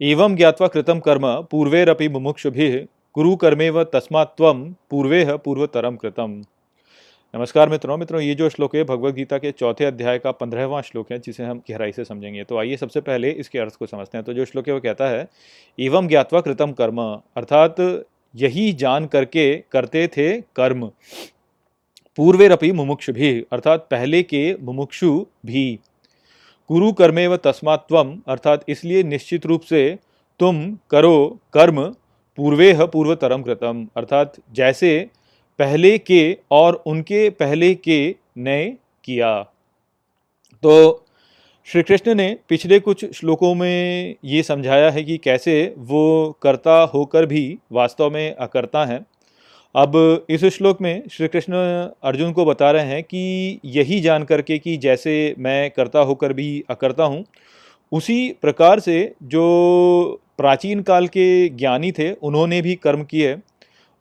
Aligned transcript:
एवं 0.00 0.36
ज्ञावा 0.36 0.66
कृतम 0.68 0.98
कर्म 1.00 1.42
पूर्वेरपि 1.50 2.08
मुमुक्षुभिः 2.08 2.86
कुरु 3.12 3.36
कर्मेव 3.36 3.82
तस्मात् 3.84 4.36
त्वं 4.36 4.72
पूर्वेह 4.90 5.36
पूर्वतरम 5.36 5.96
कृतम। 5.96 6.30
नमस्कार 7.34 7.68
मित्रों 7.68 7.96
मित्रों, 7.96 8.20
ये 8.20 8.34
जो 8.34 8.48
श्लोक 8.48 8.74
है 8.76 8.84
भगवत 8.84 9.14
गीता 9.14 9.38
के 9.38 9.50
चौथे 9.50 9.84
अध्याय 9.84 10.18
का 10.18 10.30
पंद्रहवां 10.30 10.82
श्लोक 10.82 11.12
है, 11.12 11.18
जिसे 11.18 11.44
हम 11.44 11.62
गहराई 11.70 11.92
से 11.92 12.04
समझेंगे। 12.04 12.44
तो 12.44 12.58
आइए 12.58 12.76
सबसे 12.76 13.00
पहले 13.00 13.30
इसके 13.30 13.58
अर्थ 13.58 13.76
को 13.76 13.86
समझते 13.86 14.18
हैं। 14.18 14.24
तो 14.24 14.32
जो 14.32 14.44
श्लोक 14.44 14.68
है, 14.68 14.74
वो 14.74 14.80
कहता 14.80 15.08
है, 15.08 15.28
एवं 15.80 16.08
ज्ञातवा 16.08 16.40
कृतम 16.40 16.72
कर्म 16.72 17.02
अर्थात 17.36 18.04
यही 18.34 18.72
जान 18.72 19.06
करके 19.06 19.56
करते 19.72 20.06
थे 20.08 20.40
कर्म। 20.40 20.90
पूर्वेरपि 22.16 22.72
मुमुक्षु 22.72 23.12
भी 23.12 23.40
अर्थात 23.52 23.88
पहले 23.90 24.22
के 24.22 24.54
मुमुक्षु 24.54 25.26
भी। 25.46 25.78
कुरु 26.70 26.92
कर्मे 26.92 27.26
व 27.26 27.36
तस्मात्वम 27.36 28.16
अर्थात 28.28 28.64
इसलिए 28.68 29.02
निश्चित 29.02 29.46
रूप 29.46 29.62
से 29.62 29.82
तुम 30.40 30.60
करो 30.90 31.40
कर्म 31.52 31.80
पूर्वे 32.38 32.72
पूर्वतरम 32.92 33.42
कृतम, 33.42 33.86
अर्थात 33.96 34.32
जैसे 34.52 35.10
पहले 35.58 35.96
के 35.98 36.36
और 36.50 36.82
उनके 36.86 37.28
पहले 37.30 37.74
के 37.74 37.98
ने 38.38 38.64
किया। 39.04 39.42
तो 40.62 41.04
श्री 41.68 41.82
कृष्ण 41.82 42.14
ने 42.14 42.36
पिछले 42.48 42.78
कुछ 42.80 43.04
श्लोकों 43.14 43.54
में 43.54 44.14
ये 44.24 44.42
समझाया 44.42 44.90
है 44.90 45.02
कि 45.04 45.16
कैसे 45.18 45.74
वो 45.78 46.38
कर्ता 46.42 46.80
होकर 46.94 47.26
भी 47.26 47.58
वास्तव 47.72 48.10
में 48.10 48.34
अकर्ता 48.34 48.84
हैं। 48.84 49.04
अब 49.74 50.26
इस 50.30 50.44
श्लोक 50.44 50.80
में 50.80 51.02
श्री 51.10 51.28
कृष्ण 51.28 51.54
अर्जुन 52.02 52.32
को 52.32 52.44
बता 52.44 52.70
रहे 52.70 52.86
हैं 52.86 53.02
कि 53.02 53.60
यही 53.64 54.00
जान 54.00 54.24
करके 54.24 54.58
कि 54.58 54.76
जैसे 54.76 55.34
मैं 55.38 55.70
करता 55.70 56.00
होकर 56.00 56.32
भी 56.32 56.64
अकर्ता 56.70 57.04
हूँ, 57.04 57.24
उसी 57.92 58.30
प्रकार 58.42 58.80
से 58.80 59.14
जो 59.22 60.20
प्राचीन 60.38 60.82
काल 60.82 61.06
के 61.08 61.48
ज्ञानी 61.48 61.92
थे, 61.92 62.12
उन्होंने 62.12 62.62
भी 62.62 62.74
कर्म 62.74 63.02
किए 63.04 63.36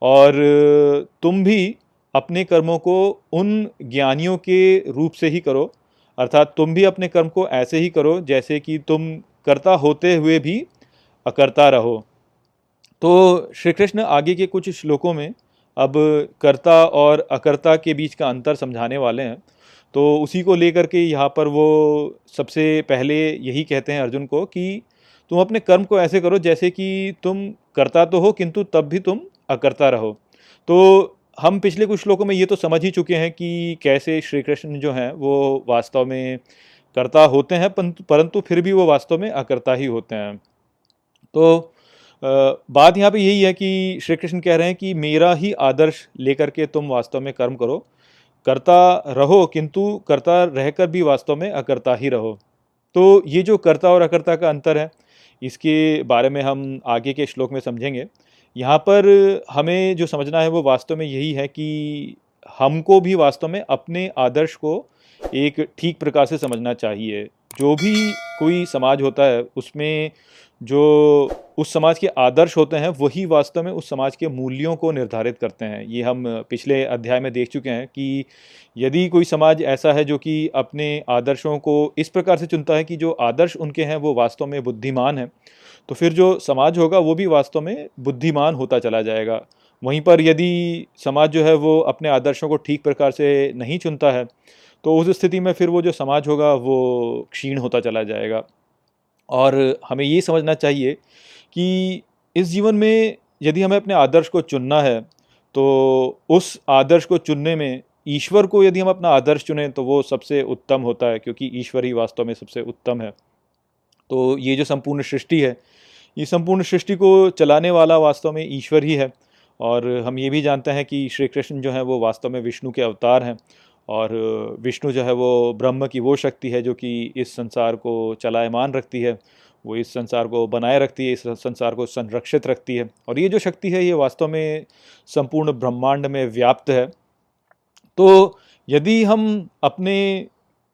और 0.01 1.07
तुम 1.23 1.43
भी 1.43 1.75
अपने 2.15 2.43
कर्मों 2.43 2.77
को 2.77 2.97
उन 3.33 3.67
ज्ञानियों 3.83 4.37
के 4.37 4.91
रूप 4.91 5.11
से 5.11 5.27
ही 5.27 5.39
करो, 5.39 5.71
अर्थात 6.17 6.53
तुम 6.57 6.73
भी 6.73 6.83
अपने 6.83 7.07
कर्म 7.07 7.29
को 7.29 7.47
ऐसे 7.49 7.79
ही 7.79 7.89
करो 7.89 8.19
जैसे 8.21 8.59
कि 8.59 8.77
तुम 8.77 9.15
करता 9.45 9.73
होते 9.75 10.15
हुए 10.15 10.39
भी 10.39 10.65
अकर्ता 11.25 11.69
रहो। 11.69 12.03
तो 13.01 13.51
श्री 13.55 13.71
कृष्ण 13.73 14.01
आगे 14.01 14.35
के 14.35 14.45
कुछ 14.47 14.69
श्लोकों 14.71 15.13
में 15.13 15.31
अब 15.77 15.93
कर्ता 16.41 16.83
और 16.85 17.27
अकर्ता 17.31 17.75
के 17.75 17.93
बीच 17.93 18.15
का 18.15 18.29
अंतर 18.29 18.55
समझाने 18.55 18.97
वाले 18.97 19.23
हैं। 19.23 19.41
तो 19.93 20.17
उसी 20.17 20.41
को 20.41 20.55
लेकर 20.55 20.87
के 20.87 21.03
यहाँ 21.03 21.27
पर 21.29 21.47
वो 21.47 22.19
सबसे 22.27 22.81
पहले 22.89 23.15
यही 23.29 23.63
कहते 23.63 23.91
हैं 23.91 24.01
अर्जुन 24.01 24.25
को 24.25 24.43
कि 24.45 24.81
तुम 25.31 25.39
अपने 25.41 25.59
कर्म 25.59 25.83
को 25.83 25.99
ऐसे 25.99 26.21
करो 26.21 26.37
जैसे 26.39 26.69
कि 26.69 27.13
तुम 27.23 27.49
करता 27.75 28.05
तो 28.05 28.19
हो, 28.19 28.31
किंतु 28.31 28.63
तब 28.63 28.87
भी 28.89 28.99
तुम 28.99 29.19
अकर्ता 29.49 29.89
रहो। 29.89 30.11
तो 30.67 31.17
हम 31.37 31.59
पिछले 31.59 31.85
कुछ 31.85 31.99
श्लोकों 31.99 32.25
में 32.25 32.35
ये 32.35 32.45
तो 32.45 32.55
समझ 32.55 32.83
ही 32.83 32.91
चुके 32.91 33.15
हैं 33.15 33.31
कि 33.31 33.77
कैसे 33.83 34.19
श्री 34.21 34.41
कृष्ण 34.41 34.79
जो 34.79 34.91
हैं 34.91 35.11
वो 35.13 35.63
वास्तव 35.67 36.05
में 36.05 36.37
कर्ता 36.97 37.23
होते 37.25 37.55
हैं 37.55 37.69
परंतु 37.71 38.41
फिर 38.41 38.61
भी 38.61 38.71
वो 38.71 38.85
वास्तव 38.85 39.17
में 39.17 39.29
अकर्ता 39.29 39.73
ही 39.73 39.85
होते 39.85 40.15
हैं। 40.15 40.35
तो 41.33 41.72
बात 42.23 42.97
यहाँ 42.97 43.11
पे 43.11 43.19
यही 43.19 43.41
है 43.41 43.53
कि 43.53 43.99
श्री 44.03 44.15
कृष्ण 44.15 44.39
कह 44.39 44.55
रहे 44.55 44.67
हैं 44.67 44.75
कि 44.75 44.93
मेरा 44.93 45.33
ही 45.33 45.51
आदर्श 45.53 46.07
लेकर 46.19 46.49
के 46.49 46.65
तुम 46.65 46.87
वास्तव 46.87 47.21
में 47.21 47.33
कर्म 47.33 47.55
करो। 47.55 47.77
करता 48.47 49.03
रहो, 49.07 49.45
किंतु 49.45 50.01
करता 50.07 50.43
रहकर 50.43 50.87
भी 50.87 51.01
वास्तव 51.01 51.35
में 51.35 51.49
अकर्ता 51.51 51.95
ही 51.95 52.09
रहो। 52.09 52.37
तो 52.95 53.23
ये 53.27 53.43
जो 53.43 53.57
कर्ता 53.57 53.89
और 53.89 54.01
अकर्ता 54.01 54.35
का 54.35 54.49
अंतर 54.49 54.77
है, 54.77 54.89
इसके 55.41 56.03
बारे 56.03 56.29
में 56.29 56.41
हम 56.41 56.79
आगे 56.85 57.13
के 57.13 57.25
श्लोक 57.25 57.53
में 57.53 57.59
समझेंगे। 57.59 58.05
यहाँ 58.55 58.77
पर 58.79 59.05
हमें 59.51 59.95
जो 59.95 60.05
समझना 60.05 60.41
है 60.41 60.49
वो 60.49 60.61
वास्तव 60.63 60.95
में 60.95 61.05
यही 61.05 61.31
है 61.33 61.47
कि 61.47 62.15
हमको 62.59 62.99
भी 63.01 63.15
वास्तव 63.15 63.47
में 63.47 63.63
अपने 63.69 64.09
आदर्श 64.17 64.55
को 64.55 64.85
एक 65.21 65.67
ठीक 65.77 65.97
प्रकार 65.99 66.25
से 66.25 66.37
समझना 66.37 66.73
चाहिए। 66.73 67.23
जो 67.59 67.75
भी 67.75 68.11
कोई 68.39 68.65
समाज 68.65 69.01
होता 69.01 69.23
है, 69.23 69.43
उसमें 69.55 70.11
जो 70.63 71.29
उस 71.57 71.71
समाज 71.73 71.99
के 71.99 72.07
आदर्श 72.07 72.55
होते 72.57 72.77
हैं, 72.77 72.89
वही 72.89 73.25
वास्तव 73.25 73.63
में 73.63 73.71
उस 73.71 73.89
समाज 73.89 74.15
के 74.15 74.27
मूल्यों 74.29 74.75
को 74.75 74.91
निर्धारित 74.91 75.37
करते 75.37 75.65
हैं। 75.65 75.83
ये 75.85 76.01
हम 76.01 76.23
पिछले 76.49 76.83
अध्याय 76.85 77.19
में 77.19 77.31
देख 77.33 77.49
चुके 77.49 77.69
हैं 77.69 77.87
कि 77.87 78.25
यदि 78.75 79.07
कोई 79.09 79.23
समाज 79.25 79.61
ऐसा 79.63 79.93
है 79.93 80.03
जो 80.05 80.17
कि 80.17 80.47
अपने 80.55 81.03
आदर्शों 81.09 81.57
को 81.59 81.93
इस 81.97 82.09
प्रकार 82.09 82.37
से 82.37 82.45
चुनता 82.47 82.75
है 82.75 82.83
कि 82.83 82.95
जो 82.97 83.11
आदर्श 83.11 83.55
उनके 83.57 83.83
हैं, 83.83 83.95
वो 83.97 84.13
वास्तव 84.13 84.45
में 84.45 84.63
बुद्धिमान 84.63 85.17
है 85.17 85.29
तो 85.89 85.95
फिर 85.95 86.13
जो 86.13 86.37
समाज 86.39 86.77
होगा, 86.77 86.99
वो 86.99 87.15
भी 87.15 87.25
वास्तव 87.27 87.61
में 87.61 87.87
बुद्धिमान 87.99 88.55
होता 88.55 88.79
चला 88.79 89.01
जाएगा। 89.01 89.41
वहीं 89.83 90.01
पर 90.01 90.21
यदि 90.21 90.87
समाज 90.97 91.29
जो 91.29 91.43
है, 91.43 91.53
वो 91.55 91.79
अपने 91.81 92.09
आदर्शों 92.09 92.49
को 92.49 92.55
ठीक 92.57 92.83
प्रकार 92.83 93.11
से 93.11 93.51
नहीं 93.55 93.77
चुनता 93.79 94.11
है 94.11 94.25
तो 94.83 94.97
उस 94.97 95.09
स्थिति 95.11 95.39
में 95.39 95.51
फिर 95.53 95.69
वो 95.69 95.81
जो 95.81 95.91
समाज 95.93 96.27
होगा, 96.27 96.53
वो 96.53 97.27
क्षीण 97.31 97.57
होता 97.57 97.79
चला 97.81 98.03
जाएगा। 98.05 98.43
और 99.29 99.79
हमें 99.89 100.05
ये 100.05 100.21
समझना 100.21 100.53
चाहिए 100.53 100.93
कि 101.53 102.01
इस 102.35 102.47
जीवन 102.47 102.75
में 102.75 103.17
यदि 103.43 103.61
हमें 103.61 103.77
अपने 103.77 103.93
आदर्श 103.93 104.29
को 104.29 104.41
चुनना 104.41 104.81
है 104.81 104.99
तो 105.55 105.63
उस 106.29 106.59
आदर्श 106.69 107.05
को 107.05 107.17
चुनने 107.17 107.55
में 107.55 107.81
ईश्वर 108.07 108.47
को 108.47 108.63
यदि 108.63 108.79
हम 108.79 108.89
अपना 108.89 109.09
आदर्श 109.09 109.43
चुनें 109.43 109.71
तो 109.71 109.83
वो 109.83 110.01
सबसे 110.01 110.41
उत्तम 110.43 110.81
होता 110.81 111.07
है, 111.07 111.19
क्योंकि 111.19 111.49
ईश्वर 111.53 111.85
ही 111.85 111.93
वास्तव 111.93 112.25
में 112.25 112.33
सबसे 112.33 112.61
उत्तम 112.61 113.01
है। 113.01 113.09
तो 114.09 114.37
ये 114.37 114.55
जो 114.55 114.63
संपूर्ण 114.63 115.01
सृष्टि 115.01 115.39
है, 115.41 115.55
ये 116.17 116.25
संपूर्ण 116.25 116.63
सृष्टि 116.63 116.95
को 116.95 117.29
चलाने 117.29 117.71
वाला 117.71 117.97
वास्तव 117.97 118.31
में 118.31 118.45
ईश्वर 118.49 118.83
ही 118.83 118.93
है। 118.93 119.11
और 119.59 119.87
हम 120.05 120.19
ये 120.19 120.29
भी 120.29 120.41
जानते 120.41 120.71
हैं 120.71 120.85
कि 120.85 121.07
श्री 121.09 121.27
कृष्ण 121.27 121.61
जो 121.61 121.71
है, 121.71 121.81
वो 121.81 121.99
वास्तव 121.99 122.29
में 122.29 122.39
विष्णु 122.41 122.71
के 122.71 122.81
अवतार 122.81 123.23
हैं। 123.23 123.37
और 123.89 124.11
विष्णु 124.59 124.91
जो 124.91 125.03
है 125.03 125.13
वो 125.13 125.53
ब्रह्म 125.53 125.87
की 125.87 125.99
वो 125.99 126.15
शक्ति 126.15 126.49
है 126.49 126.61
जो 126.61 126.73
कि 126.73 127.13
इस 127.17 127.35
संसार 127.35 127.75
को 127.75 127.93
चलायमान 128.21 128.73
रखती 128.73 129.01
है। 129.01 129.17
वो 129.65 129.75
इस 129.75 129.93
संसार 129.93 130.27
को 130.27 130.45
बनाए 130.47 130.79
रखती 130.79 131.05
है, 131.05 131.11
इस 131.13 131.23
संसार 131.27 131.75
को 131.75 131.85
संरक्षित 131.85 132.47
रखती 132.47 132.75
है। 132.75 132.89
और 133.09 133.19
ये 133.19 133.29
जो 133.29 133.39
शक्ति 133.39 133.69
है, 133.69 133.83
ये 133.85 133.93
वास्तव 133.93 134.27
में 134.27 134.65
संपूर्ण 135.07 135.51
ब्रह्मांड 135.51 136.05
में 136.05 136.25
व्याप्त 136.27 136.69
है। 136.69 136.85
तो 137.97 138.37
यदि 138.67 139.03
हम 139.03 139.47
अपने 139.63 140.27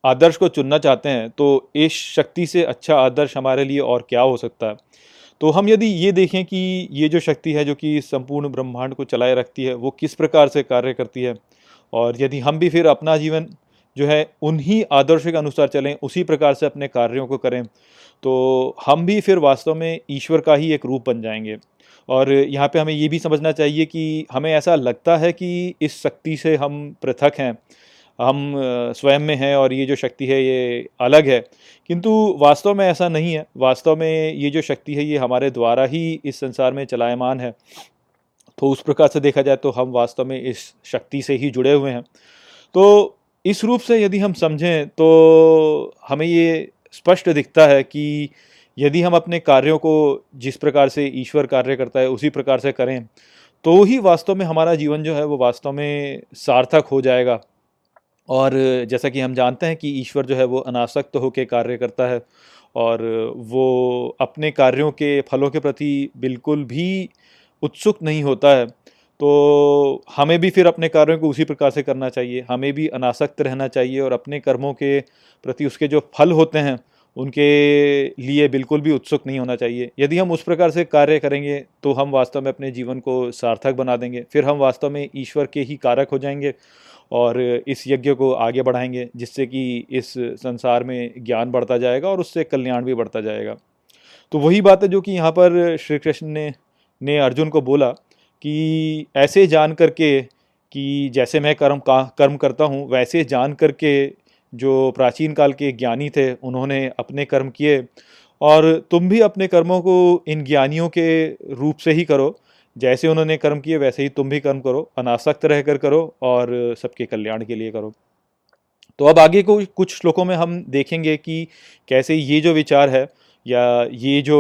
आदर्श 0.04 0.38
को 0.38 0.48
चुनना 0.48 0.78
चाहते 0.78 1.10
हैं 1.10 1.30
तो 1.30 1.70
इस 1.76 1.94
शक्ति 2.16 2.46
से 2.48 2.64
अच्छा 2.64 2.96
आदर्श 2.96 3.36
हमारे 3.38 3.64
लिए 3.66 3.80
और 3.80 4.06
क्या 4.10 4.22
हो 4.22 4.38
सकता 4.38 4.68
है? 4.68 4.76
तो 5.42 5.50
हम 5.50 5.70
यदि 5.70 5.86
ये 5.86 6.12
देखें 6.12 6.44
कि 6.46 6.88
ये 6.92 7.10
जो 7.10 7.20
शक्ति 7.20 7.54
है, 7.54 7.66
जो 7.66 7.76
कि 7.76 8.02
संपूर्ण 8.02 8.50
ब्रह्मांड 8.50 8.94
को 8.94 9.04
चलाए 9.04 9.36
रखती 9.36 9.64
है, 9.64 9.74
वो 9.74 9.92
किस 9.92 10.16
प्रकार 10.16 10.48
से 10.48 10.64
कार्य 10.64 10.94
करती 10.94 11.24
है? 11.24 11.34
और 11.94 12.22
यदि 12.22 12.40
हम 12.40 12.60
भी 12.60 12.70
फिर 12.70 12.88
अपना 12.88 13.18
जीवन 13.18 13.48
जो 13.98 14.08
है 14.08 14.26
उन्हीं 14.42 14.84
आदर्शों 14.92 15.32
के 15.32 15.38
अनुसार 15.38 15.68
चलें, 15.68 15.96
उसी 16.04 16.24
प्रकार 16.24 16.54
से 16.54 16.66
अपने 16.66 16.88
कार्यों 16.88 17.26
को 17.28 17.38
करें 17.38 17.64
तो 18.24 18.76
हम 18.86 19.06
भी 19.06 19.20
फिर 19.22 19.38
वास्तव 19.38 19.76
में 19.76 20.00
ईश्वर 20.12 20.42
का 20.42 20.56
ही 20.56 20.72
एक 20.74 20.86
रूप 20.86 21.10
बन 21.10 21.22
जाएँगे। 21.22 21.58
और 22.10 22.32
यहाँ 22.32 22.68
पे 22.68 22.80
हमें 22.80 22.94
ये 22.94 23.08
भी 23.10 23.20
समझना 23.20 23.52
चाहिए 23.52 23.86
कि 23.86 24.26
हमें 24.32 24.52
ऐसा 24.54 24.76
लगता 24.76 25.18
है 25.18 25.32
कि 25.34 25.74
इस 25.82 26.02
शक्ति 26.04 26.36
से 26.38 26.56
हम 26.56 26.96
पृथक 27.02 27.34
हैं, 27.40 27.58
हम 28.20 28.54
स्वयं 28.96 29.20
में 29.20 29.36
हैं 29.36 29.56
और 29.56 29.74
ये 29.74 29.86
जो 29.86 29.96
शक्ति 29.96 30.26
है 30.26 30.42
ये 30.44 30.88
अलग 31.02 31.28
है। 31.28 31.40
किंतु 31.90 32.12
वास्तव 32.40 32.74
में 32.74 32.86
ऐसा 32.88 33.10
नहीं 33.10 33.34
है। 33.34 33.46
वास्तव 33.58 33.96
में 33.96 34.34
ये 34.34 34.50
जो 34.50 34.62
शक्ति 34.62 34.96
है 34.96 35.06
ये 35.06 35.18
हमारे 35.18 35.52
द्वारा 35.52 35.86
ही 35.86 36.20
इस 36.26 36.40
संसार 36.40 36.74
में 36.74 36.84
चलायमान 36.86 37.40
है। 37.40 37.54
तो 38.60 38.70
उस 38.70 38.82
प्रकार 38.82 39.08
से 39.08 39.20
देखा 39.20 39.42
जाए 39.42 39.56
तो 39.56 39.70
हम 39.72 39.92
वास्तव 39.92 40.26
में 40.26 40.42
इस 40.42 40.74
शक्ति 40.86 41.22
से 41.22 41.36
ही 41.36 41.50
जुड़े 41.50 41.74
हुए 41.74 41.92
हैं। 41.92 42.02
तो 42.76 43.16
इस 43.46 43.64
रूप 43.64 43.82
से 43.82 44.02
यदि 44.04 44.20
हम 44.20 44.34
समझें 44.34 44.88
तो 44.90 45.94
हमें 46.08 46.26
ये 46.28 46.70
स्पष्ट 46.92 47.30
दिखता 47.30 47.68
है 47.68 47.84
कि 47.84 48.30
यदि 48.78 49.02
हम 49.02 49.14
अपने 49.14 49.40
कार्यों 49.40 49.78
को 49.78 49.94
जिस 50.36 50.58
प्रकार 50.58 50.90
से 50.90 51.06
ईश्वर 51.16 51.46
कार्य 51.48 51.76
करता 51.76 52.00
है, 52.00 52.10
उसी 52.10 52.30
प्रकार 52.30 52.60
से 52.60 52.72
करें 52.72 53.06
तो 53.66 53.84
ही 53.84 53.98
वास्तव 54.00 54.36
में 54.36 54.46
हमारा 54.46 54.76
जीवन 54.76 55.04
जो 55.04 55.14
है 55.16 55.24
वो 55.26 55.38
वास्तव 55.38 55.72
में 55.72 56.22
सार्थक 56.36 56.88
हो 56.92 57.02
जाएगा। 57.02 57.40
और 58.30 58.52
जैसा 58.90 59.10
कि 59.10 59.20
हम 59.20 59.34
जानते 59.34 59.66
हैं 59.66 59.76
कि 59.76 59.90
ईश्वर 60.02 60.26
जो 60.26 60.36
है 60.36 60.44
वो 60.46 60.60
अनासक्त 60.60 61.16
होकर 61.16 61.46
कार्य 61.46 61.78
करता 61.78 62.08
है 62.08 62.22
और 62.76 63.02
वो 63.48 63.66
अपने 64.22 64.52
कार्यों 64.52 64.92
के 64.92 65.10
फलों 65.22 65.50
के 65.50 65.60
प्रति 65.60 66.10
बिल्कुल 66.18 66.64
भी 66.64 67.10
उत्सुक 67.64 68.04
नहीं 68.04 68.24
होता 68.24 68.50
है 68.50 68.66
तो 68.66 70.04
हमें 70.16 70.40
भी 70.40 70.50
फिर 70.50 70.68
अपने 70.68 70.88
कार्यों 70.90 71.18
को 71.20 71.30
उसी 71.30 71.44
प्रकार 71.44 71.72
से 71.72 71.82
करना 71.84 72.10
चाहिए। 72.10 72.46
हमें 72.50 72.72
भी 72.74 72.88
अनासक्त 72.90 73.42
रहना 73.42 73.68
चाहिए 73.68 74.00
और 74.00 74.14
अपने 74.14 74.40
कर्मों 74.40 74.74
के 74.74 75.00
प्रति 75.46 75.66
उसके 75.66 75.88
जो 75.88 76.00
फल 76.18 76.32
होते 76.32 76.60
हैं, 76.60 76.78
उनके 77.18 78.06
लिए 78.24 78.48
बिल्कुल 78.48 78.82
भी 78.82 78.92
उत्सुक 78.92 79.26
नहीं 79.28 79.40
होना 79.40 79.56
चाहिए। 79.56 79.90
यदि 80.00 80.18
हम 80.18 80.32
उस 80.32 80.44
प्रकार 80.44 80.72
से 80.72 80.86
कार्य 80.86 81.20
करेंगे 81.20 81.60
तो 81.84 81.94
हम 81.94 82.12
वास्तव 82.12 82.42
में 82.42 82.52
अपने 82.52 82.72
जीवन 82.72 83.00
को 83.00 83.32
सार्थक 83.32 83.76
बना 83.76 83.98
देंगे। 83.98 84.24
फिर 84.32 84.46
हम 84.46 84.58
वास्तव 84.58 84.90
में 84.90 85.08
ईश्वर 85.16 85.46
के 85.46 85.62
ही 85.62 85.76
कारक 85.78 86.10
हो 86.10 86.18
जाएँगे 86.18 86.54
और 87.12 87.42
इस 87.42 87.84
यज्ञ 87.88 88.14
को 88.14 88.32
आगे 88.34 88.62
बढ़ाएँगे, 88.62 89.08
जिससे 89.16 89.46
कि 89.46 89.86
इस 89.92 90.14
संसार 90.18 90.84
में 90.84 91.12
ज्ञान 91.18 91.52
बढ़ता 91.52 91.78
जाएगा 91.78 92.10
और 92.10 92.20
उससे 92.20 92.44
कल्याण 92.44 92.84
भी 92.84 92.94
बढ़ता 92.94 93.22
जाएगा। 93.22 93.58
तो 94.32 94.40
वही 94.40 94.62
बात 94.62 94.84
है 94.84 94.90
जो 94.90 95.02
कि 95.02 95.12
यहाँ 95.12 95.32
पर 95.32 95.78
श्री 95.78 95.98
कृष्ण 96.00 96.28
ने 96.28 96.52
ने 97.02 97.18
अर्जुन 97.18 97.50
को 97.50 97.62
बोला 97.62 97.90
कि 98.42 99.06
ऐसे 99.16 99.48
जान 99.48 99.74
करके 99.74 100.22
कि 100.72 101.10
जैसे 101.10 101.40
मैं 101.40 101.56
कर्म 101.56 101.78
का, 101.78 102.16
कर्म 102.18 102.38
करता 102.38 102.64
हूँ, 102.64 102.90
वैसे 102.90 103.24
जान 103.24 103.54
करके 103.54 104.14
जो 104.54 104.92
प्राचीन 104.92 105.34
काल 105.34 105.54
के 105.54 105.72
ज्ञानी 105.72 106.10
थे, 106.10 106.34
उन्होंने 106.34 106.92
अपने 107.00 107.26
कर्म 107.26 107.50
किए। 107.50 107.86
और 108.42 108.88
तुम 108.92 109.10
भी 109.10 109.20
अपने 109.20 109.48
कर्मों 109.48 109.82
को 109.82 110.24
इन 110.28 110.44
ज्ञानियों 110.44 110.90
के 110.90 111.28
रूप 111.54 111.78
से 111.78 111.92
ही 111.92 112.04
करो। 112.04 112.40
जैसे 112.78 113.08
उन्होंने 113.08 113.38
कर्म 113.38 113.60
किए, 113.60 113.78
वैसे 113.78 114.04
ही 114.04 114.10
तुम 114.10 114.30
भी 114.30 114.40
कर्म 114.40 114.60
करो, 114.60 114.92
अनासक्त 114.98 115.46
रहकर 115.46 115.78
करो 115.78 116.16
और 116.22 116.76
सबके 116.82 117.06
कल्याण 117.06 117.46
के 117.46 117.56
लिए 117.56 117.72
करो। 117.72 117.94
तो 119.00 119.06
अब 119.06 119.20
आगे 119.20 119.44
को 119.44 119.66
कुछ 119.66 119.96
श्लोकों 119.96 120.26
में 120.26 120.36
हम 120.36 120.66
देखेंगे 120.70 121.18
कि 121.18 121.48
कैसे 121.88 122.16
ये 122.16 122.42
जो 122.42 122.54
विचार 122.54 122.90
है 122.90 123.08
या 123.46 123.84
ये 123.92 124.22
जो 124.22 124.38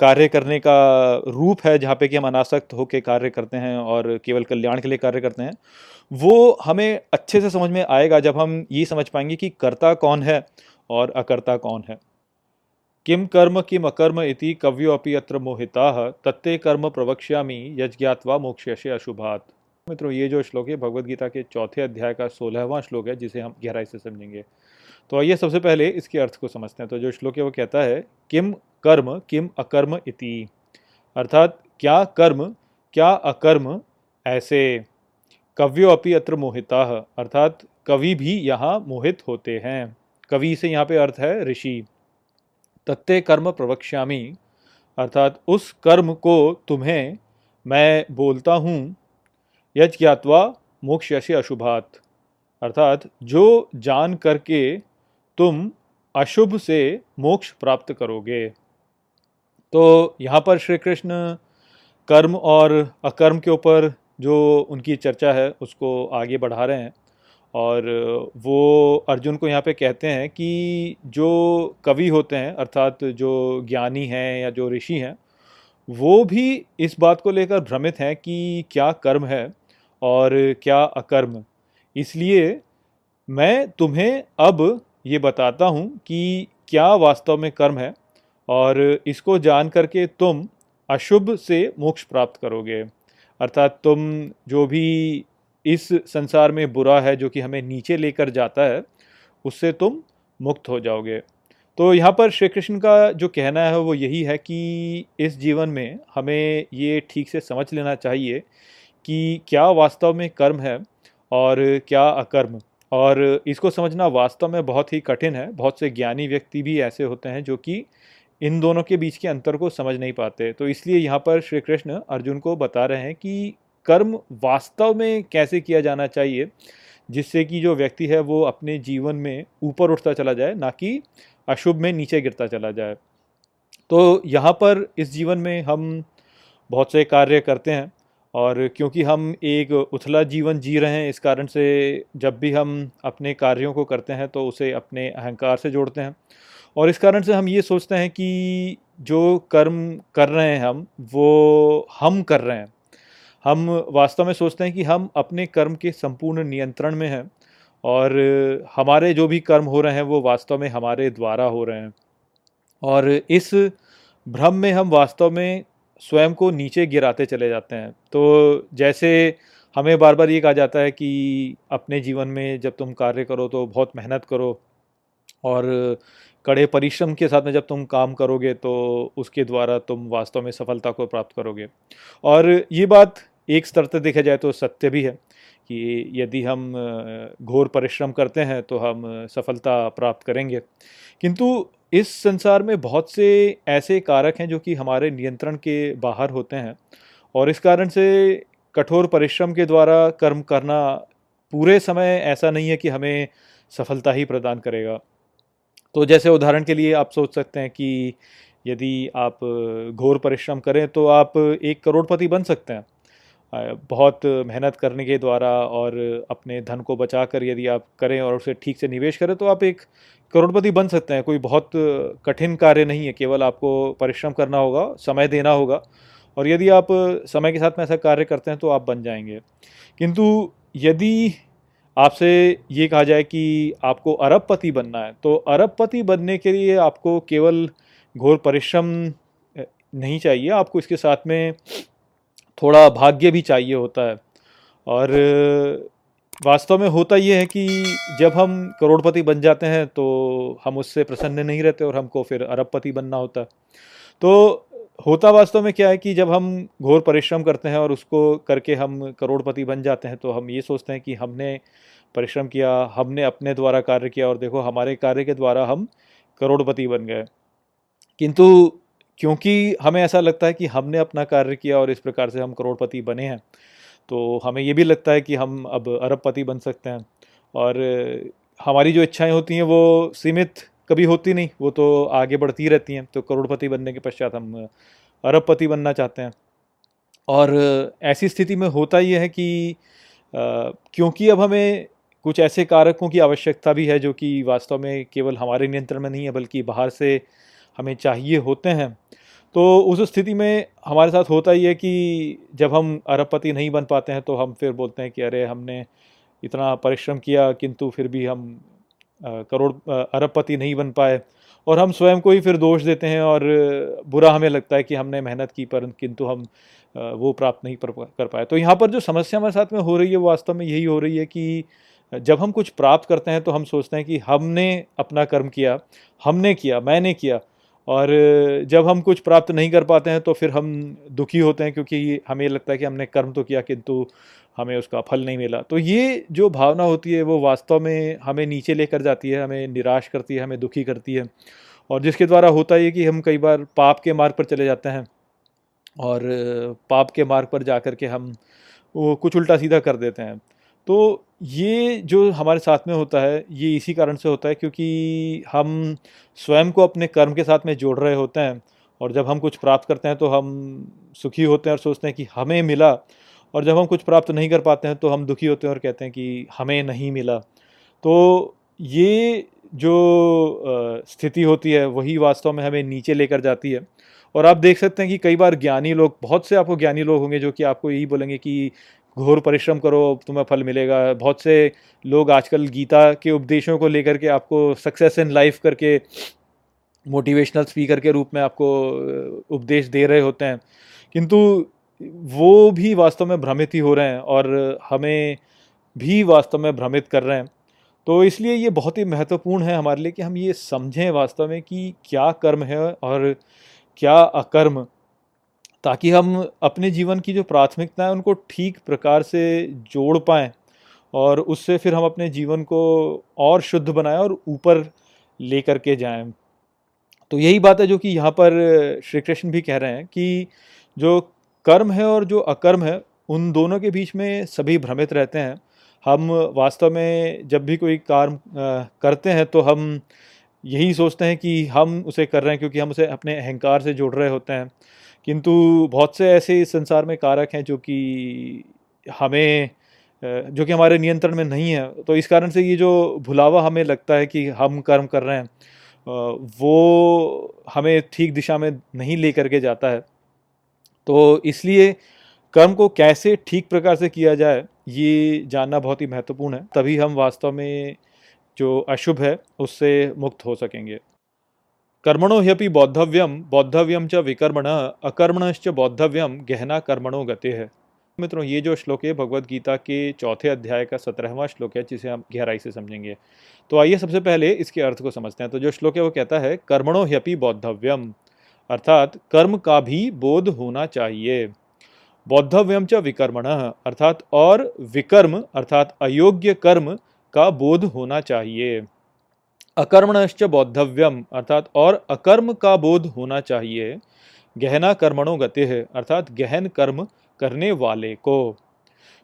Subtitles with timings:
[0.00, 0.74] कार्य करने का
[1.28, 4.88] रूप है जहाँ पे कि हम अनासक्त होकर कार्य करते हैं और केवल कल्याण के
[4.88, 5.52] लिए कार्य करते हैं,
[6.12, 10.22] वो हमें अच्छे से समझ में आएगा जब हम ये समझ पाएँगे कि कर्ता कौन
[10.22, 10.46] है
[10.90, 11.98] और अकर्ता कौन है।
[13.06, 19.44] किम कर्म किम अकर्म इति कव्यो अपि अत्र मोहिता, तत्ते कर्म प्रवक्ष्यामी, यज्ञात्वा मोक्ष्यसे अशुभात
[19.92, 23.40] मित्रों, ये जो श्लोक है भगवत गीता के चौथे अध्याय का सोलहवां श्लोक है, जिसे
[23.40, 24.44] हम गहराई से समझेंगे।
[25.10, 27.82] तो आइए सबसे पहले इसके अर्थ को समझते हैं। तो जो श्लोक है, वो कहता
[27.82, 28.52] है, किम
[28.82, 30.48] कर्म, किम अकर्म इति।
[31.16, 32.56] अर्थात, क्या कर्म,
[32.92, 33.80] क्या अकर्म
[34.26, 34.84] ऐसे?
[35.56, 39.96] कव्यो अपि अत्र मोहिता। अर्थात, कवि भी यहाँ मोहित होते हैं।
[40.30, 41.84] कवि से यहाँ पे अर्थ है, ऋषि।
[42.86, 44.34] तत्ते कर्म प्रवक्ष्यामी।
[44.98, 47.18] अर्थात, उस कर्म को तुम्हें
[47.66, 48.96] मैं बोलता हूँ
[49.76, 50.38] यज ज्ञातवा
[50.84, 52.00] मोक्ष यशी अशुभात।
[52.62, 54.76] अर्थात जो जान करके
[55.38, 55.70] तुम
[56.14, 58.48] अशुभ से मोक्ष प्राप्त करोगे।
[59.72, 61.36] तो यहाँ पर श्री कृष्ण
[62.08, 62.72] कर्म और
[63.04, 64.36] अकर्म के ऊपर जो
[64.70, 66.92] उनकी चर्चा है, उसको आगे बढ़ा रहे हैं
[67.54, 73.64] और वो अर्जुन को यहाँ पे कहते हैं कि जो कवि होते हैं, अर्थात जो
[73.68, 75.16] ज्ञानी हैं या जो ऋषि हैं,
[75.88, 79.61] वो भी इस बात को लेकर भ्रमित हैं कि क्या कर्म है।
[80.02, 80.32] और
[80.62, 81.42] क्या अकर्म।
[81.96, 82.60] इसलिए
[83.28, 87.92] मैं तुम्हें अब ये बताता हूँ कि क्या वास्तव में कर्म है
[88.48, 90.46] और इसको जान करके तुम
[90.88, 92.80] अशुभ से मोक्ष प्राप्त करोगे।
[93.40, 94.00] अर्थात तुम
[94.48, 95.24] जो भी
[95.66, 98.82] इस संसार में बुरा है जो कि हमें नीचे लेकर जाता है,
[99.44, 100.02] उससे तुम
[100.40, 101.18] मुक्त हो जाओगे।
[101.78, 105.68] तो यहाँ पर श्री कृष्ण का जो कहना है वो यही है कि इस जीवन
[105.68, 108.42] में हमें ये ठीक से समझ लेना चाहिए
[109.04, 110.78] कि क्या वास्तव में कर्म है
[111.32, 112.60] और क्या अकर्म।
[112.92, 117.04] और इसको समझना वास्तव में बहुत ही कठिन है। बहुत से ज्ञानी व्यक्ति भी ऐसे
[117.04, 117.84] होते हैं जो कि
[118.42, 121.60] इन दोनों के बीच के अंतर को समझ नहीं पाते। तो इसलिए यहाँ पर श्री
[121.60, 123.54] कृष्ण अर्जुन को बता रहे हैं कि
[123.86, 126.48] कर्म वास्तव में कैसे किया जाना चाहिए,
[127.10, 131.02] जिससे कि जो व्यक्ति है वो अपने जीवन में ऊपर उठता चला जाए, ना कि
[131.48, 132.94] अशुभ में नीचे गिरता चला जाए।
[133.90, 136.04] तो यहाँ पर इस जीवन में हम
[136.70, 137.92] बहुत से कार्य करते हैं।
[138.34, 142.90] और क्योंकि हम एक उथला जीवन जी रहे हैं, इस कारण से जब भी हम
[143.04, 146.14] अपने कार्यों को करते हैं तो उसे अपने अहंकार से जोड़ते हैं।
[146.76, 150.86] और इस कारण से हम ये सोचते हैं कि जो कर्म कर रहे हैं हम,
[151.00, 152.72] वो हम कर रहे हैं।
[153.44, 157.30] हम वास्तव में सोचते हैं कि हम अपने कर्म के संपूर्ण नियंत्रण में हैं
[157.84, 158.12] और
[158.76, 161.92] हमारे जो भी कर्म हो रहे हैं, वो वास्तव में हमारे द्वारा हो रहे हैं।
[162.82, 163.50] और इस
[164.26, 165.64] भ्रम में हम वास्तव में
[166.02, 169.12] स्वयं को नीचे गिराते चले जाते हैं। तो जैसे
[169.76, 173.48] हमें बार बार ये कहा जाता है कि अपने जीवन में जब तुम कार्य करो
[173.48, 174.58] तो बहुत मेहनत करो
[175.44, 175.64] और
[176.44, 178.72] कड़े परिश्रम के साथ में जब तुम काम करोगे तो
[179.16, 181.66] उसके द्वारा तुम वास्तव में सफलता को प्राप्त करोगे।
[182.24, 186.72] और ये बात एक स्तर से देखा जाए तो सत्य भी है कि यदि हम
[187.42, 190.60] घोर परिश्रम करते हैं तो हम सफलता प्राप्त करेंगे।
[191.20, 193.26] किंतु इस संसार में बहुत से
[193.68, 196.74] ऐसे कारक हैं जो कि हमारे नियंत्रण के बाहर होते हैं
[197.34, 198.04] और इस कारण से
[198.74, 200.78] कठोर परिश्रम के द्वारा कर्म करना
[201.52, 203.28] पूरे समय ऐसा नहीं है कि हमें
[203.72, 204.98] सफलता ही प्रदान करेगा।
[205.94, 208.14] तो जैसे उदाहरण के लिए आप सोच सकते हैं कि
[208.66, 209.38] यदि आप
[209.94, 212.84] घोर परिश्रम करें तो आप एक करोड़पति बन सकते हैं।
[213.52, 215.96] बहुत मेहनत करने के द्वारा और
[216.30, 219.46] अपने धन को बचा कर यदि आप करें और उसे ठीक से निवेश करें तो
[219.46, 219.80] आप एक
[220.34, 221.70] करोड़पति बन सकते हैं। कोई बहुत
[222.26, 225.82] कठिन कार्य नहीं है, केवल आपको परिश्रम करना होगा, समय देना होगा
[226.36, 226.86] और यदि आप
[227.28, 229.40] समय के साथ में ऐसा कार्य करते हैं तो आप बन जाएँगे।
[230.00, 231.32] किंतु यदि
[231.96, 237.18] आपसे ये कहा जाए कि आपको अरबपति बनना है तो अरबपति बनने के लिए आपको
[237.20, 237.68] केवल
[238.16, 238.86] घोर परिश्रम
[239.56, 241.52] नहीं चाहिए। आपको इसके साथ में
[242.58, 244.16] थोड़ा भाग्य भी चाहिए होता है।
[244.86, 245.10] और
[246.46, 247.66] वास्तव में होता ये है कि
[248.20, 250.04] जब हम करोड़पति बन जाते हैं तो
[250.64, 253.42] हम उससे प्रसन्न नहीं रहते और हमको फिर अरबपति बनना होता
[254.22, 254.32] तो
[255.06, 256.48] होता वास्तव में क्या है कि जब हम
[256.82, 260.60] घोर परिश्रम करते हैं और उसको करके हम करोड़पति बन जाते हैं तो हम ये
[260.62, 261.58] सोचते हैं कि हमने
[262.14, 265.86] परिश्रम किया, हमने अपने द्वारा कार्य किया और देखो हमारे कार्य के द्वारा हम
[266.40, 267.24] करोड़पति बन गए।
[268.20, 268.72] किंतु
[269.22, 272.52] क्योंकि हमें ऐसा लगता है कि हमने अपना कार्य किया और इस प्रकार से हम
[272.52, 273.38] करोड़पति बने हैं।
[274.08, 277.04] तो हमें ये भी लगता है कि हम अब अरबपति बन सकते हैं।
[277.54, 277.78] और
[278.60, 280.54] हमारी जो इच्छाएँ होती हैं वो सीमित
[280.88, 284.68] कभी होती नहीं, वो तो आगे बढ़ती रहती हैं। तो करोड़पति बनने के पश्चात हम
[285.24, 286.32] अरबपति बनना चाहते हैं।
[287.28, 289.76] और ऐसी स्थिति में होता ये है कि
[290.34, 291.86] क्योंकि अब हमें
[292.24, 296.10] कुछ ऐसे कारकों की आवश्यकता भी है जो कि वास्तव में केवल हमारे नियंत्रण में
[296.10, 297.20] नहीं है, बल्कि बाहर से
[297.78, 298.90] हमें चाहिए होते हैं।
[299.54, 303.84] तो उस स्थिति में हमारे साथ होता ही है कि जब हम अरबपति नहीं बन
[303.84, 305.84] पाते हैं तो हम फिर बोलते हैं कि अरे, हमने
[306.42, 308.60] इतना परिश्रम किया, किंतु फिर भी हम
[309.20, 311.20] करोड़ अरबपति नहीं बन पाए।
[311.66, 313.42] और हम स्वयं को ही फिर दोष देते हैं और
[314.06, 316.46] बुरा हमें लगता है कि हमने मेहनत की, पर किंतु हम
[316.94, 320.10] वो प्राप्त नहीं कर पाए। तो यहाँ पर जो समस्या हमारे साथ में हो रही
[320.10, 321.64] है, वो वास्तव में यही हो रही है कि
[322.12, 325.78] जब हम कुछ प्राप्त करते हैं तो हम सोचते हैं कि हमने अपना कर्म किया,
[326.22, 327.40] हमने किया, मैंने किया
[327.88, 328.08] और
[328.68, 332.20] जब हम कुछ प्राप्त नहीं कर पाते हैं तो फिर हम दुखी होते हैं, क्योंकि
[332.28, 334.06] हमें लगता है कि हमने कर्म तो किया, किंतु
[334.56, 338.46] हमें उसका फल नहीं मिला। तो ये जो भावना होती है, वो वास्तव में हमें
[338.46, 341.24] नीचे लेकर जाती है, हमें निराश करती है, हमें दुखी करती है।
[341.90, 344.88] और जिसके द्वारा होता है कि हम कई बार पाप के मार्ग पर चले जाते
[344.88, 345.06] हैं
[346.00, 346.20] और
[346.90, 348.32] पाप के मार्ग पर जा कर के हम
[348.94, 350.40] वो कुछ उल्टा सीधा कर देते हैं।
[350.86, 355.44] तो ये जो हमारे साथ में होता है, ये इसी कारण से होता है क्योंकि
[355.52, 355.96] हम
[356.38, 358.60] स्वयं को अपने कर्म के साथ में जोड़ रहे होते हैं
[359.00, 360.50] और जब हम कुछ प्राप्त करते हैं तो हम
[361.16, 362.92] सुखी होते हैं और सोचते हैं कि हमें मिला
[363.54, 365.78] और जब हम कुछ प्राप्त नहीं कर पाते हैं तो हम दुखी होते हैं और
[365.78, 372.64] कहते हैं कि हमें नहीं मिला। तो ये जो स्थिति होती है वही वास्तव में
[372.64, 373.80] हमें नीचे लेकर जाती है।
[374.34, 377.20] और आप देख सकते हैं कि कई बार ज्ञानी लोग, बहुत से आपको ज्ञानी लोग
[377.20, 378.70] होंगे जो कि आपको यही बोलेंगे कि
[379.18, 381.72] घोर परिश्रम करो, तुम्हें फल मिलेगा। बहुत से
[382.06, 386.00] लोग आजकल गीता के उपदेशों को लेकर के आपको सक्सेस इन लाइफ करके
[387.08, 388.68] मोटिवेशनल स्पीकर के रूप में आपको
[389.50, 390.60] उपदेश दे रहे होते हैं।
[391.12, 391.66] किंतु
[392.12, 395.36] वो भी वास्तव में भ्रमित ही हो रहे हैं और हमें
[395.98, 397.46] भी वास्तव में भ्रमित कर रहे हैं।
[398.06, 401.62] तो इसलिए ये बहुत ही महत्वपूर्ण है हमारे लिए कि हम ये समझें वास्तव में
[401.62, 403.36] कि क्या कर्म है और
[403.96, 404.86] क्या अकर्म।
[405.84, 410.50] ताकि हम अपने जीवन की जो प्राथमिकता है, उनको ठीक प्रकार से जोड़ पाएँ
[411.14, 414.84] और उससे फिर हम अपने जीवन को और शुद्ध बनाएँ और ऊपर
[415.40, 416.32] ले कर के जाएँ।
[417.30, 420.46] तो यही बात है जो कि यहाँ पर श्री कृष्ण भी कह रहे हैं कि
[420.96, 421.20] जो
[421.66, 425.60] कर्म है और जो अकर्म है, उन दोनों के बीच में सभी भ्रमित रहते हैं।
[426.04, 428.38] हम वास्तव में जब भी कोई कार्य
[429.02, 430.00] करते हैं तो हम
[430.64, 433.94] यही सोचते हैं कि हम उसे कर रहे हैं क्योंकि हम उसे अपने अहंकार से
[433.94, 434.70] जोड़ रहे होते हैं।
[435.26, 435.52] किंतु
[435.92, 438.64] बहुत से ऐसे संसार में कारक हैं जो कि
[439.06, 439.70] हमें
[440.22, 443.82] जो कि हमारे नियंत्रण में नहीं है। तो इस कारण से ये जो भुलावा हमें
[443.84, 445.48] लगता है कि हम कर्म कर रहे हैं
[446.60, 450.00] वो हमें ठीक दिशा में नहीं ले करके जाता है।
[451.06, 451.92] तो इसलिए
[452.54, 456.96] कर्म को कैसे ठीक प्रकार से किया जाए, ये जानना बहुत ही महत्वपूर्ण है। तभी
[456.96, 457.96] हम वास्तव में
[458.58, 460.98] जो अशुभ है, उससे मुक्त हो सकेंगे।
[462.04, 464.64] कर्मणो ह्यपि बौद्धव्यम बौद्धव्यम च विकर्मण,
[465.04, 467.70] अकर्मणश्च बौद्धव्यम गहना कर्मणो गति। है
[468.20, 472.08] मित्रों, ये जो श्लोक है भगवत गीता के चौथे अध्याय का सत्रहवां श्लोक है, जिसे
[472.08, 473.16] हम गहराई से समझेंगे।
[473.70, 476.38] तो आइए सबसे पहले इसके अर्थ को समझते हैं। तो जो श्लोक है, वो कहता
[476.38, 478.14] है, कर्मणो ह्यपि बौद्धव्यम
[478.70, 481.46] अर्थात, कर्म का भी बोध होना चाहिए।
[482.28, 483.44] बौद्धव्यम च विकर्मण,
[483.86, 486.98] अर्थात, और विकर्म, अर्थात, अयोग्य कर्म
[487.32, 488.82] का बोध होना चाहिए।
[489.76, 493.96] अकर्मणश्च बौद्धव्यम, अर्थात और अकर्म का बोध होना चाहिए,
[494.56, 497.06] गहना कर्मणों गति है अर्थात गहन कर्म
[497.40, 498.56] करने वाले को।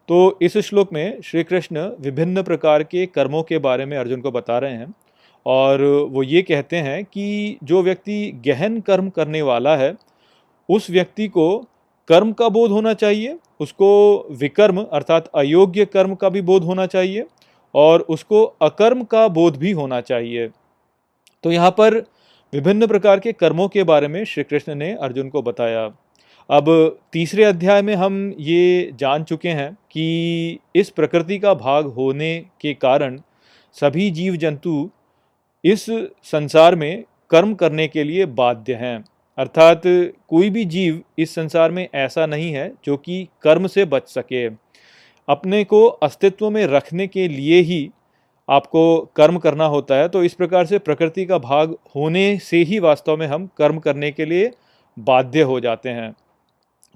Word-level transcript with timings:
तो 0.08 0.38
इस 0.42 0.56
श्लोक 0.58 0.92
में 0.92 1.20
श्री 1.22 1.42
कृष्ण 1.44 1.80
विभिन्न 2.00 2.42
प्रकार 2.42 2.82
के 2.82 3.04
कर्मों 3.06 3.42
के 3.42 3.58
बारे 3.58 3.86
में 3.86 3.96
अर्जुन 3.98 4.20
को 4.20 4.30
बता 4.30 4.58
रहे 4.58 4.72
हैं 4.72 4.92
और 5.46 5.82
वो 6.10 6.22
ये 6.22 6.42
कहते 6.42 6.76
हैं 6.78 7.04
कि 7.04 7.58
जो 7.64 7.82
व्यक्ति 7.82 8.20
गहन 8.46 8.80
कर्म 8.80 9.08
करने 9.10 9.42
वाला 9.42 9.76
है, 9.76 9.94
उस 10.68 10.90
व्यक्ति 10.90 11.28
को 11.28 11.56
कर्म 12.08 12.32
का 12.32 12.48
बोध 12.48 12.70
होना 12.70 12.92
चाहिए, 12.94 13.36
उसको 13.60 14.26
विकर्म, 14.32 14.82
अर्थात 14.82 15.30
अयोग्य 15.34 15.84
कर्म 15.84 16.14
का 16.14 16.28
भी 16.28 16.40
बोध 16.42 16.64
होना 16.64 16.86
चाहिए 16.86 17.26
और 17.74 18.00
उसको 18.00 18.44
अकर्म 18.62 19.02
का 19.04 19.26
बोध 19.28 19.56
भी 19.56 19.72
होना 19.72 20.00
चाहिए। 20.00 20.48
तो 21.44 21.52
यहाँ 21.52 21.70
पर 21.70 21.98
विभिन्न 22.52 22.86
प्रकार 22.86 23.20
के 23.20 23.32
कर्मों 23.32 23.68
के 23.68 23.82
बारे 23.84 24.08
में 24.08 24.24
श्री 24.24 24.44
कृष्ण 24.44 24.74
ने 24.74 24.92
अर्जुन 24.92 25.28
को 25.28 25.42
बताया। 25.42 25.84
अब 26.50 26.98
तीसरे 27.12 27.44
अध्याय 27.44 27.82
में 27.82 27.94
हम 27.94 28.34
ये 28.38 28.90
जान 28.94 29.24
चुके 29.24 29.48
हैं 29.48 29.72
कि 29.90 30.58
इस 30.76 30.90
प्रकृति 30.90 31.38
का 31.38 31.54
भाग 31.54 31.86
होने 31.86 32.38
के 32.60 32.72
कारण 32.74 33.20
सभी 33.76 34.10
जीव 34.10 34.36
जंतु 34.36 34.90
इस 35.64 35.84
संसार 36.24 36.74
में 36.74 37.04
कर्म 37.30 37.54
करने 37.54 37.86
के 37.88 38.04
लिए 38.04 38.26
बाध्य 38.26 38.74
हैं। 38.74 39.04
अर्थात 39.38 39.82
कोई 40.28 40.50
भी 40.50 40.64
जीव 40.64 41.02
इस 41.18 41.34
संसार 41.34 41.70
में 41.70 41.88
ऐसा 41.94 42.26
नहीं 42.26 42.52
है 42.52 42.72
जो 42.84 42.96
कि 42.96 43.26
कर्म 43.42 43.66
से 43.66 43.84
बच 43.84 44.08
सके। 44.08 44.48
अपने 45.28 45.62
को 45.64 45.84
अस्तित्व 45.86 46.50
में 46.50 46.66
रखने 46.66 47.06
के 47.06 47.28
लिए 47.28 47.60
ही 47.60 47.88
आपको 48.48 48.98
कर्म 49.16 49.38
करना 49.38 49.64
होता 49.66 49.94
है। 49.94 50.08
तो 50.08 50.22
इस 50.24 50.34
प्रकार 50.34 50.66
से 50.66 50.78
प्रकृति 50.78 51.24
का 51.26 51.38
भाग 51.38 51.76
होने 51.96 52.38
से 52.38 52.62
ही 52.62 52.78
वास्तव 52.78 53.16
में 53.16 53.26
हम 53.26 53.48
कर्म 53.58 53.78
करने 53.78 54.10
के 54.10 54.24
लिए 54.24 54.50
बाध्य 54.96 55.42
हो 55.42 55.60
जाते 55.60 55.88
हैं। 55.88 56.12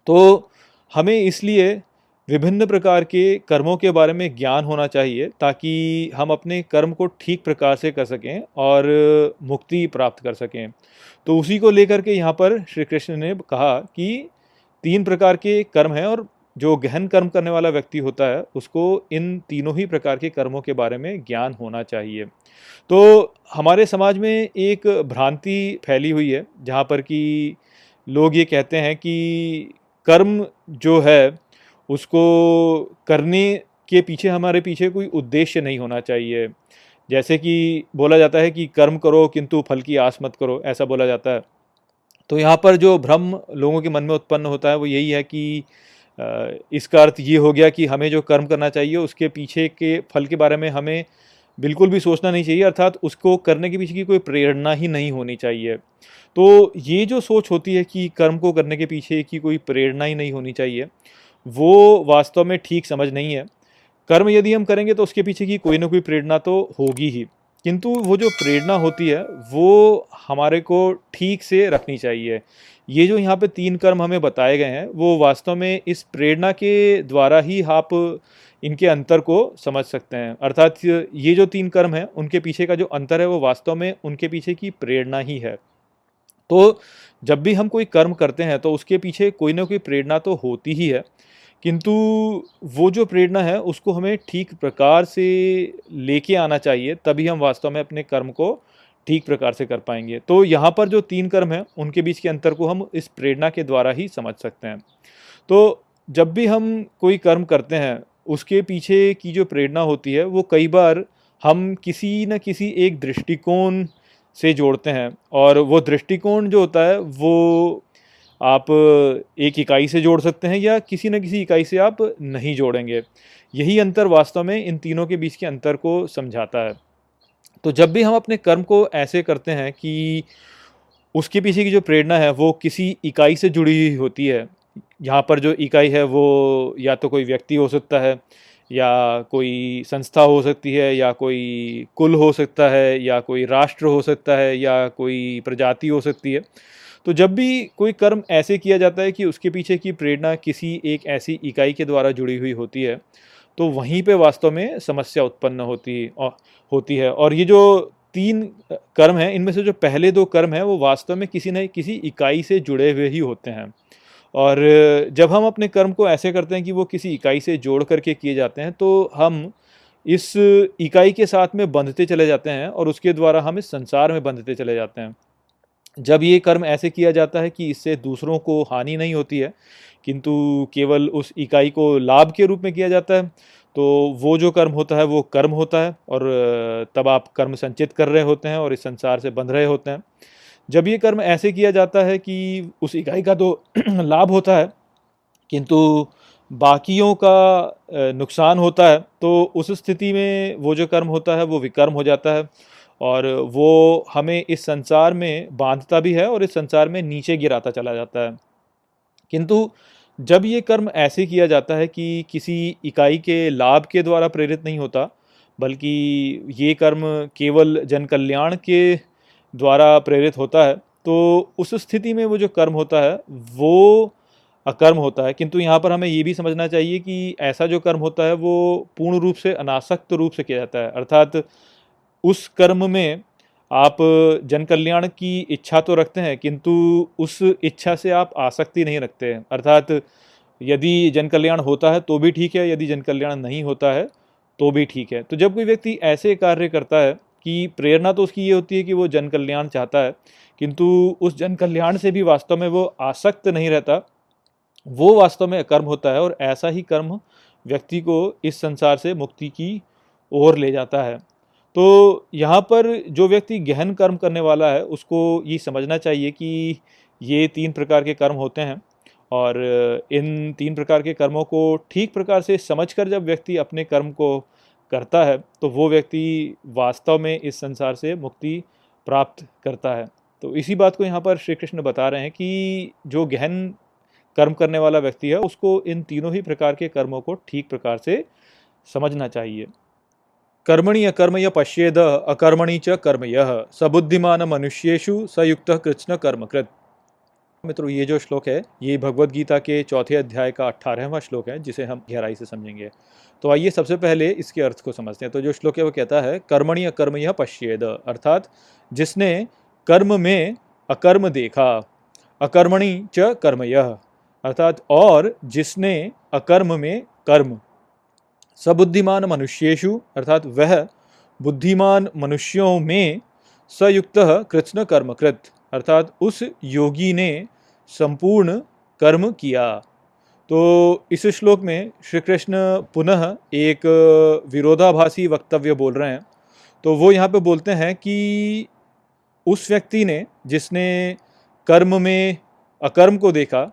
तो 0.07 0.49
हमें 0.93 1.19
इसलिए 1.21 1.81
विभिन्न 2.29 2.67
प्रकार 2.67 3.05
के 3.05 3.39
कर्मों 3.39 3.77
के 3.77 3.91
बारे 3.91 4.13
में 4.13 4.35
ज्ञान 4.37 4.65
होना 4.65 4.87
चाहिए 4.87 5.29
ताकि 5.41 6.11
हम 6.15 6.31
अपने 6.31 6.61
कर्म 6.63 6.93
को 6.93 7.07
ठीक 7.21 7.43
प्रकार 7.45 7.77
से 7.77 7.91
कर 7.91 8.05
सकें 8.05 8.43
और 8.57 8.87
मुक्ति 9.43 9.87
प्राप्त 9.87 10.23
कर 10.25 10.35
सकें। 10.35 10.71
तो 11.27 11.39
उसी 11.39 11.59
को 11.59 11.71
लेकर 11.71 12.03
के 12.03 12.13
यहाँ 12.13 12.33
पर 12.33 12.59
श्री 12.65 12.85
कृष्ण 12.85 13.17
ने 13.17 13.35
कहा 13.51 13.79
कि 13.97 14.29
तीन 14.85 15.05
प्रकार 15.05 15.37
के 15.37 15.63
कर्म 15.65 15.93
हैं 15.93 16.07
और 16.07 16.27
जो 16.59 16.77
गहन 16.77 17.07
कर्म 17.07 17.29
करने 17.29 17.51
वाला 17.51 17.69
व्यक्ति 17.69 17.99
होता 17.99 18.25
है, 18.25 18.45
उसको 18.55 19.07
इन 19.13 19.43
तीनों 19.49 19.77
ही 19.77 19.87
प्रकार 19.87 20.17
के 20.17 20.31
कर्मों 20.31 20.61
के 20.61 20.73
बारे 20.73 20.99
में 20.99 21.21
ज्ञान 21.21 21.53
होना 21.53 21.83
चाहिए। 21.83 22.25
तो 22.91 23.35
हमारे 23.55 23.87
समाज 23.87 24.19
में 24.19 24.49
एक 24.57 25.03
भ्रांति 25.07 25.79
फैली 25.85 26.11
हुई 26.11 26.31
है, 26.31 26.47
जहाँ 26.63 26.85
पर 26.85 27.01
कि 27.01 27.57
लोग 28.09 28.37
ये 28.37 28.45
कहते 28.45 28.77
हैं 28.77 28.97
कि 28.97 29.75
कर्म 30.07 30.47
जो 30.71 31.01
है, 31.01 31.39
उसको 31.89 32.97
करने 33.07 33.63
के 33.89 34.01
पीछे, 34.03 34.29
हमारे 34.29 34.61
पीछे 34.61 34.89
कोई 34.89 35.07
उद्देश्य 35.07 35.61
नहीं 35.61 35.79
होना 35.79 36.01
चाहिए। 36.01 36.49
जैसे 37.11 37.39
कि 37.39 37.85
बोला 37.97 38.19
जाता 38.19 38.39
है 38.39 38.51
कि 38.51 38.67
कर्म 38.67 38.99
करो 38.99 39.29
किंतु 39.29 39.63
फल 39.69 39.83
की 39.83 39.97
आस 39.97 40.19
मत 40.23 40.37
करो, 40.37 40.63
ऐसा 40.65 40.85
बोला 40.85 41.07
जाता 41.07 41.31
है। 41.31 41.43
तो 42.31 42.39
यहाँ 42.39 42.57
पर 42.57 42.77
जो 42.77 42.99
भ्रम 42.99 43.41
लोगों 43.55 43.83
के 43.83 43.89
मन 43.89 44.03
में 44.03 44.15
उत्पन्न 44.15 44.47
होता 44.47 44.69
है, 44.69 44.77
वो 44.77 44.87
यही 44.87 45.11
है 45.11 45.23
कि 45.23 45.65
इसका 46.19 47.03
अर्थ 47.03 47.15
ये 47.21 47.37
हो 47.37 47.53
गया 47.53 47.69
कि 47.71 47.87
हमें 47.87 48.11
जो 48.11 48.21
कर्म 48.23 48.47
करना 48.47 48.69
चाहिए, 48.69 48.97
उसके 48.97 49.29
पीछे 49.29 49.69
के 49.69 49.99
फल 50.13 50.27
के 50.27 50.37
बारे 50.37 50.57
में 50.57 50.69
हमें 50.71 51.05
बिल्कुल 51.59 51.89
भी 51.91 52.01
सोचना 52.01 52.31
नहीं 52.31 52.45
चाहिए, 52.45 52.63
अर्थात 52.63 52.99
उसको 53.03 53.37
करने 53.39 53.71
के 53.71 53.79
पीछे 53.79 53.95
की 53.95 54.05
कोई 54.05 54.19
प्रेरणा 54.21 54.73
ही 54.73 54.89
नहीं 54.89 55.11
होनी 55.13 55.37
चाहिए। 55.37 55.77
तो 56.37 56.73
ये 56.77 57.05
जो 57.07 57.21
सोच 57.21 57.51
होती 57.51 57.75
है 57.75 57.85
कि 57.85 58.09
कर्म 58.17 58.39
को 58.39 58.53
करने 58.53 58.77
के 58.77 58.87
पीछे 58.87 59.23
की 59.23 59.39
कोई 59.39 59.59
प्रेरणा 59.59 60.05
ही 60.05 60.15
नहीं 60.15 60.33
होनी 60.33 60.53
चाहिए, 60.53 60.87
वो 61.47 62.05
वास्तव 62.05 62.45
में 62.45 62.59
ठीक 62.65 62.87
समझ 62.87 63.13
नहीं 63.13 63.35
है। 63.35 63.45
कर्म 64.11 64.29
यदि 64.29 64.53
हम 64.55 64.65
करेंगे 64.65 64.95
तो 64.95 65.03
उसके 65.03 65.23
पीछे 65.23 65.47
की 65.47 65.59
कोई 65.59 65.79
ना 65.79 65.87
कोई 65.87 66.01
प्रेरणा 66.01 66.39
तो 66.39 66.61
होगी 66.79 67.09
ही। 67.11 67.25
किंतु 67.65 67.89
वो 67.97 68.17
जो 68.17 68.29
प्रेरणा 68.31 68.75
होती 68.75 69.09
है, 69.09 69.23
वो 69.23 70.09
हमारे 70.29 70.61
को 70.61 70.93
ठीक 71.15 71.43
से 71.43 71.69
रखनी 71.71 71.99
चाहिए। 71.99 72.41
ये 72.89 73.07
जो 73.07 73.19
यहाँ 73.19 73.37
पे 73.37 73.49
तीन 73.49 73.77
कर्म 73.77 74.03
हमें 74.03 74.21
बताए 74.21 74.57
गए 74.59 74.65
हैं, 74.65 74.87
वो 74.87 75.17
वास्तव 75.19 75.55
में 75.55 75.81
इस 75.87 76.03
प्रेरणा 76.03 76.53
के 76.53 77.03
द्वारा 77.03 77.41
ही 77.41 77.61
आप 77.63 77.89
इनके 78.63 78.87
अंतर 78.87 79.21
को 79.21 79.55
समझ 79.59 79.85
सकते 79.85 80.17
हैं। 80.17 80.37
अर्थात 80.43 80.85
ये 80.85 81.35
जो 81.35 81.47
तीन 81.47 81.69
कर्म 81.69 81.95
हैं, 81.95 82.05
उनके 82.07 82.41
पीछे 82.41 82.67
का 82.67 82.75
जो 82.75 82.85
अंतर 82.85 83.21
है, 83.21 83.27
वो 83.27 83.39
वास्तव 83.41 83.75
में 83.75 83.93
उनके 84.05 84.29
पीछे 84.29 84.55
की 84.55 84.71
प्रेरणा 84.71 85.19
ही 85.19 85.39
है। 85.39 85.57
तो 86.51 86.81
जब 87.23 87.43
भी 87.43 87.53
हम 87.55 87.69
कोई 87.69 87.85
कर्म 87.85 88.13
करते 88.13 88.43
हैं 88.43 88.59
तो 88.59 88.73
उसके 88.73 88.99
पीछे 88.99 89.31
कोई 89.31 89.53
ना 89.53 89.65
कोई 89.65 89.79
प्रेरणा 89.79 90.19
तो 90.19 90.35
होती 90.35 90.73
ही 90.73 90.89
है। 90.89 91.03
किंतु 91.63 91.93
वो 92.65 92.91
जो 92.91 93.05
प्रेरणा 93.05 93.41
है, 93.43 93.59
उसको 93.61 93.93
हमें 93.93 94.17
ठीक 94.29 94.55
प्रकार 94.55 95.05
से 95.05 95.25
लेके 95.93 96.35
आना 96.35 96.59
चाहिए, 96.59 96.95
तभी 96.95 97.27
हम 97.27 97.39
वास्तव 97.39 97.71
में 97.71 97.81
अपने 97.81 98.03
कर्म 98.03 98.31
को 98.31 98.53
ठीक 99.07 99.25
प्रकार 99.27 99.53
से 99.53 99.67
कर 99.67 99.79
पाएँगे। 99.79 100.19
तो 100.19 100.45
यहाँ 100.45 100.75
पर 100.77 100.89
जो 100.89 101.01
तीन 101.01 101.29
कर्म 101.29 101.53
हैं, 101.53 101.65
उनके 101.79 102.03
बीच 102.03 102.21
के 102.21 102.29
अंतर 102.29 102.55
को 102.55 102.67
हम 102.67 102.87
इस 102.95 103.09
प्रेरणा 103.09 103.51
के 103.51 103.63
द्वारा 103.63 103.91
ही 103.91 104.09
समझ 104.09 104.35
सकते 104.35 104.69
हैं। 104.69 104.79
तो 105.49 105.83
जब 106.11 106.33
भी 106.33 106.47
हम 106.47 106.85
कोई 107.01 107.19
कर्म 107.19 107.45
करते 107.45 107.77
हैं, 107.77 108.03
उसके 108.27 108.63
पीछे 108.63 109.15
की 109.15 109.33
जो 109.33 109.45
प्रेरणा 109.45 109.81
होती 109.81 110.13
है, 110.13 110.25
वो 110.25 110.43
कई 110.43 110.69
बार 110.69 111.05
हम 111.43 111.75
किसी 111.75 112.27
न 112.27 112.39
किसी 112.39 112.69
एक 112.77 112.99
दृष्टिकोण 113.01 113.87
से 114.35 114.53
जोड़ते 114.53 114.91
हैं 114.91 115.17
और 115.33 115.59
वो 115.59 115.81
दृष्टिकोण 115.81 116.49
जो 116.49 116.61
होता 116.61 116.85
है, 116.87 116.99
वो 116.99 117.85
आप 118.43 118.71
एक 119.39 119.59
इकाई 119.59 119.89
से 119.89 120.01
जोड़ 120.01 120.21
सकते 120.21 120.49
हैं 120.49 120.59
या 120.59 120.79
किसी 120.79 121.09
न 121.09 121.21
किसी 121.21 121.41
इकाई 121.43 121.65
से 121.65 121.77
आप 121.79 121.97
नहीं 122.21 122.55
जोड़ेंगे। 122.57 123.03
यही 123.55 123.79
अंतर 123.79 124.07
वास्तव 124.07 124.43
में 124.43 124.65
इन 124.65 124.79
तीनों 124.79 125.07
के 125.07 125.17
बीच 125.17 125.37
के 125.37 125.47
अंतर 125.47 125.77
को 125.77 126.07
समझाता 126.07 126.59
है। 126.59 126.92
तो 127.65 127.73
जब 127.73 127.93
भी 127.93 128.03
हम 128.03 128.15
अपने 128.15 128.37
कर्म 128.37 128.63
को 128.63 128.89
ऐसे 128.95 129.23
करते 129.23 129.51
हैं 129.51 129.73
कि 129.73 130.23
उसके 131.15 131.41
पीछे 131.41 131.65
की 131.65 131.71
जो 131.71 131.81
प्रेरणा 131.81 132.19
है, 132.19 132.31
वो 132.33 132.53
किसी 132.53 132.97
इकाई 133.05 133.37
से 133.37 133.49
जुड़ी 133.49 133.89
हुई 133.89 133.97
होती 133.97 134.27
है। 134.27 134.49
यहाँ 135.03 135.23
पर 135.29 135.41
जो 135.41 135.53
इकाई 135.53 135.89
है, 135.89 136.03
वो 136.03 136.75
या 136.79 136.95
तो 136.95 137.09
कोई 137.09 137.25
व्यक्ति 137.25 137.55
हो 137.55 137.69
सकता 137.69 138.01
है, 138.01 138.21
या 138.73 139.23
कोई 139.23 139.83
संस्था 139.87 140.23
हो 140.23 140.43
सकती 140.43 140.73
है, 140.75 140.97
या 140.97 141.13
कोई 141.13 141.87
कुल 141.97 142.15
हो 142.15 142.33
सकता 142.33 142.69
है, 142.69 143.05
या 143.05 143.21
कोई 143.21 143.45
राष्ट्र 143.45 143.87
हो 143.87 144.03
सकता 144.03 144.37
है, 144.37 144.59
या 144.59 144.89
कोई 144.89 145.41
प्रजाति 145.45 145.89
हो 145.89 146.01
सकती 146.01 146.33
है। 146.33 146.41
तो 147.07 147.13
जब 147.13 147.35
भी 147.35 147.65
कोई 147.79 147.93
कर्म 147.93 148.23
ऐसे 148.31 148.59
किया 148.59 148.79
जाता 148.79 149.03
है 149.03 149.13
कि 149.13 149.25
उसके 149.25 149.51
पीछे 149.51 149.79
की 149.79 149.93
प्रेरणा 149.93 150.35
किसी 150.35 150.81
एक 150.85 151.07
ऐसी 151.07 151.39
इकाई 151.45 151.73
के 151.73 151.85
द्वारा 151.85 152.11
जुड़ी 152.11 152.37
हुई 152.37 152.53
होती 152.53 152.83
है 152.83 153.01
तो 153.59 153.69
वहीं 153.71 154.03
पे 154.03 154.15
वास्तव 154.15 154.51
में 154.51 154.79
समस्या 154.79 155.25
उत्पन्न 155.25 155.61
होती 155.61 156.11
होती 156.73 156.97
है। 156.97 157.11
और 157.13 157.35
ये 157.35 157.45
जो 157.45 157.91
तीन 158.15 158.43
कर्म 158.97 159.17
हैं, 159.17 159.33
इनमें 159.33 159.53
से 159.53 159.63
जो 159.63 159.73
पहले 159.73 160.11
दो 160.13 160.25
कर्म 160.27 160.55
हैं, 160.55 160.63
वो 160.63 160.77
वास्तव 160.79 161.17
में 161.17 161.27
किसी 161.29 161.51
न 161.51 161.67
किसी 161.67 161.95
इकाई 162.05 162.43
से 162.43 162.61
जुड़े 162.61 162.91
हुए 162.93 163.09
ही 163.09 163.19
होते 163.19 163.51
हैं। 163.51 163.73
और 164.35 164.59
जब 165.13 165.33
हम 165.33 165.47
अपने 165.47 165.69
कर्म 165.69 165.93
को 165.93 166.09
ऐसे 166.09 166.33
करते 166.33 166.55
हैं 166.55 166.65
कि 166.65 166.73
वो 166.73 166.85
किसी 166.85 167.13
इकाई 167.15 167.41
से 167.41 167.57
जोड़ 167.59 167.83
करके 167.85 168.15
किए 168.15 168.35
जाते 168.35 168.63
हैं 168.63 168.73
तो 168.73 169.11
हम 169.15 169.51
इस 170.07 170.33
इकाई 170.81 171.13
के 171.13 171.27
साथ 171.27 171.55
में 171.55 171.71
बंधते 171.73 172.07
चले 172.07 172.27
जाते 172.27 172.51
हैं 172.51 172.69
और 172.69 172.89
उसके 172.89 173.13
द्वारा 173.13 173.41
हम 173.41 173.59
इस 173.59 173.71
संसार 173.71 174.13
में 174.13 174.23
बंधते 174.23 174.55
चले 174.55 174.75
जाते 174.75 175.01
हैं। 175.01 175.15
जब 175.99 176.23
ये 176.23 176.39
कर्म 176.41 176.65
ऐसे 176.65 176.91
किया 176.91 177.11
जाता 177.11 177.41
है 177.41 177.51
कि 177.51 177.71
इससे 177.71 177.97
दूसरों 177.99 178.39
को 178.39 178.63
हानि 178.63 178.97
नहीं 178.97 179.15
होती 179.15 179.39
है, 179.39 179.53
किंतु 180.05 180.33
केवल 180.75 181.09
उस 181.11 181.33
इकाई 181.39 181.71
को 181.71 181.97
लाभ 181.99 182.33
के 182.37 182.47
रूप 182.47 182.63
में 182.65 182.73
किया 182.73 182.89
जाता 182.89 183.15
है 183.15 183.31
तो 183.77 183.83
वो 184.21 184.37
जो 184.39 184.51
कर्म 184.51 184.73
होता 184.73 184.97
है, 184.97 185.05
वो 185.05 185.21
कर्म 185.25 185.51
होता 185.53 185.79
है 185.79 185.95
और 186.09 186.87
तब 186.97 187.09
आप 187.09 187.29
कर्म 187.37 187.55
संचित 187.55 187.93
कर 187.93 188.09
रहे 188.09 188.23
होते 188.23 188.49
हैं 188.49 188.59
और 188.59 188.73
इस 188.73 188.83
संसार 188.83 189.21
से 189.21 189.31
बंध 189.31 189.51
रहे 189.51 189.65
होते 189.65 189.91
हैं। 189.91 190.03
जब 190.69 190.89
ये 190.89 190.99
कर्म 190.99 191.21
ऐसे 191.21 191.53
किया 191.53 191.71
जाता 191.71 192.03
है 192.05 192.19
कि 192.19 192.71
उस 192.83 192.95
इकाई 192.97 193.23
का 193.23 193.35
तो 193.35 193.53
लाभ 193.89 194.31
होता 194.31 194.57
है, 194.57 194.69
किंतु 195.51 196.07
बाकियों 196.51 197.15
का 197.15 198.13
नुकसान 198.15 198.59
होता 198.59 198.87
है 198.89 198.99
तो 199.01 199.43
उस 199.57 199.71
स्थिति 199.75 200.13
में 200.13 200.57
वो 200.57 200.75
जो 200.75 200.87
कर्म 200.87 201.09
होता 201.09 201.37
है, 201.37 201.45
वो 201.45 201.59
विकर्म 201.61 201.93
हो 201.93 202.03
जाता 202.05 202.35
है। 202.35 202.49
और 203.01 203.27
वो 203.53 204.05
हमें 204.15 204.45
इस 204.49 204.65
संसार 204.65 205.15
में 205.15 205.57
बांधता 205.57 206.01
भी 206.01 206.13
है 206.13 206.29
और 206.31 206.43
इस 206.43 206.55
संसार 206.55 206.89
में 206.89 207.03
नीचे 207.03 207.37
गिराता 207.37 207.71
चला 207.71 207.95
जाता 207.95 208.21
है। 208.21 208.37
किंतु 209.33 209.71
जब 210.19 210.45
ये 210.45 210.61
कर्म 210.61 210.89
ऐसे 210.89 211.27
किया 211.27 211.47
जाता 211.47 211.75
है 211.75 211.87
कि 211.87 212.25
किसी 212.31 212.77
इकाई 212.85 213.19
के 213.19 213.51
लाभ 213.51 213.87
के 213.93 214.03
द्वारा 214.03 214.29
प्रेरित 214.29 214.65
नहीं 214.65 214.79
होता, 214.79 215.09
बल्कि 215.59 216.47
ये 216.59 216.75
कर्म 216.75 217.03
केवल 217.37 217.81
जन 217.85 218.05
कल्याण 218.05 218.57
के 218.57 218.95
द्वारा 219.55 219.99
प्रेरित 219.99 220.39
होता 220.39 220.65
है 220.65 220.75
तो 221.05 221.15
उस 221.59 221.75
स्थिति 221.75 222.13
में 222.15 222.25
वो 222.27 222.39
जो 222.39 222.49
कर्म 222.49 222.73
होता 222.73 223.01
है, 223.01 223.15
वो 223.31 224.15
अकर्म 224.67 224.97
होता 224.97 225.23
है। 225.23 225.33
किंतु 225.33 225.59
यहाँ 225.59 225.79
पर 225.81 225.93
हमें 225.93 226.07
ये 226.09 226.23
भी 226.23 226.35
समझना 226.35 226.67
चाहिए 226.67 226.99
कि 226.99 227.37
ऐसा 227.41 227.67
जो 227.67 227.81
कर्म 227.81 228.01
होता 228.01 228.25
है, 228.25 228.33
वो 228.35 228.89
पूर्ण 228.97 229.19
रूप 229.21 229.37
से 229.37 229.53
अनासक्त 229.55 230.13
रूप 230.13 230.33
से 230.33 230.43
किया 230.43 230.59
जाता 230.59 230.79
है। 230.79 230.91
अर्थात 230.91 231.37
उस 232.25 232.47
कर्म 232.57 232.91
में 232.91 233.23
आप 233.71 233.97
जन 234.45 234.65
कल्याण 234.65 235.07
की 235.09 235.39
इच्छा 235.51 235.81
तो 235.81 235.95
रखते 235.95 236.21
हैं, 236.21 236.37
किंतु 236.39 236.73
उस 237.19 237.39
इच्छा 237.43 237.95
से 237.97 238.11
आप 238.13 238.31
आसक्ति 238.39 238.85
नहीं 238.85 239.01
रखते 239.01 239.33
हैं। 239.35 239.45
अर्थात 239.53 239.91
यदि 240.61 241.11
जन 241.11 241.29
कल्याण 241.29 241.61
होता 241.61 241.93
है 241.93 242.01
तो 242.01 242.19
भी 242.19 242.31
ठीक 242.31 242.55
है, 242.57 242.69
यदि 242.71 242.87
जन 242.87 243.01
कल्याण 243.03 243.37
नहीं 243.37 243.63
होता 243.65 243.93
है 243.93 244.09
तो 244.61 244.71
भी 244.71 244.85
ठीक 244.85 245.13
है। 245.13 245.23
तो 245.23 245.37
जब 245.37 245.55
कोई 245.55 245.65
व्यक्ति 245.65 245.99
ऐसे 246.05 246.35
कार्य 246.37 246.69
करता 246.69 246.99
है 246.99 247.13
कि 247.13 247.67
प्रेरणा 247.77 248.13
तो 248.13 248.23
उसकी 248.23 248.43
ये 248.43 248.53
होती 248.53 248.77
है 248.77 248.83
कि 248.83 248.93
वो 248.93 249.09
जन 249.09 249.29
कल्याण 249.29 249.69
चाहता 249.69 249.99
है, 249.99 250.15
किंतु 250.61 251.17
उस 251.21 251.37
जन 251.37 251.55
कल्याण 251.55 251.97
से 251.97 252.11
भी 252.11 252.23
वास्तव 252.23 252.57
में 252.57 252.69
वो 252.69 252.85
आसक्त 253.01 253.49
नहीं 253.49 253.71
रहता, 253.71 254.01
वो 254.87 255.15
वास्तव 255.15 255.47
में 255.47 255.63
कर्म 255.65 255.85
होता 255.85 256.13
है 256.13 256.21
और 256.21 256.37
ऐसा 256.41 256.69
ही 256.69 256.83
कर्म 256.83 257.19
व्यक्ति 257.65 258.01
को 258.01 258.35
इस 258.45 258.61
संसार 258.61 258.97
से 258.97 259.15
मुक्ति 259.15 259.49
की 259.51 259.81
ओर 260.33 260.59
ले 260.59 260.71
जाता 260.73 261.03
है। 261.03 261.19
तो 261.77 262.27
यहाँ 262.35 262.61
पर 262.61 262.87
जो 263.09 263.29
व्यक्ति 263.29 263.59
गहन 263.61 263.93
कर्म 263.95 264.17
करने 264.17 264.41
वाला 264.41 264.73
है, 264.73 264.83
उसको 264.85 265.43
ये 265.47 265.59
समझना 265.59 265.99
चाहिए 265.99 266.31
कि 266.31 266.81
ये 267.21 267.47
तीन 267.49 267.73
प्रकार 267.73 268.05
के 268.05 268.15
कर्म 268.15 268.37
होते 268.37 268.61
हैं 268.61 268.81
और 269.33 269.57
इन 270.13 270.53
तीन 270.53 270.75
प्रकार 270.75 271.03
के 271.03 271.15
कर्मों 271.15 271.45
को 271.45 271.77
ठीक 271.91 272.13
प्रकार 272.15 272.43
से 272.43 272.59
समझकर 272.59 273.09
जब 273.09 273.25
व्यक्ति 273.25 273.57
अपने 273.57 273.85
कर्म 273.85 274.11
को 274.13 274.39
करता 274.93 275.25
है 275.25 275.39
तो 275.61 275.69
वो 275.71 275.89
व्यक्ति 275.89 276.55
वास्तव 276.69 277.19
में 277.19 277.39
इस 277.39 277.61
संसार 277.61 277.95
से 277.95 278.15
मुक्ति 278.17 278.63
प्राप्त 279.07 279.47
करता 279.65 279.95
है। 279.95 280.07
तो 280.43 280.55
इसी 280.57 280.75
बात 280.75 280.97
को 280.97 281.05
यहाँ 281.05 281.21
पर 281.21 281.37
श्री 281.37 281.55
कृष्ण 281.55 281.83
बता 281.83 282.09
रहे 282.09 282.21
हैं 282.21 282.31
कि 282.31 282.93
जो 283.07 283.25
गहन 283.27 283.75
कर्म 284.39 284.53
करने 284.55 284.79
वाला 284.79 284.99
व्यक्ति 284.99 285.29
है, 285.29 285.37
उसको 285.37 285.83
इन 285.83 286.03
तीनों 286.03 286.33
ही 286.35 286.43
प्रकार 286.43 286.75
के 286.75 286.89
कर्मों 286.89 287.21
को 287.21 287.35
ठीक 287.49 287.69
प्रकार 287.69 287.99
से 287.99 288.25
समझना 288.89 289.29
चाहिए। 289.29 289.67
कर्मणि 290.67 291.05
अकर्म 291.05 291.37
य 291.37 291.49
पश्येद, 291.49 291.99
अकर्मणि 291.99 292.79
च 292.79 292.89
कर्म 292.89 293.25
यह 293.25 293.67
सबुद्धिमान 293.73 294.43
मनुष्येशु 294.43 295.27
सयुक्त 295.27 295.71
कृष्ण 295.71 296.17
कर्मकृत। 296.17 296.67
मित्रों, 297.67 297.91
ये 297.91 298.05
जो 298.05 298.19
श्लोक 298.19 298.49
है, 298.49 298.63
ये 298.83 298.99
भगवत 298.99 299.29
गीता 299.29 299.59
के 299.59 299.83
चौथे 299.83 300.17
अध्याय 300.17 300.53
का 300.53 300.67
अट्ठारहवां 300.67 301.21
श्लोक 301.21 301.49
है, 301.49 301.59
जिसे 301.59 301.85
हम 301.85 302.03
गहराई 302.11 302.35
से 302.35 302.45
समझेंगे। 302.45 302.91
तो 303.43 303.51
आइए 303.51 303.71
सबसे 303.71 303.97
पहले 303.97 304.31
इसके 304.31 304.63
अर्थ 304.63 304.81
को 304.81 304.93
समझते 304.93 305.25
हैं। 305.25 305.33
तो 305.33 305.41
जो 305.41 305.53
श्लोक 305.53 305.79
है, 305.79 305.85
वो 305.85 305.91
कहता 305.91 306.21
है, 306.21 306.39
कर्मणि 306.39 306.85
अकर्म 306.85 307.17
यह 307.17 307.33
पश्येद 307.33 307.83
अर्थात, 307.83 308.49
जिसने 308.93 309.47
कर्म 309.87 310.21
में 310.21 310.57
अकर्म 310.91 311.29
देखा, 311.29 311.89
अकर्मणि 312.41 313.07
च 313.15 313.37
कर्म 313.43 313.63
यह 313.63 313.99
अर्थात, 314.45 314.81
और 314.91 315.37
जिसने 315.45 316.11
अकर्म 316.35 316.81
में 316.81 317.03
कर्म 317.27 317.61
सबुद्धिमान 318.61 319.25
मनुष्येशु 319.25 320.01
अर्थात 320.17 320.47
वह 320.47 320.75
बुद्धिमान 321.41 322.09
मनुष्यों 322.17 322.79
में 322.81 323.21
सयुक्त 323.73 324.19
कृष्ण 324.51 324.85
कर्मकृत, 324.85 325.43
अर्थात 325.73 326.15
उस 326.21 326.43
योगी 326.65 327.13
ने 327.13 327.47
संपूर्ण 327.89 328.59
कर्म 329.01 329.31
किया। 329.33 329.65
तो 330.51 331.07
इस 331.13 331.27
श्लोक 331.27 331.61
में 331.61 331.91
श्री 332.05 332.21
कृष्ण 332.21 332.57
पुनः 332.95 333.25
एक 333.55 333.87
विरोधाभासी 334.53 335.27
वक्तव्य 335.27 335.75
बोल 335.75 335.93
रहे 335.93 336.11
हैं। 336.11 336.25
तो 336.85 336.95
वो 336.97 337.13
यहाँ 337.13 337.29
पे 337.29 337.41
बोलते 337.41 337.73
हैं 337.73 337.95
कि 337.95 338.67
उस 339.47 339.71
व्यक्ति 339.71 340.05
ने 340.05 340.25
जिसने 340.47 341.17
कर्म 341.67 342.01
में 342.03 342.37
अकर्म 342.83 343.17
को 343.19 343.33
देखा 343.33 343.71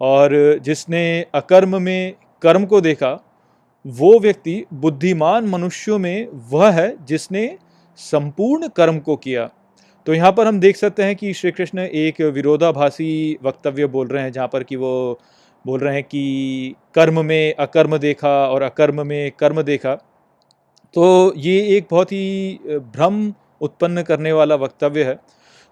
और 0.00 0.58
जिसने 0.62 1.02
अकर्म 1.34 1.82
में 1.82 2.14
कर्म 2.42 2.64
को 2.66 2.80
देखा 2.80 3.18
वो 3.84 4.18
व्यक्ति 4.20 4.64
बुद्धिमान 4.74 5.46
मनुष्यों 5.48 5.98
में 5.98 6.28
वह 6.50 6.70
है 6.70 6.94
जिसने 7.06 7.56
संपूर्ण 7.98 8.68
कर्म 8.68 8.98
को 8.98 9.16
किया। 9.16 9.48
तो 10.06 10.14
यहाँ 10.14 10.32
पर 10.32 10.46
हम 10.46 10.60
देख 10.60 10.76
सकते 10.76 11.02
हैं 11.02 11.16
कि 11.16 11.32
श्री 11.34 11.50
कृष्ण 11.50 11.78
एक 11.78 12.20
विरोधाभासी 12.34 13.38
वक्तव्य 13.42 13.86
बोल 13.86 14.08
रहे 14.08 14.22
हैं, 14.22 14.32
जहाँ 14.32 14.48
पर 14.48 14.62
कि 14.62 14.76
वो 14.76 15.20
बोल 15.64 15.80
रहे 15.80 15.94
हैं 15.94 16.02
कि 16.04 16.74
कर्म 16.94 17.24
में 17.24 17.54
अकर्म 17.54 17.96
देखा 17.98 18.30
और 18.48 18.62
अकर्म 18.62 19.06
में 19.06 19.30
कर्म 19.38 19.62
देखा। 19.62 19.94
तो 20.94 21.32
ये 21.36 21.58
एक 21.76 21.86
बहुत 21.90 22.12
ही 22.12 22.58
भ्रम 22.68 23.32
उत्पन्न 23.60 24.02
करने 24.02 24.32
वाला 24.32 24.54
वक्तव्य 24.54 25.04
है। 25.04 25.14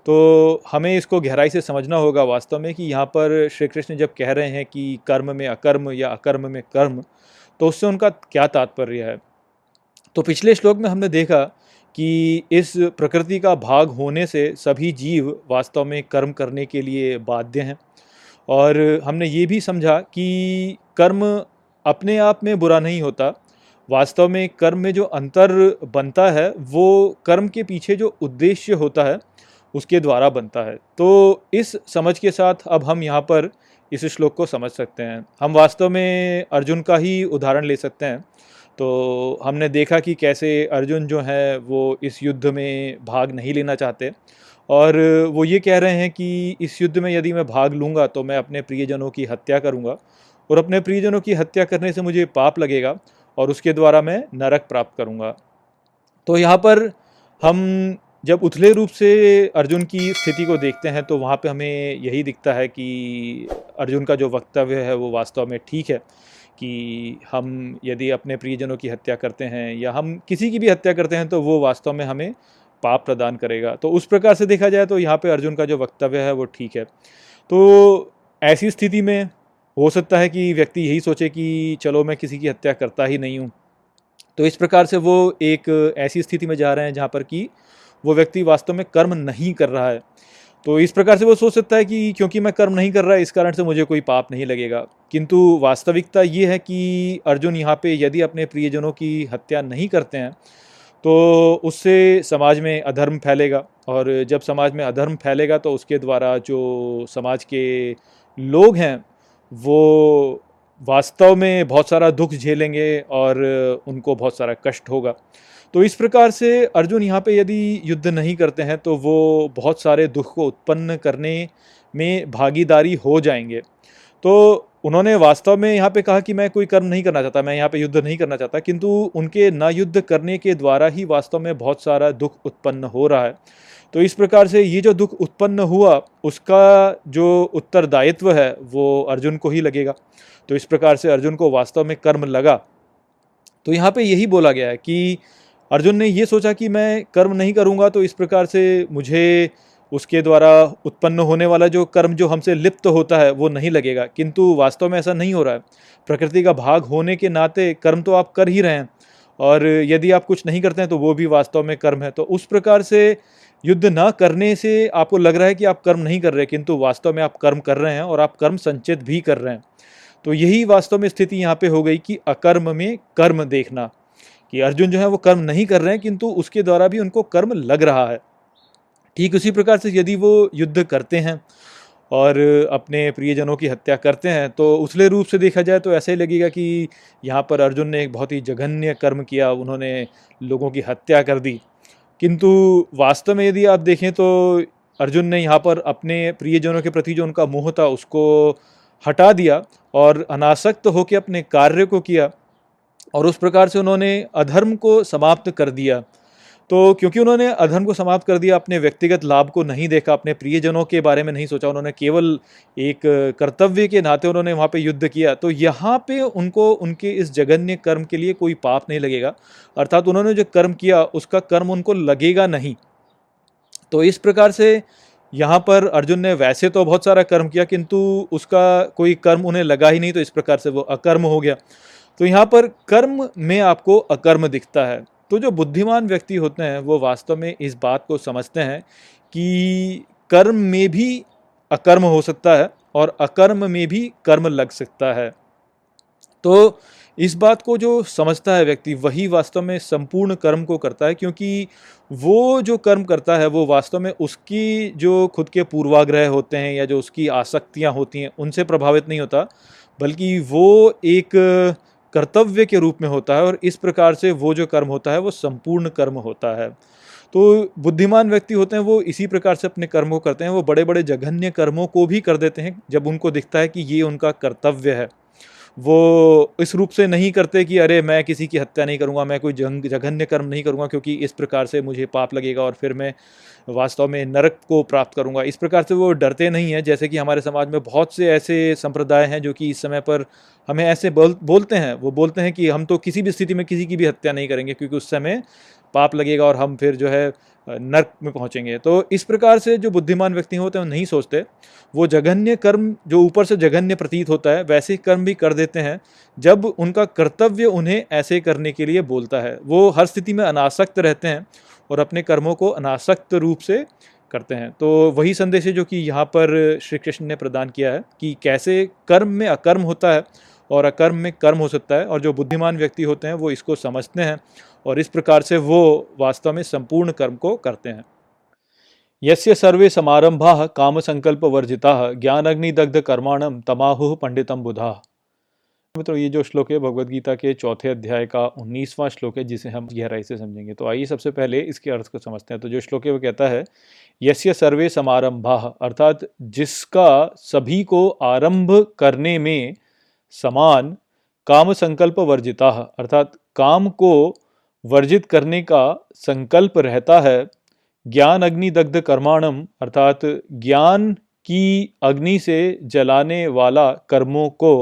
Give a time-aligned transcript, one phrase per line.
[0.07, 4.13] तो हमें इसको गहराई से समझना होगा वास्तव में कि यहाँ पर श्री कृष्ण जब
[4.19, 7.03] कह रहे हैं कि कर्म में अकर्म या अकर्म में कर्म
[7.61, 9.19] तो उससे उनका क्या तात्पर्य है?
[10.15, 11.45] तो पिछले श्लोक में हमने देखा
[11.95, 17.19] कि इस प्रकृति का भाग होने से सभी जीव वास्तव में कर्म करने के लिए
[17.19, 17.79] बाध्य हैं।
[18.49, 21.45] और हमने ये भी समझा कि कर्म
[21.87, 23.45] अपने आप में बुरा नहीं होता।
[23.91, 29.05] वास्तव में कर्म में जो अंतर बनता है, वो कर्म के पीछे जो उद्देश्य होता
[29.05, 29.19] है,
[29.75, 33.51] उसके द्वारा बनता है। तो इस समझ के साथ अब हम यहाँ पर
[33.93, 38.07] इस श्लोक को समझ सकते हैं। हम वास्तव में अर्जुन का ही उदाहरण ले सकते
[38.07, 38.21] हैं।
[38.79, 43.75] तो हमने देखा कि कैसे अर्जुन जो है, वो इस युद्ध में भाग नहीं लेना
[43.75, 44.11] चाहते।
[44.69, 44.97] और
[45.33, 48.37] वो ये कह रहे हैं कि इस युद्ध में यदि मैं भाग लूँगा तो मैं
[48.37, 49.97] अपने प्रियजनों की हत्या करूँगा
[50.51, 52.95] और अपने प्रियजनों की हत्या करने से मुझे पाप लगेगा
[53.39, 55.31] और उसके द्वारा मैं नरक प्राप्त करूँगा।
[56.27, 56.91] तो यहाँ पर
[57.43, 57.59] हम
[58.25, 59.11] जब उथले रूप से
[59.57, 64.05] अर्जुन की स्थिति को देखते हैं तो वहाँ पे हमें यही दिखता है कि अर्जुन
[64.05, 65.99] का जो वक्तव्य है, वो वास्तव में ठीक है
[66.59, 70.93] कि हम यदि अपने प्रियजनों की हत्या करते हैं या हम किसी की भी हत्या
[70.93, 72.33] करते हैं तो वो वास्तव में हमें
[72.83, 75.79] पाप प्रदान करेगा। तो उस प्रकार से देखा जाए तो यहाँ पे अर्जुन का जो
[75.79, 79.29] वक्तव्य है, वो ठीक है। तो ऐसी स्थिति में
[79.77, 83.19] हो सकता है कि व्यक्ति यही सोचे कि चलो मैं किसी की हत्या करता ही
[83.19, 83.51] नहीं हूँ।
[84.39, 87.49] तो इस प्रकार से वो एक ऐसी स्थिति में जा रहे हैं, जहाँ पर कि
[88.05, 90.03] वो व्यक्ति वास्तव में कर्म नहीं कर रहा है।
[90.67, 93.17] तो इस प्रकार से वो सोच सकता है कि क्योंकि मैं कर्म नहीं कर रहा,
[93.17, 94.81] इस कारण से मुझे कोई पाप नहीं लगेगा।
[95.13, 100.19] किंतु वास्तविकता ये है कि अर्जुन यहाँ पे यदि अपने प्रियजनों की हत्या नहीं करते
[100.19, 100.33] हैं
[101.05, 106.37] तो उससे समाज में अधर्म फैलेगा। और जब समाज में अधर्म फैलेगा तो उसके द्वारा
[106.39, 107.91] जो समाज के
[108.39, 109.05] लोग हैं,
[109.53, 110.43] वो
[110.81, 113.39] वास्तव में बहुत सारा दुख झेलेंगे और
[113.87, 115.15] उनको बहुत सारा कष्ट होगा।
[115.75, 119.83] तो इस प्रकार से अर्जुन यहाँ पे यदि युद्ध नहीं करते हैं तो वो बहुत
[119.83, 121.49] सारे दुख को उत्पन्न करने
[121.95, 123.61] में भागीदारी हो जाएँगे।
[124.25, 127.55] तो उन्होंने वास्तव में यहाँ पे कहा कि मैं कोई कर्म नहीं करना चाहता, मैं
[127.57, 131.39] यहाँ पे युद्ध नहीं करना चाहता, किंतु उनके न युद्ध करने के द्वारा ही वास्तव
[131.39, 133.35] में बहुत सारा दुख उत्पन्न हो रहा है।
[133.95, 139.37] तो इस प्रकार से ये जो दुख उत्पन्न हुआ, उसका जो उत्तरदायित्व है, वो अर्जुन
[139.37, 139.95] को ही लगेगा।
[140.49, 142.57] तो इस प्रकार से अर्जुन को वास्तव में कर्म लगा।
[143.67, 145.19] तो यहाँ पे यही बोला गया है कि
[145.71, 149.51] अर्जुन ने ये सोचा कि मैं कर्म नहीं करूँगा तो इस प्रकार से मुझे
[149.93, 150.51] उसके द्वारा
[150.85, 154.89] उत्पन्न होने वाला जो कर्म जो हमसे लिप्त होता है, वो नहीं लगेगा। किंतु वास्तव
[154.89, 155.61] में ऐसा नहीं हो रहा है।
[156.09, 158.89] प्रकृति का भाग होने के नाते कर्म तो आप कर ही रहे हैं,
[159.39, 162.23] और यदि आप कुछ नहीं करते हैं तो वो भी वास्तव में कर्म है। तो
[162.25, 163.17] उस प्रकार से
[163.65, 166.77] युद्ध न करने से आपको लग रहा है कि आप कर्म नहीं कर रहे, किंतु
[166.77, 169.63] वास्तव में आप कर्म कर रहे हैं और आप कर्म संचित भी कर रहे हैं।
[170.25, 173.91] तो यही वास्तव में स्थिति यहाँ पे हो गई कि अकर्म में कर्म देखना।
[174.53, 177.23] कि अर्जुन जो है वो कर्म नहीं कर रहे हैं, किंतु उसके द्वारा भी उनको
[177.25, 178.19] कर्म लग रहा है।
[179.17, 181.41] ठीक उसी प्रकार से यदि वो युद्ध करते हैं
[182.11, 182.39] और
[182.73, 186.19] अपने प्रियजनों की हत्या करते हैं तो उसले रूप से देखा जाए तो ऐसा ही
[186.19, 186.89] लगेगा कि
[187.23, 190.07] यहाँ पर अर्जुन ने एक बहुत ही जघन्य कर्म किया, उन्होंने
[190.41, 191.61] लोगों की हत्या कर दी।
[192.21, 192.49] किंतु
[192.95, 194.63] वास्तव में यदि आप देखें तो
[195.01, 198.51] अर्जुन ने यहाँ पर अपने प्रियजनों के प्रति जो उनका मोह था, उसको
[199.05, 199.63] हटा दिया
[199.95, 202.31] और अनासक्त होकर अपने कार्य को किया।
[203.15, 206.03] और उस प्रकार से उन्होंने अधर्म को समाप्त कर दिया।
[206.71, 210.33] तो क्योंकि उन्होंने अधर्म को समाप्त कर दिया, अपने व्यक्तिगत लाभ को नहीं देखा, अपने
[210.35, 212.39] प्रियजनों के बारे में नहीं सोचा, उन्होंने केवल
[212.77, 213.01] एक
[213.39, 217.77] कर्तव्य के नाते उन्होंने वहाँ पे युद्ध किया तो यहाँ पे उनको, उनके इस जघन्य
[217.85, 219.35] कर्म के लिए कोई पाप नहीं लगेगा।
[219.77, 222.75] अर्थात उन्होंने जो कर्म किया, उसका कर्म उनको लगेगा नहीं।
[223.93, 224.83] तो इस प्रकार से
[225.33, 229.63] यहाँ पर अर्जुन ने वैसे तो बहुत सारा कर्म किया, किंतु उसका कोई कर्म उन्हें
[229.65, 231.57] लगा ही नहीं तो इस प्रकार से वो अकर्म हो गया।
[232.21, 236.79] तो यहाँ पर कर्म में आपको अकर्म दिखता है। तो जो बुद्धिमान व्यक्ति होते हैं,
[236.79, 238.81] वो वास्तव में इस बात को समझते हैं
[239.35, 241.25] कि कर्म में भी
[241.71, 245.31] अकर्म हो सकता है और अकर्म में भी कर्म लग सकता है।
[246.45, 246.81] तो
[247.19, 251.15] इस बात को जो समझता है व्यक्ति, वही वास्तव में संपूर्ण कर्म को करता है,
[251.15, 251.67] क्योंकि
[252.11, 256.73] वो जो कर्म करता है, वो वास्तव में उसकी जो खुद के पूर्वाग्रह होते हैं
[256.75, 259.47] या जो उसकी आसक्तियाँ होती हैं, उनसे प्रभावित नहीं होता,
[260.01, 261.37] बल्कि वो एक
[262.13, 265.19] कर्तव्य के रूप में होता है और इस प्रकार से वो जो कर्म होता है,
[265.19, 266.69] वो संपूर्ण कर्म होता है।
[267.33, 270.85] तो बुद्धिमान व्यक्ति होते हैं, वो इसी प्रकार से अपने कर्म करते हैं, वो बड़े
[270.85, 274.31] बड़े जघन्य कर्मों को भी कर देते हैं, जब उनको दिखता है कि ये उनका
[274.31, 275.09] कर्तव्य है।
[275.79, 279.41] वो इस रूप से नहीं करते कि अरे, मैं किसी की हत्या नहीं करूँगा, मैं
[279.41, 282.93] कोई जंग, जघन्य कर्म नहीं करूँगा, क्योंकि इस प्रकार से मुझे पाप लगेगा और फिर
[282.93, 283.15] मैं
[283.69, 287.17] वास्तव में नरक को प्राप्त करूँगा। इस प्रकार से वो डरते नहीं हैं, जैसे कि
[287.17, 290.25] हमारे समाज में बहुत से ऐसे संप्रदाय हैं जो कि इस समय पर
[290.69, 293.65] हमें ऐसे बोल, बोलते हैं। वो बोलते हैं कि हम तो किसी भी स्थिति में
[293.67, 295.43] किसी की भी हत्या नहीं करेंगे, क्योंकि उस समय
[295.95, 297.33] पाप लगेगा और हम फिर जो है
[297.67, 301.45] नर्क में पहुँचेंगे। तो इस प्रकार से जो बुद्धिमान व्यक्ति होते हैं, वो नहीं सोचते।
[301.95, 305.81] वो जघन्य कर्म, जो ऊपर से जघन्य प्रतीत होता है, वैसे कर्म भी कर देते
[305.81, 306.01] हैं,
[306.39, 310.99] जब उनका कर्तव्य उन्हें ऐसे करने के लिए बोलता है। वो हर स्थिति में अनासक्त
[310.99, 311.47] रहते हैं।
[311.91, 313.85] और अपने कर्मों को अनासक्त रूप से
[314.31, 317.93] करते हैं। तो वही संदेश है जो कि यहाँ पर श्री कृष्ण ने प्रदान किया
[317.93, 320.25] है कि कैसे कर्म में अकर्म होता है
[320.71, 323.75] और अकर्म में कर्म हो सकता है और जो बुद्धिमान व्यक्ति होते हैं वो इसको
[323.77, 324.39] समझते हैं
[324.87, 325.81] और इस प्रकार से वो
[326.21, 328.05] वास्तव में संपूर्ण कर्म को करते हैं।
[329.23, 334.91] यस्य सर्वे समारंभा काम संकल्प वर्जिता ज्ञान अग्निदग्ध कर्माणम तमाहु पंडितम बुधा।
[335.99, 339.69] मित्रों, ये जो श्लोक है, भगवद गीता के चौथे अध्याय का उन्नीसवां श्लोक है, जिसे
[339.69, 342.81] हम गहराई से समझेंगे। तो आइए सबसे पहले इसके अर्थ को समझते हैं। तो जो
[342.81, 343.65] श्लोक है, वो कहता है,
[344.23, 349.75] यस्य सर्वे समारंभा अर्थात जिसका सभी को आरंभ करने में
[350.31, 350.97] समान
[351.47, 354.35] काम संकल्प वर्जिता, अर्थात काम को
[354.85, 357.47] वर्जित करने का संकल्प रहता है,
[358.07, 360.21] ज्ञान अग्नि दग्ध कर्माणम, अर्थात
[360.53, 361.13] ज्ञान
[361.45, 364.73] की अग्नि से जलाने वाला कर्मों को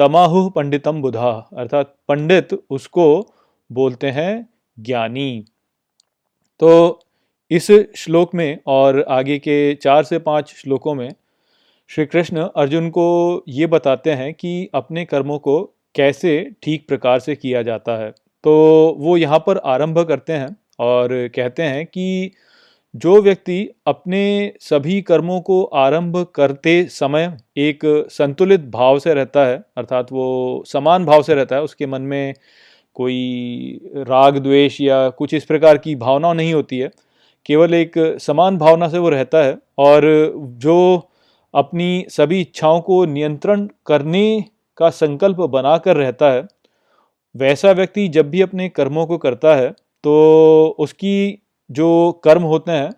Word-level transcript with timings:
तमाहु 0.00 0.48
पंडितम 0.50 1.00
बुधा। 1.02 1.30
अर्थात 1.56 1.94
पंडित 2.08 2.54
उसको 2.70 3.06
बोलते 3.70 4.10
हैं 4.10 4.48
ज्ञानी। 4.78 5.44
तो 6.60 7.00
इस 7.50 7.70
श्लोक 7.96 8.34
में 8.34 8.58
और 8.66 9.04
आगे 9.08 9.38
के 9.38 9.74
चार 9.74 10.04
से 10.04 10.18
पाँच 10.18 10.54
श्लोकों 10.56 10.94
में 10.94 11.08
श्री 11.90 12.06
कृष्ण 12.06 12.46
अर्जुन 12.56 12.88
को 12.90 13.06
ये 13.48 13.66
बताते 13.66 14.12
हैं 14.12 14.32
कि 14.34 14.68
अपने 14.74 15.04
कर्मों 15.04 15.38
को 15.38 15.62
कैसे 15.94 16.34
ठीक 16.62 16.86
प्रकार 16.88 17.18
से 17.18 17.36
किया 17.36 17.62
जाता 17.62 17.96
है। 17.96 18.10
तो 18.44 18.52
वो 18.98 19.16
यहाँ 19.16 19.38
पर 19.38 19.58
आरंभ 19.66 19.98
करते 20.08 20.32
हैं 20.32 20.56
और 20.78 21.08
कहते 21.34 21.62
हैं 21.62 21.84
कि 21.86 22.30
जो 22.94 23.20
व्यक्ति 23.22 23.68
अपने 23.86 24.52
सभी 24.60 25.00
कर्मों 25.02 25.40
को 25.40 25.62
आरंभ 25.64 26.16
करते 26.34 26.82
समय 26.84 27.36
एक 27.56 27.80
संतुलित 28.10 28.60
भाव 28.70 28.98
से 28.98 29.14
रहता 29.14 29.44
है, 29.46 29.56
अर्थात 29.76 30.12
वो 30.12 30.62
समान 30.66 31.04
भाव 31.04 31.22
से 31.22 31.34
रहता 31.34 31.56
है, 31.56 31.62
उसके 31.62 31.86
मन 31.86 32.02
में 32.02 32.34
कोई 32.96 33.80
राग, 33.96 34.38
द्वेष 34.38 34.80
या 34.80 35.08
कुछ 35.10 35.34
इस 35.34 35.44
प्रकार 35.44 35.78
की 35.78 35.94
भावना 35.96 36.32
नहीं 36.32 36.52
होती 36.54 36.78
है, 36.78 36.90
केवल 37.46 37.74
एक 37.74 37.98
समान 38.20 38.56
भावना 38.58 38.88
से 38.88 38.98
वो 38.98 39.08
रहता 39.08 39.42
है 39.44 39.56
और 39.78 40.02
जो 40.58 41.08
अपनी 41.54 42.04
सभी 42.10 42.40
इच्छाओं 42.40 42.80
को 42.80 43.04
नियंत्रण 43.04 43.66
करने 43.86 44.44
का 44.78 44.90
संकल्प 44.90 45.36
बनाकर 45.50 45.96
रहता 45.96 46.30
है, 46.32 46.42
वैसा 47.34 47.72
व्यक्ति 47.72 48.08
जब 48.08 48.30
भी 48.30 48.40
अपने 48.42 48.68
कर्मों 48.68 49.06
को 49.06 49.18
करता 49.18 49.54
है 49.56 49.70
तो 50.04 50.76
उसकी 50.78 51.42
जो 51.70 52.20
कर्म 52.24 52.42
होते 52.42 52.72
हैं, 52.72 52.90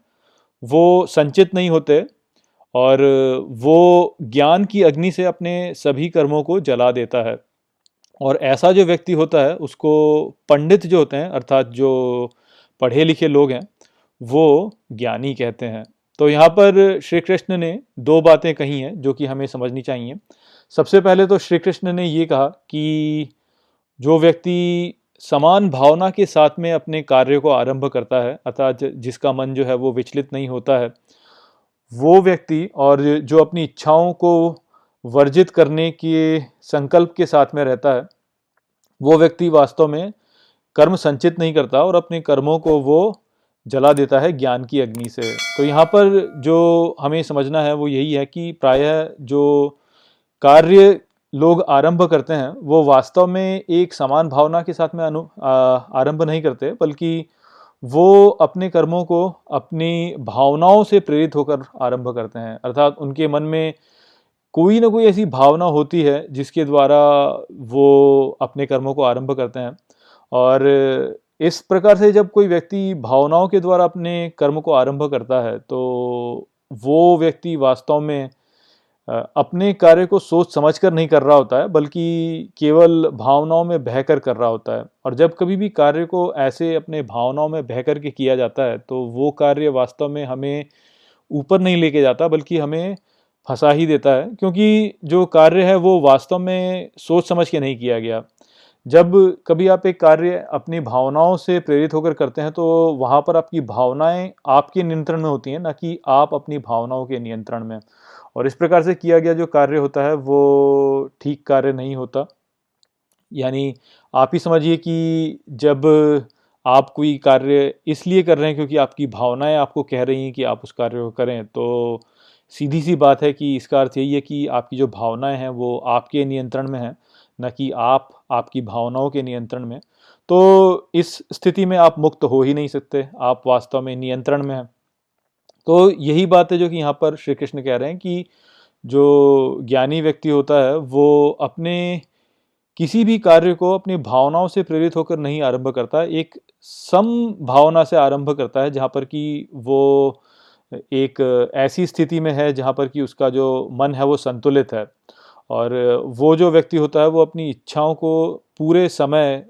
वो 0.64 1.06
संचित 1.06 1.54
नहीं 1.54 1.70
होते 1.70 2.06
और 2.74 3.02
वो 3.48 4.16
ज्ञान 4.22 4.64
की 4.64 4.82
अग्नि 4.82 5.10
से 5.10 5.24
अपने 5.24 5.74
सभी 5.74 6.08
कर्मों 6.08 6.42
को 6.42 6.60
जला 6.60 6.92
देता 6.92 7.18
है। 7.18 7.36
और 8.20 8.36
ऐसा 8.36 8.72
जो 8.72 8.84
व्यक्ति 8.84 9.12
होता 9.12 9.40
है, 9.40 9.56
उसको 9.56 10.28
पंडित 10.48 10.86
जो 10.86 10.98
होते 10.98 11.16
हैं, 11.16 11.28
अर्थात 11.28 11.66
जो 11.66 12.30
पढ़े 12.80 13.04
लिखे 13.04 13.28
लोग 13.28 13.52
हैं, 13.52 13.68
वो 14.22 14.76
ज्ञानी 14.92 15.34
कहते 15.34 15.66
हैं। 15.66 15.84
तो 16.18 16.28
यहाँ 16.28 16.48
पर 16.48 17.00
श्री 17.00 17.20
कृष्ण 17.20 17.56
ने 17.56 17.80
दो 17.98 18.20
बातें 18.20 18.54
कही 18.54 18.80
हैं, 18.80 19.00
जो 19.00 19.12
कि 19.12 19.26
हमें 19.26 19.46
समझनी 19.46 19.82
चाहिए। 19.82 20.14
सबसे 20.70 21.00
पहले 21.00 21.26
तो 21.26 21.38
श्री 21.38 21.58
कृष्ण 21.58 21.92
ने 21.92 22.06
ये 22.06 22.26
कहा 22.26 22.46
कि 22.46 23.28
जो 24.00 24.18
व्यक्ति 24.18 24.94
समान 25.22 25.68
भावना 25.70 26.08
के 26.10 26.26
साथ 26.26 26.50
में 26.58 26.72
अपने 26.72 27.02
कार्य 27.02 27.38
को 27.38 27.50
आरंभ 27.50 27.84
करता 27.86 28.20
है, 28.22 28.32
अर्थात 28.46 28.78
जिसका 28.84 29.32
मन 29.32 29.54
जो 29.54 29.64
है 29.64 29.74
वो 29.74 29.92
विचलित 29.92 30.32
नहीं 30.32 30.48
होता 30.48 30.78
है, 30.78 30.92
वो 31.92 32.20
व्यक्ति 32.22 32.68
और 32.74 33.02
जो 33.02 33.38
अपनी 33.38 33.64
इच्छाओं 33.64 34.12
को 34.12 34.32
वर्जित 35.04 35.50
करने 35.50 35.90
के 35.90 36.40
संकल्प 36.62 37.14
के 37.16 37.26
साथ 37.26 37.54
में 37.54 37.64
रहता 37.64 37.92
है, 37.94 38.06
वो 39.00 39.18
व्यक्ति 39.18 39.48
वास्तव 39.48 39.88
में 39.88 40.12
कर्म 40.76 40.96
संचित 40.96 41.38
नहीं 41.38 41.54
करता 41.54 41.82
और 41.84 41.96
अपने 41.96 42.20
कर्मों 42.20 42.58
को 42.58 42.78
वो 42.80 43.22
जला 43.66 43.92
देता 43.92 44.20
है 44.20 44.32
ज्ञान 44.32 44.64
की 44.64 44.80
अग्नि 44.80 45.08
से। 45.08 45.22
तो 45.56 45.64
यहाँ 45.64 45.84
पर 45.84 46.10
जो 46.44 46.96
हमें 47.00 47.22
समझना 47.22 47.62
है 47.62 47.74
वो 47.74 47.88
यही 47.88 48.12
है 48.12 48.26
कि 48.26 48.50
प्रायः 48.52 49.08
जो 49.20 49.78
कार्य 50.42 51.00
लोग 51.32 51.64
आरंभ 51.68 52.02
करते 52.02 52.34
हैं, 52.34 52.48
वो 52.62 52.82
वास्तव 52.84 53.26
में 53.26 53.60
एक 53.60 53.94
समान 53.94 54.28
भावना 54.28 54.62
के 54.62 54.72
साथ 54.72 54.94
में 54.94 55.04
अनु 55.04 55.22
आरंभ 55.42 56.22
नहीं 56.22 56.42
करते, 56.42 56.70
बल्कि 56.80 57.26
वो 57.82 58.28
अपने 58.40 58.68
कर्मों 58.70 59.04
को 59.04 59.24
अपनी 59.52 60.14
भावनाओं 60.20 60.82
से 60.84 61.00
प्रेरित 61.00 61.34
होकर 61.36 61.62
आरंभ 61.82 62.08
करते 62.14 62.38
हैं। 62.38 62.58
अर्थात 62.64 62.96
उनके 62.98 63.28
मन 63.28 63.42
में 63.42 63.74
कोई 64.54 64.80
ना 64.80 64.88
कोई 64.88 65.04
ऐसी 65.06 65.24
भावना 65.26 65.64
होती 65.64 66.02
है, 66.02 66.26
जिसके 66.32 66.64
द्वारा 66.64 67.00
वो 67.52 68.38
अपने 68.42 68.66
कर्मों 68.66 68.94
को 68.94 69.02
आरंभ 69.02 69.32
करते 69.32 69.60
हैं। 69.60 69.76
और 70.32 71.18
इस 71.40 71.60
प्रकार 71.60 71.96
से 71.96 72.10
जब 72.12 72.30
कोई 72.30 72.48
व्यक्ति 72.48 72.94
भावनाओं 72.94 73.48
के 73.48 73.60
द्वारा 73.60 73.84
अपने 73.84 74.32
कर्म 74.38 74.60
को 74.60 74.72
आरंभ 74.72 75.02
करता 75.10 75.40
है 75.40 75.58
तो 75.58 75.78
वो 76.84 77.16
व्यक्ति 77.18 77.56
वास्तव 77.56 78.00
में 78.00 78.30
अपने 79.08 79.72
कार्य 79.74 80.06
को 80.06 80.18
सोच 80.18 80.54
समझ 80.54 80.76
कर 80.78 80.92
नहीं 80.92 81.06
कर 81.08 81.22
रहा 81.22 81.36
होता 81.36 81.56
है, 81.56 81.68
बल्कि 81.68 82.52
केवल 82.58 83.08
भावनाओं 83.14 83.64
में 83.64 83.82
बहकर 83.84 84.18
कर 84.18 84.36
रहा 84.36 84.48
होता 84.48 84.76
है। 84.76 84.84
और 85.04 85.14
जब 85.14 85.34
कभी 85.34 85.56
भी 85.56 85.68
कार्य 85.70 86.04
को 86.06 86.32
ऐसे 86.38 86.74
अपने 86.74 87.02
भावनाओं 87.04 87.48
में 87.48 87.66
बह 87.66 87.82
कर 87.82 87.98
के 87.98 88.10
किया 88.10 88.36
जाता 88.36 88.64
है 88.64 88.78
तो 88.80 89.04
वो 89.06 89.30
कार्य 89.32 89.68
वास्तव 89.70 90.08
में 90.08 90.24
हमें 90.26 90.64
ऊपर 91.30 91.60
नहीं 91.60 91.76
लेके 91.76 92.00
जाता, 92.02 92.28
बल्कि 92.28 92.58
हमें 92.58 92.96
फंसा 93.48 93.70
ही 93.72 93.86
देता 93.86 94.10
है, 94.10 94.24
क्योंकि 94.30 94.94
जो 95.04 95.24
कार्य 95.28 95.64
है 95.64 95.76
वो 95.78 96.00
वास्तव 96.00 96.38
में 96.40 96.90
सोच 96.98 97.28
समझ 97.28 97.48
के 97.48 97.60
नहीं 97.60 97.78
किया 97.78 97.98
गया। 98.00 98.22
जब 98.86 99.12
कभी 99.46 99.66
आप 99.68 99.86
एक 99.86 100.00
कार्य 100.00 100.44
अपनी 100.52 100.80
भावनाओं 100.82 101.36
से 101.38 101.58
प्रेरित 101.60 101.94
होकर 101.94 102.12
करते 102.14 102.42
हैं 102.42 102.52
तो 102.52 102.64
वहाँ 103.00 103.20
पर 103.22 103.36
आपकी 103.36 103.60
भावनाएँ 103.62 104.30
आपके 104.48 104.82
नियंत्रण 104.82 105.22
में 105.22 105.28
होती 105.30 105.50
हैं, 105.50 105.58
ना 105.60 105.72
कि 105.72 105.98
आप 106.08 106.34
अपनी 106.34 106.58
भावनाओं 106.60 107.06
के 107.06 107.18
नियंत्रण 107.20 107.64
में। 107.64 107.78
और 108.36 108.46
इस 108.46 108.54
प्रकार 108.54 108.82
से 108.82 108.94
किया 108.94 109.18
गया 109.18 109.34
जो 109.34 109.46
कार्य 109.46 109.78
होता 109.78 110.04
है, 110.04 110.14
वो 110.14 111.10
ठीक 111.20 111.46
कार्य 111.46 111.72
नहीं 111.72 111.96
होता। 111.96 112.26
यानी 113.32 113.74
आप 114.14 114.30
ही 114.32 114.38
समझिए 114.38 114.76
कि 114.76 115.38
जब 115.50 115.86
आप 116.66 116.90
कोई 116.96 117.16
कार्य 117.18 117.74
इसलिए 117.86 118.22
कर 118.22 118.38
रहे 118.38 118.46
हैं 118.46 118.56
क्योंकि 118.56 118.76
आपकी 118.76 119.06
भावनाएँ 119.06 119.56
आपको 119.56 119.82
कह 119.82 120.02
रही 120.02 120.24
हैं 120.24 120.32
कि 120.32 120.44
आप 120.44 120.60
उस 120.64 120.72
कार्य 120.72 120.98
को 120.98 121.10
करें 121.10 121.44
तो 121.46 122.00
सीधी 122.50 122.82
सी 122.82 122.96
बात 122.96 123.22
है 123.22 123.32
कि 123.32 123.56
इसका 123.56 123.80
अर्थ 123.80 123.96
यही 123.98 124.14
है 124.14 124.20
कि 124.20 124.46
आपकी 124.46 124.76
जो 124.76 124.86
भावनाएँ 124.88 125.36
हैं, 125.38 125.48
वो 125.48 125.78
आपके 125.78 126.24
नियंत्रण 126.24 126.68
में 126.68 126.80
हैं, 126.80 126.96
न 127.40 127.50
कि 127.50 127.70
आप, 127.70 128.08
आपकी 128.32 128.60
भावनाओं 128.60 129.10
के 129.10 129.22
नियंत्रण 129.22 129.66
में। 129.66 129.80
तो 130.28 130.90
इस 130.94 131.22
स्थिति 131.32 131.66
में 131.66 131.76
आप 131.76 131.98
मुक्त 131.98 132.24
हो 132.24 132.42
ही 132.42 132.54
नहीं 132.54 132.68
सकते। 132.68 133.08
आप 133.20 133.42
वास्तव 133.46 133.80
में 133.82 133.96
नियंत्रण 133.96 134.42
में 134.42 134.54
हैं। 134.56 134.70
तो 135.66 135.90
यही 135.90 136.26
बात 136.26 136.52
है 136.52 136.58
जो 136.58 136.68
कि 136.68 136.76
यहाँ 136.76 136.92
पर 136.92 137.16
श्री 137.16 137.34
कृष्ण 137.34 137.62
कह 137.62 137.76
रहे 137.76 137.88
हैं 137.88 137.98
कि 137.98 138.24
जो 138.84 139.60
ज्ञानी 139.62 140.00
व्यक्ति 140.00 140.28
होता 140.28 140.54
है, 140.64 140.76
वो 140.76 141.30
अपने 141.40 142.02
किसी 142.76 143.04
भी 143.04 143.18
कार्य 143.18 143.54
को 143.54 143.72
अपनी 143.72 143.96
भावनाओं 143.96 144.48
से 144.48 144.62
प्रेरित 144.62 144.96
होकर 144.96 145.18
नहीं 145.18 145.40
आरंभ 145.42 145.68
करता। 145.68 146.02
एक 146.02 146.34
सम 146.60 147.06
भावना 147.40 147.84
से 147.84 147.96
आरंभ 147.96 148.30
करता 148.30 148.62
है, 148.62 148.70
जहाँ 148.70 148.88
पर 148.88 149.04
कि 149.04 149.48
वो 149.54 150.22
एक 150.92 151.20
ऐसी 151.54 151.86
स्थिति 151.86 152.20
में 152.20 152.32
है, 152.32 152.52
जहाँ 152.52 152.72
पर 152.72 152.88
कि 152.88 153.00
उसका 153.00 153.28
जो 153.30 153.68
मन 153.72 153.94
है 153.94 154.04
वो 154.04 154.16
संतुलित 154.16 154.72
है। 154.74 154.86
और 155.50 155.74
वो 156.18 156.34
जो 156.36 156.50
व्यक्ति 156.50 156.76
होता 156.76 157.00
है, 157.00 157.08
वो 157.08 157.22
अपनी 157.22 157.48
इच्छाओं 157.50 157.94
को 157.94 158.32
पूरे 158.58 158.88
समय 158.88 159.44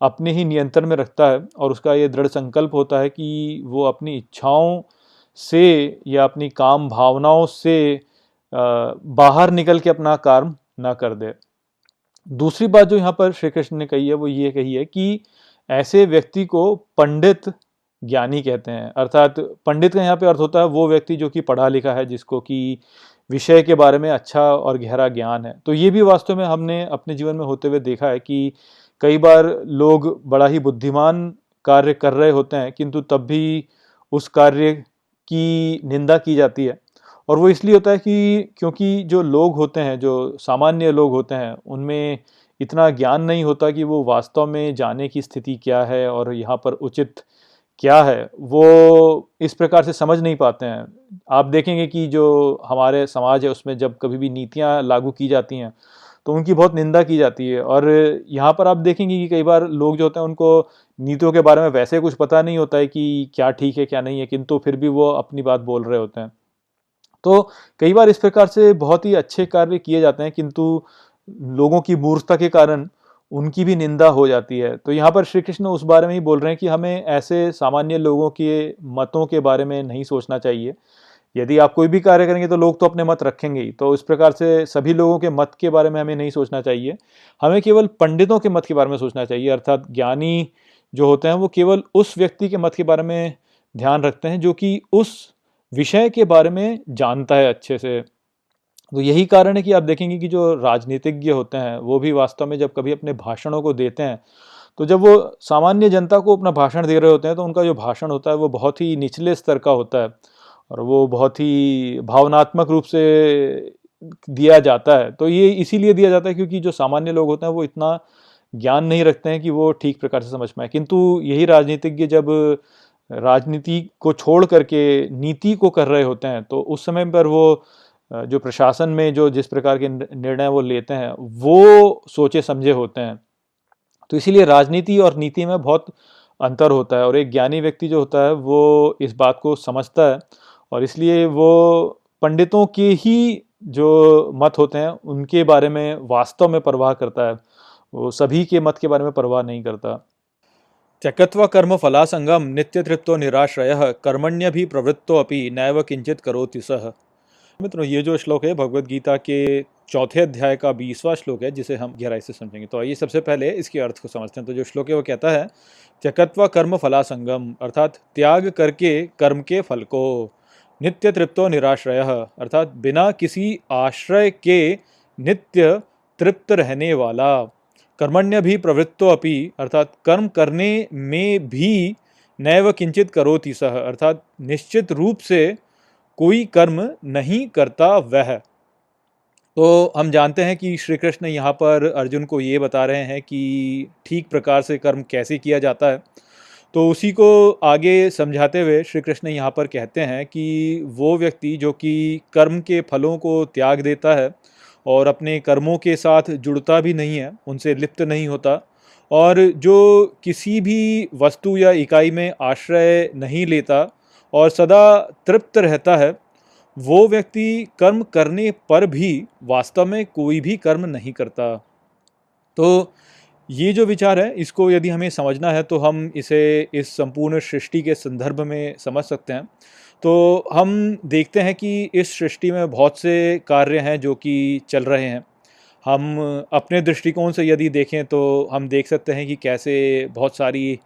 अपने 0.00 0.32
ही 0.32 0.44
नियंत्रण 0.44 0.86
में 0.86 0.96
रखता 0.96 1.28
है 1.30 1.40
और 1.58 1.72
उसका 1.72 1.94
ये 1.94 2.08
दृढ़ 2.08 2.26
संकल्प 2.26 2.74
होता 2.74 2.98
है 3.00 3.08
कि 3.08 3.62
वो 3.66 3.84
अपनी 3.84 4.16
इच्छाओं 4.16 4.80
से 5.40 6.00
या 6.06 6.24
अपनी 6.24 6.48
काम 6.50 6.88
भावनाओं 6.88 7.44
से 7.48 8.00
बाहर 8.52 9.50
निकल 9.52 9.78
के 9.80 9.90
अपना 9.90 10.14
कार्य 10.18 10.54
ना 10.78 10.92
कर 10.94 11.14
दे। 11.14 11.32
दूसरी 12.26 12.66
बात 12.68 12.88
जो 12.88 12.96
यहाँ 12.96 13.12
पर 13.12 13.32
श्री 13.32 13.50
कृष्ण 13.50 13.76
ने 13.76 13.86
कही 13.86 14.08
है, 14.08 14.14
वो 14.14 14.26
ये 14.28 14.50
कही 14.50 14.74
है 14.74 14.84
कि 14.84 15.20
ऐसे 15.70 16.04
व्यक्ति 16.06 16.44
को 16.46 16.74
पंडित 16.98 17.52
ज्ञानी 18.02 18.40
कहते 18.42 18.70
हैं। 18.70 18.92
अर्थात 18.92 19.34
पंडित 19.66 19.94
का 19.94 20.02
यहाँ 20.02 20.16
पे 20.16 20.26
अर्थ 20.26 20.38
होता 20.40 20.60
है 20.60 20.66
वो 20.68 20.86
व्यक्ति 20.88 21.16
जो 21.16 21.28
कि 21.30 21.40
पढ़ा 21.42 21.68
लिखा 21.68 21.92
है, 21.92 22.04
जिसको 22.06 22.40
कि 22.40 22.78
विषय 23.30 23.62
के 23.62 23.74
बारे 23.74 23.98
में 23.98 24.10
अच्छा 24.10 24.42
और 24.42 24.78
गहरा 24.78 25.08
ज्ञान 25.08 25.46
है। 25.46 25.54
तो 25.66 25.72
ये 25.74 25.90
भी 25.90 26.02
वास्तव 26.02 26.36
में 26.36 26.44
हमने 26.44 26.84
अपने 26.86 27.14
जीवन 27.14 27.36
में 27.36 27.44
होते 27.46 27.68
हुए 27.68 27.80
देखा 27.80 28.08
है 28.08 28.18
कि 28.20 28.52
कई 29.02 29.18
बार 29.18 29.46
लोग 29.66 30.08
बड़ा 30.26 30.46
ही 30.46 30.58
बुद्धिमान 30.60 31.28
कार्य 31.64 31.94
कर 31.94 32.12
रहे 32.12 32.30
होते 32.30 32.56
हैं, 32.56 32.72
किंतु 32.72 33.00
तब 33.02 33.26
भी 33.26 33.68
उस 34.12 34.28
कार्य 34.30 34.82
की 35.32 35.80
निंदा 35.84 36.18
की 36.18 36.34
जाती 36.36 36.64
है। 36.66 36.78
और 37.28 37.38
वो 37.38 37.48
इसलिए 37.48 37.74
होता 37.74 37.90
है 37.90 37.98
कि 37.98 38.52
क्योंकि 38.58 39.02
जो 39.04 39.22
लोग 39.22 39.56
होते 39.56 39.80
हैं, 39.80 39.98
जो 40.00 40.36
सामान्य 40.40 40.92
लोग 40.92 41.12
होते 41.12 41.34
हैं, 41.34 41.54
उनमें 41.66 42.18
इतना 42.60 42.88
ज्ञान 42.90 43.22
नहीं 43.22 43.44
होता 43.44 43.70
कि 43.70 43.84
वो 43.84 44.02
वास्तव 44.04 44.46
में 44.46 44.74
जाने 44.74 45.08
की 45.08 45.22
स्थिति 45.22 45.54
क्या 45.56 45.82
है 45.84 46.08
और 46.10 46.32
यहाँ 46.34 46.56
पर 46.56 46.72
उचित 46.72 47.20
क्या 47.78 48.02
है, 48.04 48.30
वो 48.40 49.28
इस 49.40 49.54
प्रकार 49.54 49.84
से 49.84 49.92
समझ 49.92 50.18
नहीं 50.20 50.36
पाते 50.36 50.66
हैं। 50.66 50.84
आप 51.30 51.46
देखेंगे 51.46 51.86
कि 51.86 52.06
जो 52.06 52.26
हमारे 52.66 53.06
समाज 53.06 53.44
है, 53.44 53.50
उसमें 53.50 53.76
जब 53.78 53.96
कभी 54.02 54.18
भी 54.18 54.30
नीतियाँ 54.30 54.82
लागू 54.82 55.10
की 55.10 55.28
जाती 55.28 55.58
हैं 55.58 55.72
तो 56.26 56.32
उनकी 56.32 56.54
बहुत 56.54 56.74
निंदा 56.74 57.02
की 57.02 57.16
जाती 57.18 57.48
है। 57.48 57.62
और 57.62 57.88
यहाँ 58.28 58.52
पर 58.52 58.66
आप 58.66 58.76
देखेंगे 58.76 59.16
कि 59.18 59.28
कई 59.28 59.42
बार 59.42 59.66
लोग 59.68 59.96
जो 59.96 60.04
होते 60.04 60.20
हैं, 60.20 60.24
उनको 60.26 60.70
नीतियों 60.98 61.32
के 61.32 61.40
बारे 61.40 61.60
में 61.60 61.68
वैसे 61.70 62.00
कुछ 62.00 62.14
पता 62.14 62.42
नहीं 62.42 62.58
होता 62.58 62.78
है 62.78 62.86
कि 62.86 63.30
क्या 63.34 63.50
ठीक 63.52 63.78
है, 63.78 63.86
क्या 63.86 64.00
नहीं 64.00 64.20
है, 64.20 64.26
किंतु 64.26 64.58
फिर 64.64 64.76
भी 64.76 64.88
वो 64.88 65.10
अपनी 65.10 65.42
बात 65.42 65.60
बोल 65.60 65.84
रहे 65.84 65.98
होते 65.98 66.20
हैं। 66.20 66.32
तो 67.24 67.42
कई 67.80 67.92
बार 67.92 68.08
इस 68.08 68.18
प्रकार 68.18 68.46
से 68.46 68.72
बहुत 68.74 69.04
ही 69.06 69.14
अच्छे 69.14 69.46
कार्य 69.46 69.78
किए 69.78 70.00
जाते 70.00 70.22
हैं, 70.22 70.32
किंतु 70.32 70.82
लोगों 71.28 71.80
की 71.80 71.96
मूर्खता 71.96 72.36
के 72.36 72.48
कारण 72.48 72.88
उनकी 73.32 73.64
भी 73.64 73.74
निंदा 73.76 74.06
हो 74.08 74.26
जाती 74.28 74.58
है। 74.58 74.76
तो 74.76 74.92
यहाँ 74.92 75.10
पर 75.10 75.24
श्री 75.24 75.40
कृष्ण 75.42 75.66
उस 75.66 75.82
बारे 75.82 76.06
में 76.06 76.14
ही 76.14 76.20
बोल 76.20 76.40
रहे 76.40 76.50
हैं 76.50 76.58
कि 76.58 76.66
हमें 76.66 77.04
ऐसे 77.04 77.50
सामान्य 77.52 77.98
लोगों 77.98 78.30
के 78.30 78.74
मतों 78.94 79.26
के 79.26 79.40
बारे 79.40 79.64
में 79.64 79.82
नहीं 79.82 80.02
सोचना 80.04 80.38
चाहिए। 80.38 80.74
यदि 81.36 81.58
आप 81.58 81.74
कोई 81.74 81.88
भी 81.88 82.00
कार्य 82.00 82.26
करेंगे 82.26 82.48
तो 82.48 82.56
लोग 82.56 82.78
तो 82.80 82.86
अपने 82.86 83.04
मत 83.04 83.22
रखेंगे 83.22 83.60
ही। 83.60 83.72
तो 83.72 83.92
इस 83.94 84.02
प्रकार 84.02 84.32
से 84.32 84.64
सभी 84.66 84.94
लोगों 84.94 85.18
के 85.18 85.30
मत 85.30 85.52
के 85.60 85.70
बारे 85.70 85.90
में 85.90 86.00
हमें 86.00 86.14
नहीं 86.16 86.30
सोचना 86.30 86.60
चाहिए। 86.62 86.96
हमें 87.42 87.60
केवल 87.62 87.86
पंडितों 88.00 88.38
के 88.38 88.48
मत 88.48 88.66
के 88.66 88.74
बारे 88.74 88.90
में 88.90 88.96
सोचना 88.98 89.24
चाहिए, 89.24 89.48
अर्थात 89.48 89.84
ज्ञानी 89.90 90.48
जो 90.92 91.06
होते 91.06 91.28
हैं 91.28 91.34
वो 91.34 91.48
केवल 91.48 91.82
उस 91.94 92.16
व्यक्ति 92.18 92.48
के 92.48 92.56
मत 92.56 92.74
के 92.74 92.82
बारे 92.84 93.02
में 93.02 93.34
ध्यान 93.74 94.02
रखते 94.02 94.28
हैं 94.28 94.40
जो 94.40 94.52
कि 94.52 94.80
उस 94.92 95.12
विषय 95.72 96.08
के 96.10 96.24
बारे 96.26 96.50
में 96.50 96.78
जानता 96.90 97.34
है 97.34 97.48
अच्छे 97.48 97.78
से। 97.78 98.00
तो 98.00 99.00
यही 99.00 99.24
कारण 99.26 99.56
है 99.56 99.62
कि 99.62 99.72
आप 99.72 99.82
देखेंगे 99.82 100.18
कि 100.18 100.28
जो 100.28 100.54
राजनीतिज्ञ 100.54 101.30
होते 101.30 101.56
हैं, 101.56 101.78
वो 101.78 101.98
भी 101.98 102.12
वास्तव 102.12 102.46
में 102.46 102.58
जब 102.58 102.72
कभी 102.76 102.92
अपने 102.92 103.12
भाषणों 103.14 103.60
को 103.62 103.72
देते 103.72 104.02
हैं 104.02 104.18
तो 104.78 104.86
जब 104.86 105.00
वो 105.00 105.36
सामान्य 105.40 105.88
जनता 105.90 106.18
को 106.18 106.36
अपना 106.36 106.50
भाषण 106.50 106.86
दे 106.86 106.98
रहे 106.98 107.10
होते 107.10 107.28
हैं 107.28 107.36
तो 107.36 107.44
उनका 107.44 107.64
जो 107.64 107.74
भाषण 107.74 108.10
होता 108.10 108.30
है 108.30 108.36
वो 108.36 108.48
बहुत 108.48 108.80
ही 108.80 108.94
निचले 108.96 109.34
स्तर 109.34 109.58
का 109.58 109.70
होता 109.70 109.98
है। 109.98 110.08
और 110.70 110.80
वो 110.80 111.06
बहुत 111.06 111.40
ही 111.40 112.00
भावनात्मक 112.04 112.70
रूप 112.70 112.84
से 112.84 113.02
दिया 114.30 114.58
जाता 114.58 114.96
है। 114.98 115.10
तो 115.12 115.28
ये 115.28 115.48
इसीलिए 115.50 115.92
दिया 115.94 116.10
जाता 116.10 116.28
है 116.28 116.34
क्योंकि 116.34 116.60
जो 116.60 116.70
सामान्य 116.72 117.12
लोग 117.12 117.28
होते 117.28 117.46
हैं 117.46 117.52
वो 117.52 117.64
इतना 117.64 117.98
ज्ञान 118.54 118.84
नहीं 118.84 119.04
रखते 119.04 119.30
हैं 119.30 119.40
कि 119.42 119.50
वो 119.50 119.70
ठीक 119.72 120.00
प्रकार 120.00 120.22
से 120.22 120.30
समझ 120.30 120.50
पाए। 120.50 120.68
किंतु 120.68 121.20
यही 121.24 121.44
राजनीतिज्ञ 121.44 122.06
जब 122.06 122.26
राजनीति 123.10 123.80
को 124.00 124.12
छोड़ 124.12 124.44
करके 124.46 125.10
नीति 125.10 125.54
को 125.54 125.70
कर 125.70 125.88
रहे 125.88 126.02
होते 126.02 126.28
हैं 126.28 126.42
तो 126.44 126.60
उस 126.60 126.84
समय 126.86 127.04
पर 127.04 127.26
वो, 127.26 127.62
जो 128.10 128.38
प्रशासन 128.38 128.88
में 128.88 129.12
जो 129.14 129.28
जिस 129.30 129.46
प्रकार 129.46 129.78
के 129.78 129.88
निर्णय 129.88 130.48
वो 130.48 130.60
लेते 130.60 130.94
हैं, 130.94 131.12
वो 131.18 132.02
सोचे 132.08 132.42
समझे 132.42 132.72
होते 132.72 133.00
हैं। 133.00 133.20
तो 134.10 134.16
इसीलिए 134.16 134.44
राजनीति 134.44 134.98
और 134.98 135.16
नीति 135.16 135.46
में 135.46 135.60
बहुत 135.62 135.86
अंतर 136.40 136.70
होता 136.70 136.96
है 136.96 137.06
और 137.06 137.16
एक 137.16 137.30
ज्ञानी 137.30 137.60
व्यक्ति 137.60 137.88
जो 137.88 137.98
होता 137.98 138.24
है 138.26 138.32
वो 138.34 138.96
इस 139.00 139.14
बात 139.16 139.38
को 139.42 139.54
समझता 139.56 140.08
है 140.10 140.18
और 140.72 140.84
इसलिए 140.84 141.24
वो 141.26 142.00
पंडितों 142.22 142.66
के 142.66 142.88
ही 142.94 143.42
जो 143.64 144.32
मत 144.34 144.58
होते 144.58 144.78
हैं, 144.78 144.88
उनके 144.88 145.44
बारे 145.44 145.68
में 145.68 145.96
वास्तव 146.00 146.48
में 146.48 146.60
परवाह 146.60 146.92
करता 146.92 147.28
है। 147.28 147.34
वो 147.94 148.10
सभी 148.10 148.44
के 148.44 148.60
मत 148.60 148.78
के 148.78 148.88
बारे 148.88 149.04
में 149.04 149.12
परवाह 149.12 149.42
नहीं 149.42 149.62
करता। 149.62 149.96
त्यक्त्वा 151.02 151.46
कर्म 151.46 151.76
फलासंगम 151.76 152.42
नित्य 152.42 152.82
तृप्तो 152.82 153.16
निराश्रय, 153.16 153.94
कर्मण्य 154.04 154.50
भी 154.50 154.64
प्रवृत्तो 154.66 155.16
अपि 155.16 155.50
नैव 155.50 155.82
किंचित 155.82 156.20
करोति 156.20 156.60
सह 156.60 156.92
मित्रों, 157.60 157.84
ये 157.84 158.02
जो 158.02 158.16
श्लोक 158.16 158.44
है 158.44 158.54
भगवत 158.54 158.84
गीता 158.84 159.16
के 159.16 159.62
चौथे 159.62 160.20
अध्याय 160.20 160.56
का 160.56 160.72
बीसवा 160.72 161.14
श्लोक 161.14 161.42
है, 161.42 161.50
जिसे 161.50 161.76
हम 161.76 161.94
गहराई 162.00 162.20
से 162.20 162.32
समझेंगे। 162.32 162.66
तो 162.66 162.78
आइए 162.78 162.94
सबसे 162.94 163.20
पहले 163.20 163.50
इसके 163.50 163.80
अर्थ 163.80 163.98
को 163.98 164.08
समझते 164.08 164.40
हैं। 164.40 164.46
तो 164.46 164.52
जो 164.52 164.64
श्लोक 164.64 164.90
है, 164.90 164.96
वो 164.96 165.02
कहता 165.02 165.30
है, 165.30 165.46
त्यकत्व 166.02 166.46
कर्म 166.46 166.76
फलासंगम, 166.76 167.54
अर्थात 167.62 167.98
त्याग 168.14 168.48
करके 168.50 169.02
कर्म 169.18 169.42
के 169.42 169.60
फल 169.60 169.82
को। 169.84 170.32
नित्य 170.80 171.12
तृप्तो 171.12 171.48
निराश्रय। 171.48 172.00
अर्थात 172.00 172.72
बिना 172.76 173.10
किसी 173.10 173.58
आश्रय 173.70 174.30
के 174.30 174.72
नित्य 175.18 175.80
तृप्त 176.18 176.52
रहने 176.52 176.92
वाला। 176.94 177.44
कर्मण्य 177.98 178.40
भी 178.40 178.56
प्रवृत्तो 178.56 179.08
अपि, 179.08 179.50
अर्थात 179.60 179.92
कर्म 180.04 180.28
करने 180.28 180.86
में 180.92 181.48
भी 181.48 181.94
नैव 182.38 182.70
किंचित 182.72 183.10
करोति 183.10 183.52
सह 183.54 183.78
अर्थात 183.78 184.22
निश्चित 184.40 184.92
रूप 184.92 185.18
से 185.18 185.56
कोई 186.18 186.44
कर्म 186.44 186.80
नहीं 187.04 187.46
करता 187.48 187.96
वह। 187.98 188.34
तो 189.56 189.92
हम 189.96 190.10
जानते 190.10 190.42
हैं 190.42 190.56
कि 190.56 190.76
श्री 190.76 190.96
कृष्ण 190.96 191.26
यहाँ 191.26 191.52
पर 191.52 191.84
अर्जुन 191.96 192.24
को 192.24 192.40
ये 192.40 192.58
बता 192.58 192.84
रहे 192.84 193.02
हैं 193.04 193.20
कि 193.22 193.86
ठीक 194.06 194.28
प्रकार 194.28 194.62
से 194.62 194.78
कर्म 194.78 195.02
कैसे 195.10 195.38
किया 195.38 195.58
जाता 195.58 195.86
है। 195.86 196.02
तो 196.74 196.88
उसी 196.88 197.10
को 197.12 197.50
आगे 197.64 198.10
समझाते 198.10 198.60
हुए 198.60 198.82
श्री 198.82 199.00
कृष्ण 199.00 199.28
यहाँ 199.28 199.50
पर 199.50 199.66
कहते 199.66 200.00
हैं 200.00 200.24
कि 200.26 200.82
वो 200.86 201.16
व्यक्ति 201.18 201.56
जो 201.56 201.72
कि 201.72 202.20
कर्म 202.32 202.60
के 202.60 202.80
फलों 202.80 203.16
को 203.18 203.44
त्याग 203.44 203.80
देता 203.80 204.14
है 204.14 204.30
और 204.86 205.06
अपने 205.06 205.38
कर्मों 205.40 205.76
के 205.78 205.96
साथ 205.96 206.30
जुड़ता 206.30 206.80
भी 206.80 206.94
नहीं 206.94 207.16
है, 207.16 207.32
उनसे 207.46 207.74
लिप्त 207.74 208.02
नहीं 208.02 208.28
होता, 208.28 208.60
और 209.10 209.40
जो 209.56 210.06
किसी 210.24 210.60
भी 210.60 211.08
वस्तु 211.14 211.56
या 211.56 211.70
इकाई 211.70 212.10
में 212.10 212.32
आश्रय 212.42 213.10
नहीं 213.14 213.44
लेता 213.46 213.86
और 214.32 214.50
सदा 214.50 214.98
तृप्त 215.26 215.58
रहता 215.58 215.96
है, 215.96 216.14
वो 216.76 217.06
व्यक्ति 217.08 217.66
कर्म 217.78 218.02
करने 218.14 218.50
पर 218.68 218.86
भी 218.86 219.24
वास्तव 219.42 219.86
में 219.86 220.04
कोई 220.06 220.40
भी 220.40 220.56
कर्म 220.56 220.86
नहीं 220.86 221.12
करता। 221.12 221.54
तो 222.56 222.92
ये 223.50 223.72
जो 223.72 223.84
विचार 223.86 224.18
है, 224.18 224.32
इसको 224.34 224.70
यदि 224.70 224.88
हमें 224.88 225.08
समझना 225.10 225.50
है 225.52 225.62
तो 225.62 225.78
हम 225.78 226.10
इसे 226.16 226.68
इस 226.74 226.88
संपूर्ण 226.96 227.38
सृष्टि 227.40 227.80
के 227.82 227.94
संदर्भ 227.94 228.40
में 228.40 228.74
समझ 228.78 229.04
सकते 229.04 229.32
हैं। 229.32 229.44
तो 230.02 230.44
हम 230.52 230.98
देखते 231.06 231.40
हैं 231.40 231.54
कि 231.54 231.90
इस 231.94 232.18
सृष्टि 232.18 232.50
में 232.50 232.70
बहुत 232.70 232.98
से 232.98 233.40
कार्य 233.46 233.78
हैं 233.78 233.98
जो 234.00 234.14
कि 234.14 234.60
चल 234.68 234.84
रहे 234.84 235.08
हैं। 235.08 235.24
हम 235.84 236.46
अपने 236.52 236.80
दृष्टिकोण 236.82 237.32
से 237.32 237.44
यदि 237.44 237.68
देखें 237.68 238.04
तो 238.04 238.48
हम 238.52 238.68
देख 238.68 238.86
सकते 238.86 239.12
हैं 239.12 239.26
कि 239.26 239.36
कैसे 239.36 240.06
बहुत 240.14 240.36
सारी 240.36 240.78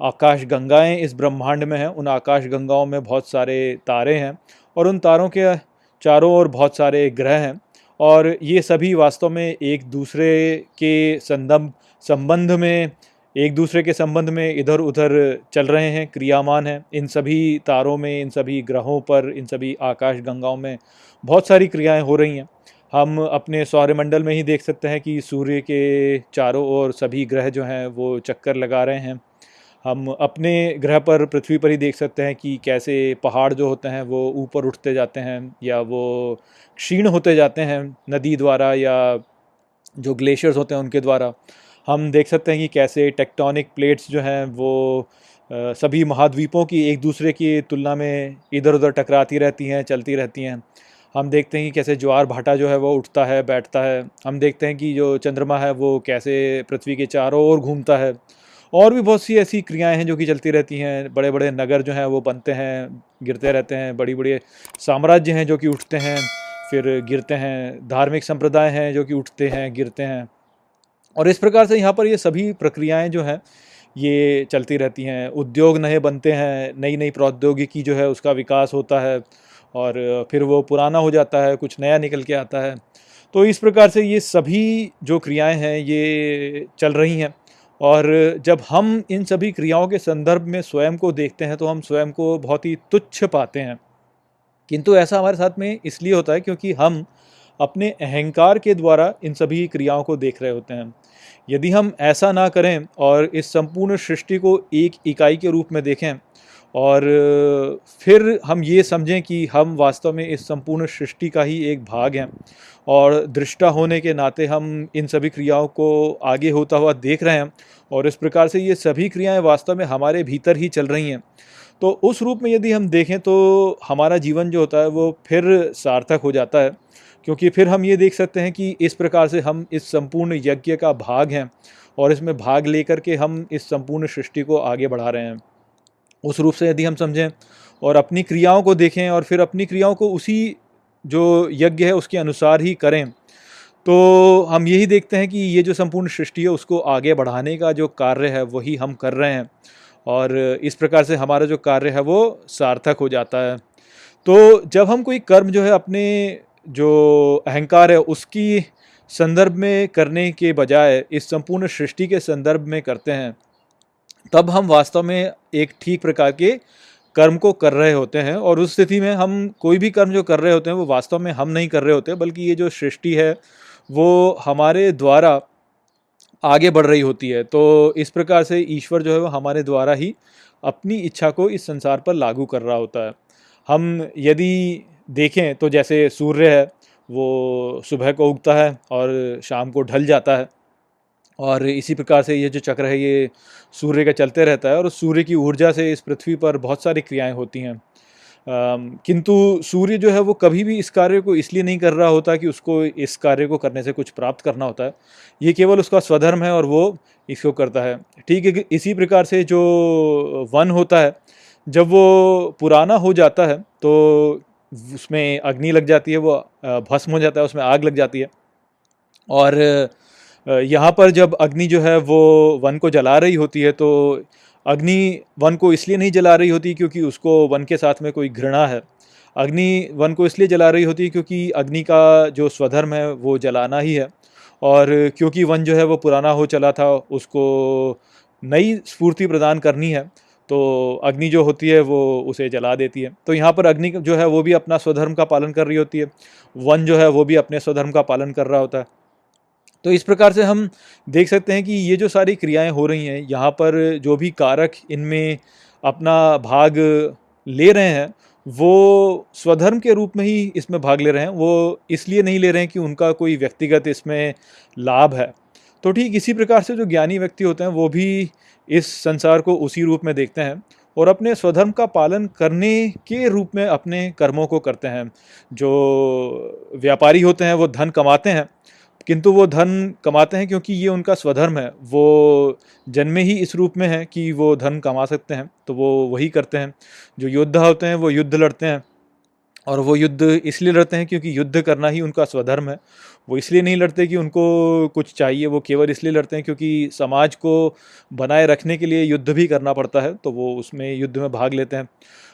आकाश 0.00 0.44
गंगाएँ 0.44 0.96
इस 0.96 1.14
ब्रह्मांड 1.14 1.64
में 1.64 1.78
हैं। 1.78 1.88
उन 1.88 2.08
आकाश 2.08 2.46
गंगाओं 2.46 2.86
में 2.86 3.02
बहुत 3.04 3.30
सारे 3.30 3.58
तारे 3.86 4.14
हैं 4.14 4.38
और 4.76 4.88
उन 4.88 4.98
तारों 4.98 5.28
के 5.28 5.54
चारों 6.02 6.32
ओर 6.32 6.48
बहुत 6.48 6.76
सारे 6.76 7.08
ग्रह 7.10 7.38
हैं। 7.38 7.60
और 8.00 8.36
ये 8.42 8.62
सभी 8.62 8.92
वास्तव 8.94 9.28
में 9.28 9.56
एक 9.62 9.84
दूसरे 9.84 10.56
के 10.78 11.18
संदम 11.20 11.70
संबंध 12.08 12.52
में, 12.52 12.90
एक 13.36 13.54
दूसरे 13.54 13.82
के 13.82 13.92
संबंध 13.92 14.30
में 14.30 14.56
इधर 14.56 14.80
उधर 14.80 15.38
चल 15.52 15.66
रहे 15.66 15.90
हैं, 15.90 16.06
क्रियामान 16.06 16.66
हैं। 16.66 16.86
इन 16.94 17.06
सभी 17.06 17.60
तारों 17.66 17.96
में, 17.96 18.22
इन 18.22 18.30
सभी 18.30 18.62
ग्रहों 18.62 19.00
पर, 19.00 19.32
इन 19.36 19.46
सभी 19.46 19.76
आकाश 19.82 20.16
गंगाओं 20.16 20.56
में 20.56 20.78
बहुत 21.24 21.46
सारी 21.46 21.66
क्रियाएँ 21.66 22.02
हो 22.02 22.16
रही 22.16 22.36
हैं। 22.36 22.48
हम 22.92 23.18
अपने 23.18 23.64
सौरमंडल 23.64 24.22
में 24.22 24.34
ही 24.34 24.42
देख 24.42 24.62
सकते 24.62 24.88
हैं 24.88 25.00
कि 25.00 25.20
सूर्य 25.20 25.60
के 25.60 26.18
चारों 26.18 26.66
ओर 26.66 26.92
सभी 26.92 27.24
ग्रह 27.24 27.48
जो 27.48 27.64
हैं, 27.64 27.86
वो 27.86 28.18
चक्कर 28.18 28.56
लगा 28.56 28.84
रहे 28.84 28.98
हैं। 28.98 29.20
हम 29.84 30.16
अपने 30.20 30.74
ग्रह 30.78 30.98
पर, 30.98 31.26
पृथ्वी 31.26 31.58
पर 31.58 31.70
ही 31.70 31.76
देख 31.76 31.96
सकते 31.96 32.22
हैं 32.22 32.34
कि 32.34 32.60
कैसे 32.64 33.16
पहाड़ 33.22 33.54
जो 33.54 33.68
होते 33.68 33.88
हैं, 33.88 34.02
वो 34.02 34.30
ऊपर 34.30 34.64
उठते 34.64 34.94
जाते 34.94 35.20
हैं 35.20 35.56
या 35.62 35.80
वो 35.80 36.40
क्षीण 36.76 37.06
होते 37.06 37.34
जाते 37.34 37.62
हैं 37.62 37.96
नदी 38.10 38.36
द्वारा 38.36 38.74
या 38.74 39.18
जो 39.98 40.14
ग्लेशियर्स 40.14 40.56
होते 40.56 40.74
हैं 40.74 40.82
उनके 40.82 41.00
द्वारा। 41.00 41.32
हम 41.88 42.10
देख 42.10 42.28
सकते 42.28 42.50
हैं 42.50 42.60
कि 42.60 42.68
कैसे 42.68 43.10
टेक्टोनिक 43.10 43.68
प्लेट्स 43.76 44.10
जो 44.10 44.20
हैं 44.20 44.44
वो 44.44 45.08
सभी 45.52 46.04
महाद्वीपों 46.04 46.64
की 46.64 46.82
एक 46.90 47.00
दूसरे 47.00 47.32
की 47.32 47.60
तुलना 47.60 47.94
में 47.94 48.36
इधर 48.52 48.74
उधर 48.74 48.90
टकराती 48.90 49.38
रहती 49.38 49.66
हैं, 49.66 49.82
चलती 49.82 50.14
रहती 50.14 50.42
हैं। 50.42 50.62
हम 51.14 51.30
देखते 51.30 51.58
हैं 51.58 51.66
कि 51.66 51.70
कैसे 51.70 51.96
ज्वार 51.96 52.26
भाटा 52.26 52.56
जो 52.56 52.68
है 52.68 52.76
वो 52.76 52.94
उठता 52.94 53.24
है, 53.24 53.42
बैठता 53.42 53.82
है। 53.82 54.04
हम 54.26 54.38
देखते 54.38 54.66
हैं 54.66 54.76
कि 54.76 54.92
जो 54.94 55.18
चंद्रमा 55.18 55.58
है 55.58 55.70
वो 55.72 55.98
कैसे 56.06 56.64
पृथ्वी 56.70 56.96
के 56.96 57.06
चारों 57.06 57.42
ओर 57.42 57.60
घूमता 57.60 57.96
है। 57.96 58.12
और 58.72 58.94
भी 58.94 59.00
बहुत 59.00 59.22
सी 59.22 59.36
ऐसी 59.36 59.60
क्रियाएँ 59.62 59.96
हैं 59.96 60.06
जो 60.06 60.16
कि 60.16 60.26
चलती 60.26 60.50
रहती 60.50 60.78
हैं। 60.78 61.14
बड़े 61.14 61.30
बड़े 61.30 61.50
नगर 61.50 61.82
जो 61.82 61.92
हैं 61.92 62.06
वो 62.06 62.20
बनते 62.20 62.52
हैं, 62.52 63.02
गिरते 63.22 63.52
रहते 63.52 63.74
हैं 63.74 63.96
बड़ी 63.96 64.14
बड़ी 64.14 64.38
साम्राज्य 64.78 65.32
हैं 65.32 65.46
जो 65.46 65.56
कि 65.56 65.68
उठते 65.68 65.96
हैं, 65.96 66.18
फिर 66.70 67.00
गिरते 67.08 67.34
हैं, 67.34 67.88
धार्मिक 67.88 68.24
संप्रदाय 68.24 68.70
हैं 68.70 68.92
जो 68.94 69.04
कि 69.04 69.14
उठते 69.14 69.48
हैं, 69.48 69.72
गिरते 69.74 70.02
हैं। 70.02 70.28
और 71.16 71.28
इस 71.28 71.38
प्रकार 71.38 71.66
से 71.66 71.78
यहाँ 71.78 71.92
पर 71.92 72.06
ये 72.06 72.16
सभी 72.16 72.52
प्रक्रियाएँ 72.52 73.08
जो 73.08 73.22
हैं, 73.22 73.40
ये 73.96 74.46
चलती 74.50 74.76
रहती 74.76 75.02
हैं। 75.02 75.28
उद्योग 75.28 75.78
नए 75.78 75.98
बनते 75.98 76.32
हैं 76.32 76.72
नई 76.76 76.96
नई 76.96 77.10
प्रौद्योगिकी 77.10 77.82
जो 77.82 77.94
है 77.94 78.08
उसका 78.08 78.32
विकास 78.32 78.74
होता 78.74 79.00
है 79.00 79.20
और 79.74 80.26
फिर 80.30 80.42
वो 80.42 80.60
पुराना 80.62 80.98
हो 80.98 81.10
जाता 81.10 81.44
है, 81.44 81.56
कुछ 81.56 81.76
नया 81.80 81.98
निकल 81.98 82.22
के 82.22 82.34
आता 82.34 82.60
है। 82.60 82.74
तो 83.34 83.44
इस 83.44 83.58
प्रकार 83.58 83.90
से 83.90 84.02
ये 84.02 84.20
सभी 84.20 84.90
जो 85.04 85.18
क्रियाएँ 85.18 85.56
हैं, 85.56 85.76
ये 85.78 86.66
चल 86.78 86.92
रही 86.92 87.18
हैं 87.20 87.34
और 87.80 88.06
जब 88.44 88.60
हम 88.68 89.02
इन 89.10 89.24
सभी 89.24 89.50
क्रियाओं 89.52 89.88
के 89.88 89.98
संदर्भ 89.98 90.42
में 90.42 90.60
स्वयं 90.62 90.96
को 90.96 91.10
देखते 91.12 91.44
हैं 91.44 91.56
तो 91.56 91.66
हम 91.66 91.80
स्वयं 91.80 92.10
को 92.12 92.38
बहुत 92.38 92.66
ही 92.66 92.76
तुच्छ 92.90 93.24
पाते 93.24 93.60
हैं। 93.60 93.78
किंतु 94.70 94.96
ऐसा 94.96 95.18
हमारे 95.18 95.36
साथ 95.36 95.58
में 95.58 95.78
इसलिए 95.84 96.12
होता 96.14 96.32
है 96.32 96.40
क्योंकि 96.40 96.72
हम 96.72 97.04
अपने 97.60 97.90
अहंकार 97.90 98.58
के 98.58 98.74
द्वारा 98.74 99.12
इन 99.24 99.34
सभी 99.34 99.66
क्रियाओं 99.66 100.02
को 100.02 100.16
देख 100.16 100.42
रहे 100.42 100.50
होते 100.50 100.74
हैं। 100.74 100.94
यदि 101.48 101.70
हम 101.70 101.92
ऐसा 102.00 102.32
ना 102.32 102.48
करें 102.48 102.86
और 102.98 103.30
इस 103.34 103.46
संपूर्ण 103.46 103.96
सृष्टि 103.96 104.38
को 104.38 104.60
एक 104.74 104.92
इकाई 105.06 105.36
के 105.36 105.50
रूप 105.50 105.72
में 105.72 105.82
देखें 105.82 106.14
और 106.74 107.02
फिर 108.00 108.40
हम 108.44 108.64
ये 108.64 108.82
समझें 108.82 109.22
कि 109.22 109.46
हम 109.46 109.76
वास्तव 109.76 110.12
में 110.12 110.28
इस 110.28 110.46
संपूर्ण 110.48 110.86
सृष्टि 110.86 111.28
का 111.28 111.42
ही 111.42 111.64
एक 111.64 111.84
भाग 111.84 112.16
हैं 112.16 112.28
और 112.86 113.26
दृष्टा 113.26 113.68
होने 113.68 114.00
के 114.00 114.14
नाते 114.14 114.46
हम 114.46 114.88
इन 114.94 115.06
सभी 115.06 115.28
क्रियाओं 115.28 115.66
को 115.68 116.12
आगे 116.24 116.50
होता 116.50 116.76
हुआ 116.76 116.92
देख 116.92 117.22
रहे 117.22 117.34
हैं 117.34 117.52
और 117.90 118.06
इस 118.06 118.16
प्रकार 118.16 118.48
से 118.48 118.60
ये 118.60 118.74
सभी 118.74 119.08
क्रियाएँ 119.08 119.40
वास्तव 119.40 119.76
में 119.76 119.84
हमारे 119.84 120.22
भीतर 120.22 120.56
ही 120.56 120.68
चल 120.68 120.86
रही 120.86 121.10
हैं। 121.10 121.22
तो 121.82 121.90
उस 122.02 122.22
रूप 122.22 122.42
में 122.42 122.50
यदि 122.50 122.72
हम 122.72 122.88
देखें 122.88 123.18
तो 123.20 123.78
हमारा 123.88 124.18
जीवन 124.18 124.50
जो 124.50 124.60
होता 124.60 124.78
है 124.78 124.88
वो 124.88 125.10
फिर 125.26 125.44
सार्थक 125.74 126.20
हो 126.24 126.32
जाता 126.32 126.58
है, 126.58 126.70
क्योंकि 127.24 127.48
फिर 127.48 127.68
हम 127.68 127.84
ये 127.84 127.96
देख 127.96 128.14
सकते 128.14 128.40
हैं 128.40 128.52
कि 128.52 128.74
इस 128.80 128.94
प्रकार 128.94 129.28
से 129.28 129.40
हम 129.40 129.64
इस 129.72 129.90
संपूर्ण 129.90 130.40
यज्ञ 130.44 130.76
का 130.76 130.92
भाग 130.92 131.32
हैं 131.32 131.50
और 131.98 132.12
इसमें 132.12 132.36
भाग 132.36 132.66
लेकर 132.66 133.00
के 133.00 133.16
हम 133.16 133.46
इस 133.52 133.62
संपूर्ण 133.62 134.06
सृष्टि 134.06 134.42
को 134.42 134.56
आगे 134.56 134.88
बढ़ा 134.88 135.10
रहे 135.10 135.22
हैं। 135.22 135.40
उस 136.24 136.40
रूप 136.40 136.54
से 136.54 136.68
यदि 136.68 136.84
हम 136.84 136.94
समझें 136.94 137.28
और 137.82 137.96
अपनी 137.96 138.22
क्रियाओं 138.22 138.62
को 138.62 138.74
देखें 138.74 139.08
और 139.10 139.22
फिर 139.22 139.40
अपनी 139.40 139.66
क्रियाओं 139.66 139.94
को 139.94 140.08
उसी 140.12 140.56
जो 141.04 141.48
यज्ञ 141.52 141.84
है 141.84 141.92
उसके 141.92 142.18
अनुसार 142.18 142.60
ही 142.60 142.74
करें 142.74 143.06
तो 143.86 144.42
हम 144.42 144.68
यही 144.68 144.86
देखते 144.86 145.16
हैं 145.16 145.28
कि 145.28 145.38
ये 145.38 145.62
जो 145.62 145.74
संपूर्ण 145.74 146.08
सृष्टि 146.08 146.42
है 146.42 146.48
उसको 146.48 146.78
आगे 146.78 147.14
बढ़ाने 147.14 147.56
का 147.56 147.72
जो 147.72 147.88
कार्य 147.88 148.28
है 148.28 148.42
वही 148.42 148.76
हम 148.76 148.94
कर 148.94 149.12
रहे 149.12 149.32
हैं। 149.32 149.50
और 150.06 150.36
इस 150.62 150.74
प्रकार 150.74 151.04
से 151.04 151.16
हमारा 151.16 151.46
जो 151.46 151.56
कार्य 151.56 151.90
है 151.90 152.00
वो 152.00 152.40
सार्थक 152.48 152.96
हो 153.00 153.08
जाता 153.08 153.38
है। 153.40 153.56
तो 154.26 154.62
जब 154.64 154.86
हम 154.86 155.02
कोई 155.02 155.18
कर्म 155.18 155.50
जो 155.50 155.62
है 155.62 155.70
अपने 155.70 156.04
जो 156.68 157.44
अहंकार 157.46 157.90
है 157.90 157.98
उसकी 157.98 158.64
संदर्भ 159.10 159.54
में 159.54 159.88
करने 159.88 160.30
के 160.32 160.52
बजाय, 160.52 161.04
इस 161.12 161.28
संपूर्ण 161.30 161.66
सृष्टि 161.68 162.06
के 162.06 162.20
संदर्भ 162.20 162.66
में 162.66 162.80
करते 162.82 163.12
हैं, 163.12 163.34
तब 164.32 164.50
हम 164.50 164.66
वास्तव 164.66 165.02
में 165.02 165.32
एक 165.54 165.72
ठीक 165.80 166.00
प्रकार 166.02 166.32
के 166.32 166.50
कर्म 167.16 167.36
को 167.36 167.52
कर 167.52 167.72
रहे 167.72 167.92
होते 167.92 168.18
हैं 168.18 168.36
और 168.36 168.58
उस 168.60 168.72
स्थिति 168.74 169.00
में 169.00 169.12
हम 169.12 169.48
कोई 169.60 169.78
भी 169.78 169.90
कर्म 169.90 170.12
जो 170.12 170.22
कर 170.22 170.40
रहे 170.40 170.52
होते 170.52 170.70
हैं 170.70 170.76
वो 170.76 170.86
वास्तव 170.86 171.18
में 171.18 171.30
हम 171.32 171.48
नहीं 171.48 171.68
कर 171.68 171.82
रहे 171.82 171.94
होते, 171.94 172.14
बल्कि 172.14 172.42
ये 172.42 172.54
जो 172.54 172.68
सृष्टि 172.70 173.14
है 173.14 173.32
वो 173.90 174.38
हमारे 174.44 174.90
द्वारा 174.92 175.40
आगे 176.44 176.70
बढ़ 176.70 176.86
रही 176.86 177.00
होती 177.00 177.28
है। 177.28 177.42
तो 177.44 177.94
इस 177.96 178.10
प्रकार 178.10 178.44
से 178.44 178.58
ईश्वर 178.70 179.02
जो 179.02 179.12
है 179.12 179.18
वो 179.18 179.26
हमारे 179.28 179.62
द्वारा 179.62 179.92
ही 179.94 180.14
अपनी 180.62 180.96
इच्छा 180.98 181.30
को 181.30 181.48
इस 181.50 181.66
संसार 181.66 182.00
पर 182.00 182.14
लागू 182.14 182.46
कर 182.46 182.62
रहा 182.62 182.76
होता 182.76 183.06
है। 183.06 183.12
हम 183.68 184.08
यदि 184.18 184.84
देखें 185.10 185.54
तो 185.54 185.68
जैसे 185.68 186.08
सूर्य 186.08 186.48
है, 186.48 186.64
वो 187.08 187.82
सुबह 187.84 188.12
को 188.12 188.28
उगता 188.30 188.54
है 188.54 188.78
और 188.90 189.40
शाम 189.44 189.70
को 189.70 189.82
ढल 189.82 190.04
जाता 190.06 190.36
है 190.36 190.48
और 191.38 191.66
इसी 191.66 191.94
प्रकार 191.94 192.22
से 192.22 192.34
ये 192.34 192.48
जो 192.48 192.60
चक्र 192.60 192.86
है, 192.86 192.98
ये 192.98 193.28
सूर्य 193.74 194.04
का 194.04 194.12
चलते 194.12 194.44
रहता 194.44 194.68
है 194.68 194.76
और 194.78 194.88
सूर्य 194.90 195.24
की 195.24 195.34
ऊर्जा 195.34 195.72
से 195.72 195.90
इस 195.92 196.00
पृथ्वी 196.00 196.36
पर 196.36 196.56
बहुत 196.58 196.82
सारी 196.82 197.00
क्रियाएँ 197.00 197.32
होती 197.32 197.60
हैं। 197.60 197.80
किंतु 198.46 199.34
सूर्य 199.64 199.98
जो 199.98 200.10
है 200.10 200.20
वो 200.20 200.34
कभी 200.34 200.64
भी 200.64 200.78
इस 200.78 200.90
कार्य 200.90 201.20
को 201.20 201.34
इसलिए 201.36 201.62
नहीं 201.62 201.78
कर 201.78 201.92
रहा 201.92 202.08
होता 202.08 202.36
कि 202.36 202.46
उसको 202.46 202.84
इस 202.84 203.16
कार्य 203.16 203.46
को 203.46 203.58
करने 203.58 203.82
से 203.82 203.92
कुछ 203.92 204.10
प्राप्त 204.10 204.40
करना 204.40 204.64
होता 204.64 204.84
है। 204.84 204.94
ये 205.40 205.52
केवल 205.52 205.80
उसका 205.80 206.00
स्वधर्म 206.00 206.42
है 206.44 206.52
और 206.52 206.64
वो 206.66 206.96
इसको 207.28 207.52
करता 207.52 207.82
है। 207.82 207.96
ठीक 208.28 208.46
है 208.46 208.64
इसी 208.72 208.94
प्रकार 208.94 209.24
से 209.24 209.42
जो 209.44 209.60
वन 210.52 210.70
होता 210.70 211.00
है, 211.00 211.16
जब 211.66 211.88
वो 211.88 212.56
पुराना 212.60 212.94
हो 212.96 213.12
जाता 213.12 213.46
है 213.46 213.58
तो 213.82 214.40
उसमें 214.94 215.38
अग्नि 215.40 215.72
लग 215.72 215.86
जाती 215.86 216.12
है, 216.12 216.18
वो 216.18 216.36
भस्म 216.90 217.12
हो 217.12 217.18
जाता 217.18 217.40
है, 217.40 217.44
उसमें 217.46 217.62
आग 217.62 217.84
लग 217.84 217.94
जाती 217.96 218.20
है। 218.20 218.28
और 219.28 219.88
यहाँ 220.46 220.90
पर 220.92 221.10
जब 221.12 221.34
अग्नि 221.34 221.66
जो 221.66 221.80
है 221.80 221.96
वो 221.98 222.16
वन 222.62 222.78
को 222.78 222.90
जला 222.90 223.16
रही 223.18 223.34
होती 223.34 223.60
है 223.60 223.70
तो 223.72 223.88
अग्नि 224.66 225.20
वन 225.38 225.56
को 225.56 225.72
इसलिए 225.72 225.96
नहीं 225.96 226.10
जला 226.10 226.34
रही 226.36 226.48
होती 226.48 226.74
क्योंकि 226.74 227.00
उसको 227.02 227.46
वन 227.48 227.64
के 227.64 227.76
साथ 227.76 228.02
में 228.02 228.12
कोई 228.12 228.28
घृणा 228.28 228.66
है। 228.66 228.80
अग्नि 229.36 229.88
वन 229.94 230.14
को 230.14 230.26
इसलिए 230.26 230.48
जला 230.48 230.68
रही 230.70 230.84
होती 230.84 231.04
है 231.04 231.10
क्योंकि 231.10 231.50
अग्नि 231.52 231.82
का 231.82 232.28
जो 232.30 232.48
स्वधर्म 232.48 232.94
है, 232.94 233.12
वो 233.12 233.38
जलाना 233.38 233.78
ही 233.78 233.94
है। 233.94 234.08
और 234.62 234.86
क्योंकि 235.18 235.44
वन 235.44 235.64
जो 235.64 235.76
है, 235.76 235.84
वो 235.84 235.96
पुराना 235.96 236.30
हो 236.30 236.46
चला 236.46 236.72
था, 236.72 236.90
उसको 237.10 237.98
नई 238.42 238.74
स्फूर्ति 238.86 239.26
प्रदान 239.26 239.58
करनी 239.58 239.90
है 239.90 240.10
तो 240.50 240.56
अग्नि 241.04 241.28
जो 241.28 241.42
होती 241.44 241.68
है, 241.68 241.80
वो 241.80 242.24
उसे 242.28 242.48
जला 242.48 242.74
देती 242.76 243.02
है। 243.02 243.10
तो 243.26 243.34
यहाँ 243.34 243.52
पर 243.52 243.66
अग्नि 243.66 243.90
जो 243.90 244.16
है, 244.16 244.26
वो 244.26 244.42
भी 244.42 244.52
अपना 244.52 244.78
स्वधर्म 244.78 245.14
का 245.14 245.24
पालन 245.24 245.52
कर 245.52 245.66
रही 245.66 245.76
होती 245.76 245.98
है। 245.98 246.10
वन 246.56 246.84
जो 246.86 246.96
है, 246.96 247.08
वो 247.08 247.24
भी 247.24 247.36
अपने 247.36 247.60
स्वधर्म 247.60 247.90
का 247.90 248.02
पालन 248.02 248.32
कर 248.32 248.46
रहा 248.46 248.60
होता 248.60 248.78
है। 248.78 248.86
तो 249.84 249.92
इस 249.92 250.02
प्रकार 250.02 250.32
से 250.32 250.42
हम 250.42 250.68
देख 251.06 251.28
सकते 251.28 251.52
हैं 251.52 251.64
कि 251.64 251.72
ये 251.72 251.96
जो 251.96 252.08
सारी 252.08 252.34
क्रियाएँ 252.34 252.70
हो 252.70 252.86
रही 252.86 253.06
हैं, 253.06 253.26
यहाँ 253.30 253.50
पर 253.50 253.98
जो 253.98 254.16
भी 254.16 254.30
कारक 254.30 254.72
इनमें 254.90 255.38
अपना 255.84 256.36
भाग 256.38 256.78
ले 257.46 257.72
रहे 257.72 257.88
हैं, 257.88 258.14
वो 258.46 259.26
स्वधर्म 259.34 259.78
के 259.78 259.92
रूप 259.94 260.16
में 260.16 260.24
ही 260.24 260.52
इसमें 260.56 260.80
भाग 260.80 261.00
ले 261.00 261.10
रहे 261.10 261.22
हैं। 261.22 261.30
वो 261.30 261.80
इसलिए 261.90 262.22
नहीं 262.22 262.38
ले 262.38 262.50
रहे 262.50 262.62
हैं 262.62 262.70
कि 262.70 262.78
उनका 262.78 263.10
कोई 263.12 263.36
व्यक्तिगत 263.36 263.86
इसमें 263.86 264.34
लाभ 264.76 265.14
है। 265.14 265.32
तो 265.84 265.92
ठीक 265.92 266.14
इसी 266.14 266.32
प्रकार 266.32 266.62
से 266.62 266.76
जो 266.76 266.84
ज्ञानी 266.84 267.18
व्यक्ति 267.18 267.44
होते 267.44 267.64
हैं, 267.64 267.70
वो 267.70 267.88
भी 267.88 268.30
इस 268.68 268.92
संसार 269.02 269.40
को 269.40 269.54
उसी 269.56 269.82
रूप 269.82 270.04
में 270.04 270.14
देखते 270.14 270.40
हैं 270.40 270.62
और 270.96 271.08
अपने 271.08 271.34
स्वधर्म 271.34 271.70
का 271.70 271.86
पालन 271.86 272.26
करने 272.26 272.88
के 272.88 273.28
रूप 273.28 273.54
में 273.54 273.64
अपने 273.66 274.10
कर्मों 274.18 274.46
को 274.46 274.58
करते 274.58 274.88
हैं। 274.88 275.10
जो 275.52 276.70
व्यापारी 276.76 277.20
होते 277.20 277.44
हैं, 277.44 277.54
वो 277.54 277.68
धन 277.68 277.90
कमाते 277.90 278.30
हैं 278.30 278.48
किंतु 279.06 279.32
वो 279.32 279.46
धन 279.46 279.94
कमाते 280.04 280.36
हैं 280.36 280.46
क्योंकि 280.48 280.74
ये 280.74 280.88
उनका 280.88 281.14
स्वधर्म 281.14 281.58
है। 281.58 281.68
वो 281.82 282.58
जन्मे 282.86 283.22
ही 283.22 283.38
इस 283.38 283.54
रूप 283.56 283.76
में 283.76 283.86
है 283.88 284.04
कि 284.04 284.30
वो 284.32 284.54
धन 284.56 284.78
कमा 284.80 285.04
सकते 285.06 285.34
हैं 285.34 285.50
तो 285.66 285.74
वो 285.74 285.90
वही 286.08 286.28
करते 286.28 286.58
हैं। 286.58 286.74
जो 287.18 287.28
योद्धा 287.28 287.66
होते 287.66 287.86
हैं, 287.86 287.94
वो 287.94 288.10
युद्ध 288.10 288.34
लड़ते 288.34 288.66
हैं 288.66 288.82
और 289.66 289.80
वो 289.80 289.96
युद्ध 289.96 290.22
इसलिए 290.22 290.72
लड़ते 290.72 290.96
हैं 290.96 291.06
क्योंकि 291.06 291.36
युद्ध 291.38 291.60
करना 291.62 291.88
ही 291.88 292.00
उनका 292.00 292.24
स्वधर्म 292.24 292.68
है। 292.70 292.78
वो 293.28 293.36
इसलिए 293.38 293.62
नहीं 293.62 293.76
लड़ते 293.76 294.06
कि 294.06 294.16
उनको 294.16 294.88
कुछ 294.94 295.12
चाहिए, 295.14 295.46
वो 295.46 295.60
केवल 295.60 295.90
इसलिए 295.90 296.12
लड़ते 296.12 296.36
हैं 296.36 296.44
क्योंकि 296.44 296.88
समाज 296.92 297.34
को 297.36 297.76
बनाए 298.10 298.46
रखने 298.46 298.76
के 298.76 298.86
लिए 298.86 299.02
युद्ध 299.04 299.30
भी 299.30 299.46
करना 299.46 299.72
पड़ता 299.72 300.00
है 300.00 300.14
तो 300.14 300.30
वो 300.32 300.54
उसमें 300.56 300.94
युद्ध 300.94 301.16
में 301.16 301.30
भाग 301.32 301.54
लेते 301.54 301.76
हैं। 301.76 301.88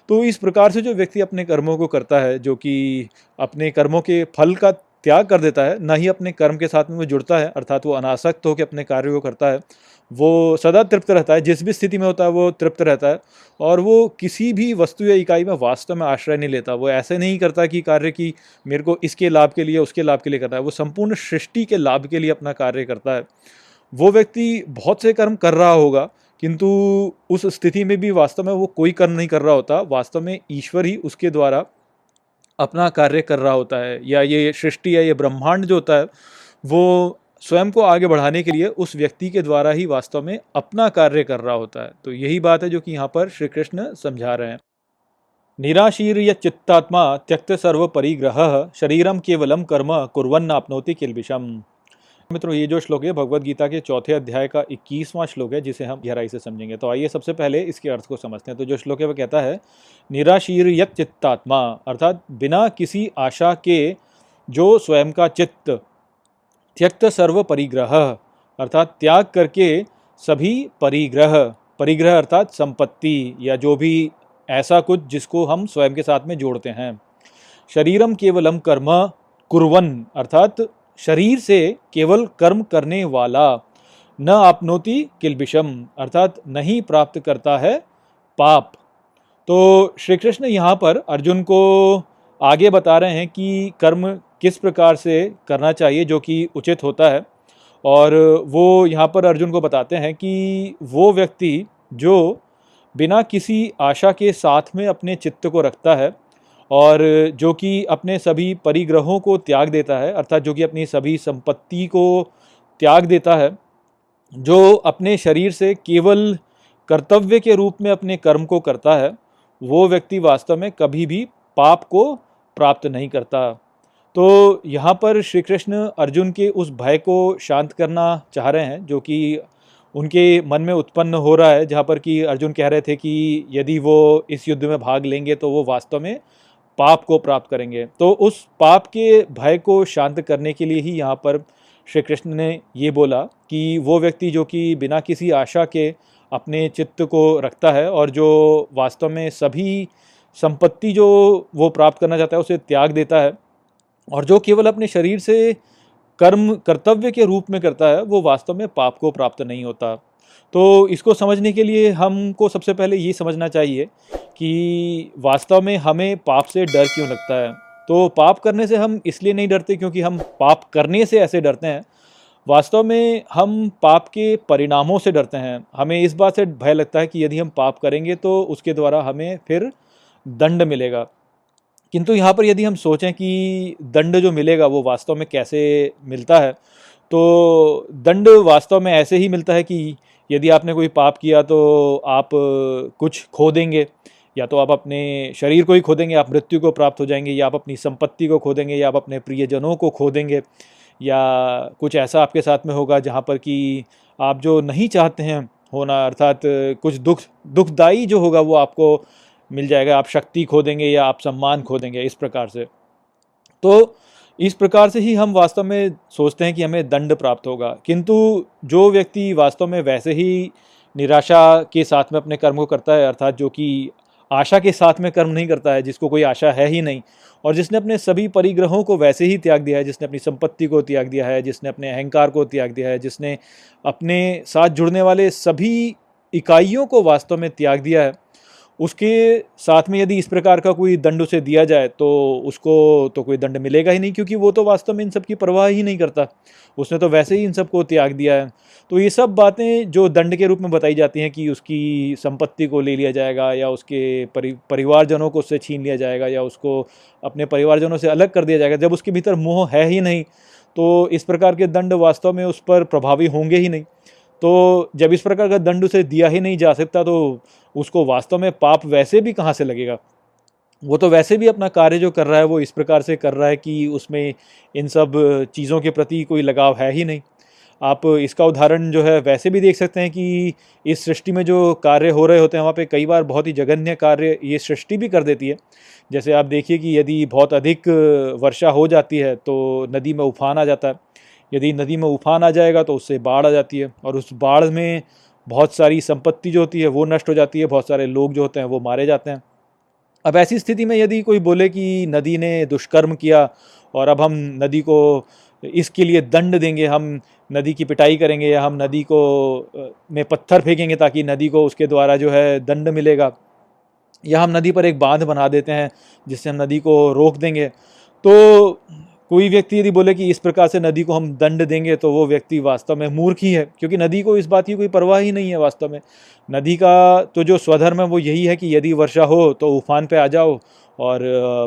तो 0.09 0.23
इस 0.25 0.37
प्रकार 0.37 0.71
से 0.73 0.83
जो 0.83 0.95
व्यक्ति 0.95 1.21
अपने 1.21 1.45
कर्मों 1.45 1.77
को 1.79 1.87
करता 1.87 2.21
है, 2.21 2.39
जो 2.39 2.55
कि 2.57 3.09
अपने 3.39 3.71
कर्मों 3.71 4.01
के 4.01 4.23
फल 4.37 4.55
का 4.55 4.73
त्याग 5.05 5.27
कर 5.27 5.41
देता 5.41 5.63
है, 5.63 5.79
ना 5.79 5.95
ही 5.95 6.09
अपने 6.09 6.33
कर्म 6.33 6.57
के 6.57 6.69
साथ 6.69 6.85
में 6.91 6.97
वो 6.97 7.05
जुड़ता 7.05 7.39
है, 7.39 7.53
अर्थात 7.57 7.87
वो 7.87 7.93
अनासक्त 7.93 8.47
होकर 8.47 8.63
अपने 8.63 8.85
कार्य 8.85 9.11
को 9.11 9.21
करता 9.21 9.47
है। 9.47 9.61
वो 10.11 10.57
सदा 10.57 10.83
तृप्त 10.83 11.11
रहता 11.11 11.35
है, 11.35 11.41
जिस 11.41 11.63
भी 11.63 11.73
स्थिति 11.73 11.99
में 11.99 12.07
होता 12.07 12.25
है 12.25 12.31
वो 12.31 12.51
तृप्त 12.51 12.83
रहता 12.83 13.09
है, 13.09 13.21
और 13.61 13.81
वो 13.81 14.09
किसी 14.21 14.53
भी 14.53 14.73
वस्तु 14.75 15.05
या 15.05 15.15
इकाई 15.15 15.45
में 15.45 15.55
वास्तव 15.61 15.95
में 15.95 16.07
आश्रय 16.07 16.37
नहीं 16.37 16.49
लेता। 16.49 16.75
वो 16.75 16.91
ऐसे 16.91 17.19
नहीं 17.19 17.39
करता 17.39 17.67
कि 17.67 17.81
कार्य 17.81 18.11
की 18.11 18.35
मेरे 18.67 18.83
को 18.83 18.99
इसके 19.05 19.29
लाभ 19.29 19.53
के 19.57 19.65
लिए, 19.65 19.79
उसके 19.79 20.03
लाभ 20.03 20.21
के 20.21 20.31
लिए 20.31 20.39
करना 20.39 20.57
है। 20.57 20.63
वो 20.63 20.71
संपूर्ण 20.71 21.15
सृष्टि 21.15 21.65
के 21.65 21.77
लाभ 21.77 22.07
के 22.07 22.19
लिए 22.19 22.31
अपना 22.31 22.53
कार्य 22.53 22.85
करता 22.85 23.15
है। 23.15 23.25
वो 23.93 24.11
व्यक्ति 24.13 24.65
बहुत 24.69 25.03
से 25.03 25.13
कर्म 25.13 25.37
कर 25.37 25.55
रहा 25.55 25.73
होगा, 25.73 26.09
किंतु 26.43 26.67
उस 27.31 27.47
स्थिति 27.47 27.85
में 27.85 27.99
भी 28.01 28.11
वास्तव 28.11 28.43
में 28.43 28.53
वो 28.53 28.67
कोई 28.67 28.93
कर्म 28.93 29.13
नहीं 29.13 29.29
कर 29.29 29.43
रहा 29.43 29.55
होता। 29.55 29.81
वास्तव 29.81 30.21
में 30.21 30.39
ईश्वर 30.51 30.87
ही 30.87 30.97
उसके 30.97 31.31
द्वारा 31.31 31.65
अपना 32.61 32.89
कार्य 32.89 33.23
कर 33.23 33.39
रहा 33.39 33.53
होता 33.53 33.77
है, 33.77 34.01
या 34.11 34.23
ये 34.23 34.53
सृष्टि 34.53 34.97
या 34.97 35.01
ये 35.01 35.15
ब्रह्मांड 35.15 35.65
जो 35.65 35.75
होता 35.75 35.95
है, 35.95 36.07
वो 36.65 37.19
स्वयं 37.43 37.71
को 37.71 37.81
आगे 37.81 38.07
बढ़ाने 38.07 38.43
के 38.43 38.51
लिए 38.51 38.67
उस 38.67 38.97
व्यक्ति 38.97 39.31
के 39.31 39.43
द्वारा 39.43 39.71
ही 39.71 39.87
वास्तव 39.87 40.23
में 40.23 40.39
अपना 40.57 40.89
कार्य 40.89 41.25
कर 41.25 41.41
रहा 41.41 41.55
होता 41.55 41.83
है। 41.83 41.93
तो 42.05 42.13
यही 42.13 42.41
बात 42.41 42.63
है 42.63 42.71
जो 42.71 42.81
कि 42.81 42.93
यहाँ 42.93 43.07
पर 43.09 43.29
श्री 43.29 43.49
कृष्ण 43.49 43.95
समझा 43.95 44.35
रहे 44.35 44.49
हैं। 44.49 44.59
निराशीर 45.59 46.19
या 46.19 46.33
चित्तात्मा 46.33 47.17
त्यक्त 47.17 47.53
सर्व 47.53 47.87
परिग्रह 47.87 48.71
शरीरम 48.75 49.19
केवलम 49.19 49.63
कर्म 49.63 49.89
कुरन 50.07 50.49
किलबिषम। 50.91 51.63
मित्रों, 52.31 52.53
ये 52.55 52.67
जो 52.67 52.79
श्लोक 52.81 53.05
है, 53.05 53.13
भगवत 53.13 53.43
गीता 53.43 53.67
के 53.69 53.79
चौथे 53.81 54.13
अध्याय 54.13 54.47
का 54.49 54.63
इक्कीसवां 54.71 55.27
श्लोक 55.27 55.53
है, 55.53 55.61
जिसे 55.61 55.85
हम 55.85 56.01
गहराई 56.05 56.29
से 56.29 56.39
समझेंगे। 56.39 56.77
तो 56.77 56.91
आइए 56.91 57.09
सबसे 57.09 57.33
पहले 57.33 57.61
इसके 57.63 57.89
अर्थ 57.89 58.07
को 58.07 58.17
समझते 58.17 58.51
हैं। 58.51 58.59
तो 58.59 58.65
जो 58.65 58.77
श्लोक 58.77 59.01
है 59.01 59.07
वह 59.07 59.15
कहता 59.15 59.41
है, 59.41 59.59
निराशीर 60.11 60.69
यत 60.69 60.93
चित्तात्मा 60.93 61.61
अर्थात 61.89 62.23
बिना 62.33 62.69
किसी 62.69 63.11
आशा 63.19 63.53
के 63.65 63.97
जो 64.49 64.79
स्वयं 64.79 65.13
का 65.13 65.29
चित्त 65.29 65.71
त्यक्त 66.77 67.05
सर्व 67.07 67.43
परिग्रह 67.43 67.97
अर्थात 68.59 68.97
त्याग 69.01 69.25
करके 69.35 69.85
सभी 70.23 70.55
परिग्रह 70.81 71.43
परिग्रह 71.79 72.19
अर्थात 72.19 72.51
संपत्ति 72.53 73.37
या 73.41 73.57
जो 73.57 73.77
भी 73.77 74.11
ऐसा 74.49 74.81
कुछ 74.81 75.07
जिसको 75.07 75.45
हम 75.47 75.67
स्वयं 75.67 75.95
के 75.95 76.03
साथ 76.03 76.27
में 76.27 76.39
जोड़ते 76.39 76.71
हैं। 76.71 77.01
शरीरम 77.71 78.15
केवलम 78.15 78.59
कर्म 78.59 78.91
कुरवन, 79.51 80.07
अर्थात 80.17 80.61
शरीर 81.01 81.39
से 81.39 81.77
केवल 81.95 82.27
कर्म 82.39 82.63
करने 82.63 83.05
वाला 83.07 83.49
न 84.19 84.29
आपनोति 84.29 85.03
किलबिशम 85.21 85.69
अर्थात 85.99 86.41
नहीं 86.49 86.81
प्राप्त 86.83 87.19
करता 87.21 87.57
है 87.59 87.79
पाप। 88.39 88.73
तो 89.49 89.95
श्री 89.99 90.17
कृष्ण 90.17 90.45
यहाँ 90.45 90.75
पर 90.77 90.97
अर्जुन 91.09 91.43
को 91.43 91.61
आगे 92.41 92.71
बता 92.71 92.99
रहे 92.99 93.15
हैं 93.15 93.27
कि 93.29 93.73
कर्म 93.81 94.07
किस 94.41 94.57
प्रकार 94.59 94.97
से 94.97 95.23
करना 95.49 95.73
चाहिए 95.73 96.05
जो 96.05 96.21
कि 96.21 96.49
उचित 96.57 96.83
होता 96.83 97.09
है। 97.11 97.25
और 97.85 98.15
वो 98.47 98.87
यहाँ 98.87 99.07
पर 99.07 99.27
अर्जुन 99.27 99.51
को 99.51 99.61
बताते 99.61 99.97
हैं 99.97 100.15
कि 100.15 100.75
वो 100.83 101.13
व्यक्ति 101.13 101.67
जो 101.95 102.17
बिना 102.95 103.21
किसी 103.23 103.71
आशा 103.81 104.13
के 104.13 104.33
साथ 104.33 104.75
में 104.77 104.87
अपने 104.87 105.15
चित्त 105.17 105.47
को 105.47 105.61
रखता 105.61 105.95
है 105.95 106.11
और 106.71 107.03
जो 107.37 107.53
कि 107.53 107.85
अपने 107.85 108.19
सभी 108.19 108.55
परिग्रहों 108.55 109.19
को 109.21 109.37
त्याग 109.39 109.69
देता 109.69 109.99
है, 109.99 110.13
अर्थात 110.13 110.43
जो 110.43 110.55
कि 110.55 110.63
अपनी 110.63 110.87
सभी 110.87 111.17
संपत्ति 111.19 111.87
को 111.87 112.33
त्याग 112.81 113.05
देता 113.05 113.37
है, 113.37 113.51
जो 114.33 114.75
अपने 114.75 115.17
शरीर 115.17 115.53
से 115.53 115.75
केवल 115.75 116.39
कर्तव्य 116.89 117.41
के 117.41 117.55
रूप 117.55 117.81
में 117.83 117.91
अपने 117.91 118.17
कर्म 118.17 118.45
को 118.45 118.61
करता 118.61 118.95
है, 118.95 119.13
वो 119.63 119.89
व्यक्ति 119.89 120.19
वास्तव 120.19 120.57
में 120.57 120.71
कभी 120.73 121.07
भी 121.07 121.27
पाप 121.57 121.85
को 121.85 122.15
प्राप्त 122.57 122.87
नहीं 122.87 123.09
करता। 123.09 123.51
तो 124.17 124.63
यहाँ 124.67 124.95
पर 124.95 125.21
श्री 125.23 125.43
कृष्ण 125.43 125.89
अर्जुन 125.99 126.31
के 126.33 126.49
उस 126.49 126.71
भय 126.71 126.99
को 126.99 127.37
शांत 127.41 127.73
करना 127.73 128.23
चाह 128.35 128.49
रहे 128.51 128.65
हैं, 128.65 128.87
जो 128.87 129.01
कि 129.01 129.41
उनके 129.95 130.41
मन 130.43 130.63
में 130.63 130.73
उत्पन्न 130.75 131.15
हो 131.15 131.35
रहा 131.35 131.51
है, 131.51 131.67
जहाँ 131.67 131.83
पर 131.85 131.99
कि 131.99 132.21
अर्जुन 132.23 132.53
कह 132.53 132.69
रहे 132.69 132.81
थे 132.81 132.97
कि 132.97 133.47
यदि 133.51 133.79
वो 133.79 134.27
इस 134.31 134.49
युद्ध 134.49 134.65
में 134.65 134.79
भाग 134.79 135.07
लेंगे 135.07 135.35
तो 135.35 135.51
वो 135.51 135.65
वास्तव 135.65 136.01
में 136.01 136.21
पाप 136.81 137.05
को 137.05 137.19
प्राप्त 137.19 137.51
करेंगे। 137.51 137.85
तो 137.99 138.11
उस 138.11 138.47
पाप 138.61 138.87
के 138.87 139.23
भय 139.33 139.59
को 139.59 139.85
शांत 139.85 140.21
करने 140.21 140.53
के 140.53 140.65
लिए 140.65 140.81
ही 140.81 140.91
यहाँ 140.91 141.15
पर 141.15 141.45
श्री 141.89 142.03
कृष्ण 142.03 142.35
ने 142.35 142.61
ये 142.77 142.91
बोला 142.91 143.23
कि 143.23 143.79
वो 143.79 143.99
व्यक्ति 144.01 144.31
जो 144.31 144.45
कि 144.45 144.75
बिना 144.77 145.01
किसी 145.01 145.31
आशा 145.31 145.65
के 145.65 145.89
अपने 146.33 146.69
चित्त 146.69 147.03
को 147.03 147.41
रखता 147.41 147.73
है 147.73 147.91
और 147.91 148.11
जो 148.11 148.27
वास्तव 148.73 149.09
में 149.09 149.29
सभी 149.31 149.89
संपत्ति 150.39 150.93
जो 150.93 151.07
वो 151.55 151.69
प्राप्त 151.71 151.99
करना 151.99 152.19
चाहता 152.19 152.37
है 152.37 152.41
उसे 152.41 152.59
त्याग 152.59 152.93
देता 152.93 153.21
है 153.21 153.33
और 154.13 154.25
जो 154.25 154.39
केवल 154.39 154.67
अपने 154.67 154.87
शरीर 154.87 155.19
से 155.19 155.57
कर्म, 156.21 156.55
कर्तव्य 156.57 157.11
के 157.11 157.25
रूप 157.25 157.51
में 157.51 157.61
करता 157.61 157.89
है, 157.89 158.03
वो 158.03 158.23
वास्तव 158.23 158.55
में 158.55 158.69
पाप 158.69 158.99
को 158.99 159.11
प्राप्त 159.11 159.43
नहीं 159.43 159.65
होता। 159.65 159.95
तो 160.53 160.89
इसको 160.89 161.15
समझने 161.15 161.53
के 161.53 161.63
लिए 161.63 161.91
हमको 161.91 162.49
सबसे 162.49 162.75
पहले 162.75 162.97
ये 162.97 163.13
समझना 163.13 163.49
चाहिए 163.49 163.85
कि 164.37 165.13
वास्तव 165.19 165.61
में 165.61 165.77
हमें 165.77 166.17
पाप 166.17 166.45
से 166.45 166.65
डर 166.65 166.87
क्यों 166.87 167.09
लगता 167.09 167.35
है? 167.35 167.53
तो 167.89 168.09
पाप 168.09 168.39
करने 168.39 168.67
से 168.67 168.77
हम 168.77 169.01
इसलिए 169.07 169.33
नहीं 169.33 169.49
डरते 169.49 169.77
क्योंकि 169.77 170.01
हम 170.01 170.19
पाप 170.41 170.65
करने 170.65 171.07
से 171.07 171.21
ऐसे 171.21 171.41
डरते 171.41 171.67
हैं। 171.67 171.83
वास्तव 172.49 172.83
में 172.83 173.23
हम 173.33 173.69
पाप 173.83 174.09
के 174.09 174.37
परिणामों 174.49 174.99
से 174.99 175.13
डरते 175.13 175.37
हैं। 175.37 175.67
हमें 175.77 176.03
इस 176.03 176.15
बात 176.15 176.37
से 176.37 176.47
भय 176.47 176.75
लगता 176.75 177.01
है 177.01 177.07
कि 177.07 177.25
यदि 177.25 177.39
हम 177.39 177.49
पाप 177.49 177.79
करेंगे 177.79 178.15
तो 178.15 178.43
उसके 178.43 178.75
द्वारा 178.75 179.03
हमें 179.03 179.39
फिर 179.49 179.73
दंड 180.29 180.63
मिलेगा। 180.63 181.07
किंतु 181.93 182.15
यहाँ 182.15 182.35
पर 182.35 182.45
यदि 182.45 182.65
हम 182.65 182.75
सोचें 182.75 183.13
कि 183.13 183.77
दंड 183.83 184.17
जो 184.17 184.33
मिलेगा 184.33 184.67
वो 184.67 184.83
वास्तव 184.83 185.15
में 185.15 185.27
कैसे 185.33 185.93
मिलता 186.05 186.39
है? 186.41 186.53
तो 187.11 187.87
दंड 187.93 188.29
वास्तव 188.29 188.81
में 188.81 188.93
ऐसे 188.93 189.17
ही 189.17 189.29
मिलता 189.29 189.53
है 189.53 189.63
कि 189.63 189.97
यदि 190.31 190.49
आपने 190.51 190.73
कोई 190.75 190.89
पाप 190.89 191.19
किया 191.19 191.43
तो 191.43 191.97
आप 192.07 192.29
कुछ 192.35 193.27
खो 193.35 193.51
देंगे, 193.53 193.87
या 194.37 194.47
तो 194.47 194.59
आप 194.59 194.71
अपने 194.71 195.33
शरीर 195.37 195.65
को 195.65 195.75
ही 195.75 195.81
खो 195.81 195.95
देंगे, 195.95 196.15
आप 196.15 196.31
मृत्यु 196.31 196.61
को 196.61 196.71
प्राप्त 196.73 197.01
हो 197.01 197.07
जाएँगे, 197.07 197.33
या 197.33 197.47
आप 197.47 197.55
अपनी 197.55 197.77
संपत्ति 197.77 198.27
को 198.27 198.39
खो 198.39 198.55
देंगे, 198.55 198.75
या 198.75 198.89
आप 198.89 198.97
अपने 198.97 199.19
प्रियजनों 199.19 199.77
को 199.77 199.91
खो 199.91 200.11
देंगे, 200.11 200.43
या 201.01 201.19
कुछ 201.81 201.97
ऐसा 201.97 202.23
आपके 202.23 202.43
साथ 202.43 202.67
में 202.67 202.75
होगा 202.75 202.99
जहाँ 203.01 203.23
पर 203.23 203.39
कि 203.39 203.85
आप 204.19 204.41
जो 204.41 204.61
नहीं 204.61 204.89
चाहते 204.89 205.23
हैं 205.23 205.49
होना, 205.75 206.05
अर्थात 206.07 206.41
कुछ 206.83 206.95
दुख 206.95 207.21
दुखदाई 207.49 208.07
जो 208.07 208.21
होगा 208.21 208.41
वो 208.41 208.55
आपको 208.55 209.05
मिल 209.51 209.67
जाएगा, 209.69 209.97
आप 209.99 210.09
शक्ति 210.09 210.45
खो 210.45 210.63
देंगे 210.63 210.87
या 210.87 211.05
आप 211.05 211.21
सम्मान 211.21 211.63
खो 211.63 211.79
देंगे 211.79 212.03
इस 212.03 212.15
प्रकार 212.15 212.49
से। 212.49 212.65
तो 213.63 213.97
इस 214.41 214.55
प्रकार 214.55 214.91
से 214.91 215.01
ही 215.01 215.15
हम 215.15 215.33
वास्तव 215.33 215.63
में 215.63 215.93
सोचते 216.11 216.45
हैं 216.45 216.55
कि 216.55 216.63
हमें 216.63 216.89
दंड 216.89 217.15
प्राप्त 217.15 217.47
होगा। 217.47 217.77
किंतु 217.87 218.47
जो 218.65 218.91
व्यक्ति 218.91 219.33
वास्तव 219.33 219.67
में 219.67 219.83
वैसे 219.83 220.13
ही 220.13 220.51
निराशा 220.97 221.63
के 221.63 221.85
साथ 221.85 222.05
में 222.13 222.21
अपने 222.21 222.37
कर्म 222.37 222.57
को 222.57 222.67
करता 222.67 222.95
है, 222.95 223.07
अर्थात 223.07 223.37
जो 223.37 223.49
कि 223.49 223.91
आशा 224.33 224.59
के 224.59 224.73
साथ 224.73 224.95
में 225.01 225.13
कर्म 225.13 225.29
नहीं 225.29 225.49
करता 225.49 225.73
है, 225.73 225.83
जिसको 225.83 226.09
कोई 226.09 226.23
आशा 226.23 226.53
है 226.53 226.67
ही 226.67 226.83
नहीं, 226.83 227.03
और 227.45 227.55
जिसने 227.55 227.79
अपने 227.79 227.99
सभी 227.99 228.29
परिग्रहों 228.29 228.85
को 228.85 228.97
वैसे 228.97 229.25
ही 229.25 229.39
त्याग 229.39 229.61
दिया 229.61 229.79
है, 229.79 229.85
जिसने 229.85 230.07
अपनी 230.07 230.19
संपत्ति 230.19 230.67
को 230.67 230.83
त्याग 230.83 231.09
दिया 231.09 231.27
है, 231.27 231.43
जिसने 231.43 231.69
अपने 231.69 231.91
अहंकार 231.91 232.31
को 232.31 232.45
त्याग 232.45 232.71
दिया 232.71 232.89
है, 232.89 232.99
जिसने 232.99 233.39
अपने 233.87 234.43
साथ 234.47 234.69
जुड़ने 234.69 235.03
वाले 235.03 235.31
सभी 235.31 235.97
इकाइयों 236.35 236.87
को 236.87 237.03
वास्तव 237.03 237.37
में 237.37 237.51
त्याग 237.51 237.81
दिया 237.81 238.03
है 238.03 238.30
उसके 238.81 239.39
साथ 239.59 239.89
में 239.91 239.99
यदि 240.01 240.17
इस 240.19 240.29
प्रकार 240.29 240.61
का 240.61 240.73
कोई 240.73 240.97
दंड 240.99 241.23
उसे 241.23 241.41
दिया 241.41 241.65
जाए 241.65 241.89
तो 241.91 242.09
उसको 242.47 242.73
तो 243.17 243.23
कोई 243.23 243.37
दंड 243.37 243.57
मिलेगा 243.57 243.93
ही 243.93 243.99
नहीं, 243.99 244.13
क्योंकि 244.13 244.35
वो 244.37 244.53
तो 244.53 244.65
वास्तव 244.65 244.93
में 244.93 245.05
इन 245.05 245.11
सब 245.11 245.25
की 245.25 245.35
परवाह 245.35 245.67
ही 245.67 245.83
नहीं 245.83 245.99
करता। 245.99 246.27
उसने 246.79 246.99
तो 246.99 247.09
वैसे 247.09 247.37
ही 247.37 247.45
इन 247.45 247.53
सबको 247.53 247.83
त्याग 247.85 248.13
दिया 248.13 248.35
है। 248.35 248.51
तो 248.91 248.99
ये 248.99 249.11
सब 249.11 249.35
बातें 249.35 249.91
जो 249.91 250.09
दंड 250.09 250.37
के 250.37 250.47
रूप 250.47 250.61
में 250.61 250.71
बताई 250.71 250.95
जाती 250.95 251.21
हैं 251.21 251.31
कि 251.31 251.49
उसकी 251.49 252.15
संपत्ति 252.19 252.67
को 252.67 252.81
ले 252.81 252.97
लिया 252.97 253.11
जाएगा, 253.13 253.53
या 253.55 253.69
उसके 253.71 254.27
परि, 254.27 254.53
परिवारजनों 254.71 255.31
को 255.31 255.39
उससे 255.39 255.59
छीन 255.59 255.83
लिया 255.83 255.97
जाएगा, 255.97 256.27
या 256.29 256.43
उसको 256.43 256.81
अपने 257.23 257.47
परिवारजनों 257.47 257.97
से 257.99 258.09
अलग 258.09 258.31
कर 258.31 258.45
दिया 258.45 258.59
जाएगा, 258.59 258.77
जब 258.77 258.93
उसके 258.93 259.11
भीतर 259.11 259.35
मोह 259.37 259.69
है 259.71 259.87
ही 259.89 260.01
नहीं 260.01 260.25
तो 260.77 261.09
इस 261.13 261.25
प्रकार 261.25 261.55
के 261.55 261.67
दंड 261.67 261.93
वास्तव 261.93 262.33
में 262.33 262.45
उस 262.45 262.61
पर 262.69 262.85
प्रभावी 262.85 263.27
होंगे 263.27 263.57
ही 263.57 263.69
नहीं। 263.69 263.85
तो 264.43 264.91
जब 264.97 265.13
इस 265.13 265.21
प्रकार 265.21 265.49
का 265.49 265.59
दंड 265.59 265.85
उसे 265.85 266.03
दिया 266.05 266.29
ही 266.29 266.41
नहीं 266.41 266.57
जा 266.59 266.73
सकता 266.73 267.03
तो 267.05 267.17
उसको 267.75 268.05
वास्तव 268.05 268.39
में 268.39 268.51
पाप 268.53 268.87
वैसे 268.87 269.21
भी 269.21 269.33
कहाँ 269.33 269.53
से 269.53 269.65
लगेगा? 269.65 269.99
वो 270.83 270.97
तो 270.97 271.09
वैसे 271.09 271.37
भी 271.39 271.47
अपना 271.47 271.69
कार्य 271.69 271.99
जो 271.99 272.11
कर 272.11 272.27
रहा 272.27 272.39
है, 272.39 272.45
वो 272.45 272.61
इस 272.61 272.71
प्रकार 272.71 273.03
से 273.03 273.17
कर 273.17 273.35
रहा 273.35 273.49
है 273.49 273.57
कि 273.57 273.87
उसमें 273.89 274.35
इन 274.75 274.89
सब 274.89 275.13
चीज़ों 275.55 275.81
के 275.81 275.91
प्रति 275.91 276.23
कोई 276.25 276.43
लगाव 276.43 276.77
है 276.77 276.91
ही 276.93 277.05
नहीं। 277.05 277.21
आप 277.81 278.07
इसका 278.07 278.45
उदाहरण 278.45 278.91
जो 278.91 279.03
है, 279.03 279.19
वैसे 279.21 279.51
भी 279.51 279.61
देख 279.61 279.77
सकते 279.77 280.01
हैं 280.01 280.11
कि 280.11 280.55
इस 280.85 281.05
सृष्टि 281.05 281.33
में 281.33 281.43
जो 281.45 281.73
कार्य 281.75 282.11
हो 282.11 282.27
रहे 282.27 282.39
होते 282.39 282.57
हैं, 282.57 282.63
वहाँ 282.63 282.73
पे 282.73 282.85
कई 282.87 283.07
बार 283.07 283.23
बहुत 283.25 283.47
ही 283.47 283.53
जघन्य 283.53 283.95
कार्य 283.95 284.39
ये 284.45 284.59
सृष्टि 284.59 284.97
भी 284.97 285.09
कर 285.09 285.23
देती 285.23 285.49
है। 285.49 285.57
जैसे 286.11 286.33
आप 286.33 286.47
देखिए 286.47 286.79
कि 286.79 286.99
यदि 286.99 287.25
बहुत 287.27 287.55
अधिक 287.55 287.89
वर्षा 288.43 288.71
हो 288.71 288.87
जाती 288.89 289.19
है 289.19 289.35
तो 289.37 289.87
नदी 289.91 290.13
में 290.13 290.25
उफान 290.25 290.59
आ 290.59 290.65
जाता 290.65 290.89
है। 290.89 290.95
यदि 291.53 291.73
नदी 291.73 291.97
में 291.97 292.09
उफान 292.09 292.45
आ 292.45 292.51
जाएगा 292.51 292.83
तो 292.83 292.95
उससे 292.95 293.19
बाढ़ 293.21 293.47
आ 293.47 293.51
जाती 293.51 293.79
है 293.79 293.93
और 294.05 294.17
उस 294.17 294.33
बाढ़ 294.35 294.65
में 294.65 295.03
बहुत 295.47 295.75
सारी 295.75 296.01
संपत्ति 296.01 296.51
जो 296.51 296.61
होती 296.61 296.81
है 296.81 296.87
वो 296.89 297.05
नष्ट 297.05 297.29
हो 297.29 297.35
जाती 297.35 297.61
है, 297.61 297.67
बहुत 297.67 297.89
सारे 297.89 298.07
लोग 298.07 298.33
जो 298.35 298.43
होते 298.43 298.61
हैं 298.61 298.67
वो 298.67 298.81
मारे 298.81 299.07
जाते 299.07 299.31
हैं। 299.31 299.43
अब 300.25 300.37
ऐसी 300.37 300.59
स्थिति 300.59 300.85
में 300.85 300.97
यदि 300.97 301.21
कोई 301.23 301.41
बोले 301.41 301.69
कि 301.69 302.07
नदी 302.09 302.37
ने 302.39 302.67
दुष्कर्म 302.67 303.15
किया 303.15 303.49
और 303.95 304.09
अब 304.09 304.21
हम 304.21 304.33
नदी 304.63 304.81
को 304.81 305.27
इसके 305.63 306.05
लिए 306.05 306.21
दंड 306.23 306.59
देंगे, 306.59 306.87
हम 306.87 307.21
नदी 307.51 307.73
की 307.75 307.85
पिटाई 307.85 308.17
करेंगे 308.17 308.49
या 308.49 308.63
हम 308.63 308.83
नदी 308.83 309.03
को 309.03 309.21
में 310.13 310.25
पत्थर 310.25 310.61
फेंकेंगे 310.61 310.97
ताकि 310.97 311.23
नदी 311.23 311.49
को 311.49 311.65
उसके 311.67 311.87
द्वारा 311.87 312.17
जो 312.17 312.31
है 312.31 312.61
दंड 312.61 312.89
मिलेगा, 312.89 313.33
या 314.25 314.43
हम 314.43 314.57
नदी 314.57 314.73
पर 314.73 314.87
एक 314.87 314.99
बाँध 314.99 315.23
बना 315.23 315.49
देते 315.49 315.73
हैं 315.73 315.91
जिससे 316.27 316.51
हम 316.51 316.63
नदी 316.63 316.79
को 316.81 317.13
रोक 317.13 317.37
देंगे 317.37 317.69
तो 318.25 318.33
कोई 319.31 319.49
व्यक्ति 319.49 319.79
यदि 319.79 319.91
बोले 319.91 320.13
कि 320.15 320.29
इस 320.31 320.39
प्रकार 320.39 320.69
से 320.69 320.81
नदी 320.81 321.03
को 321.03 321.13
हम 321.13 321.29
दंड 321.37 321.65
देंगे 321.67 321.97
तो 321.97 322.11
वो 322.13 322.27
व्यक्ति 322.27 322.59
वास्तव 322.61 322.97
में 322.97 323.07
मूर्ख 323.09 323.43
ही 323.43 323.53
है, 323.53 323.65
क्योंकि 323.79 323.97
नदी 323.97 324.23
को 324.23 324.37
इस 324.37 324.47
बात 324.47 324.67
की 324.67 324.75
कोई 324.75 324.89
परवाह 324.89 325.19
ही 325.19 325.33
नहीं 325.33 325.51
है 325.51 325.59
वास्तव 325.59 325.89
में। 325.89 326.01
नदी 326.49 326.77
का 326.77 327.23
तो 327.25 327.45
जो 327.45 327.59
स्वधर्म 327.59 328.01
है, 328.01 328.07
वो 328.07 328.19
यही 328.19 328.45
है 328.45 328.57
कि 328.57 328.75
यदि 328.77 328.93
वर्षा 328.95 329.25
हो 329.25 329.53
तो 329.53 329.69
उफान 329.77 330.07
पे 330.07 330.17
आ 330.17 330.27
जाओ 330.27 330.59
और 330.99 331.21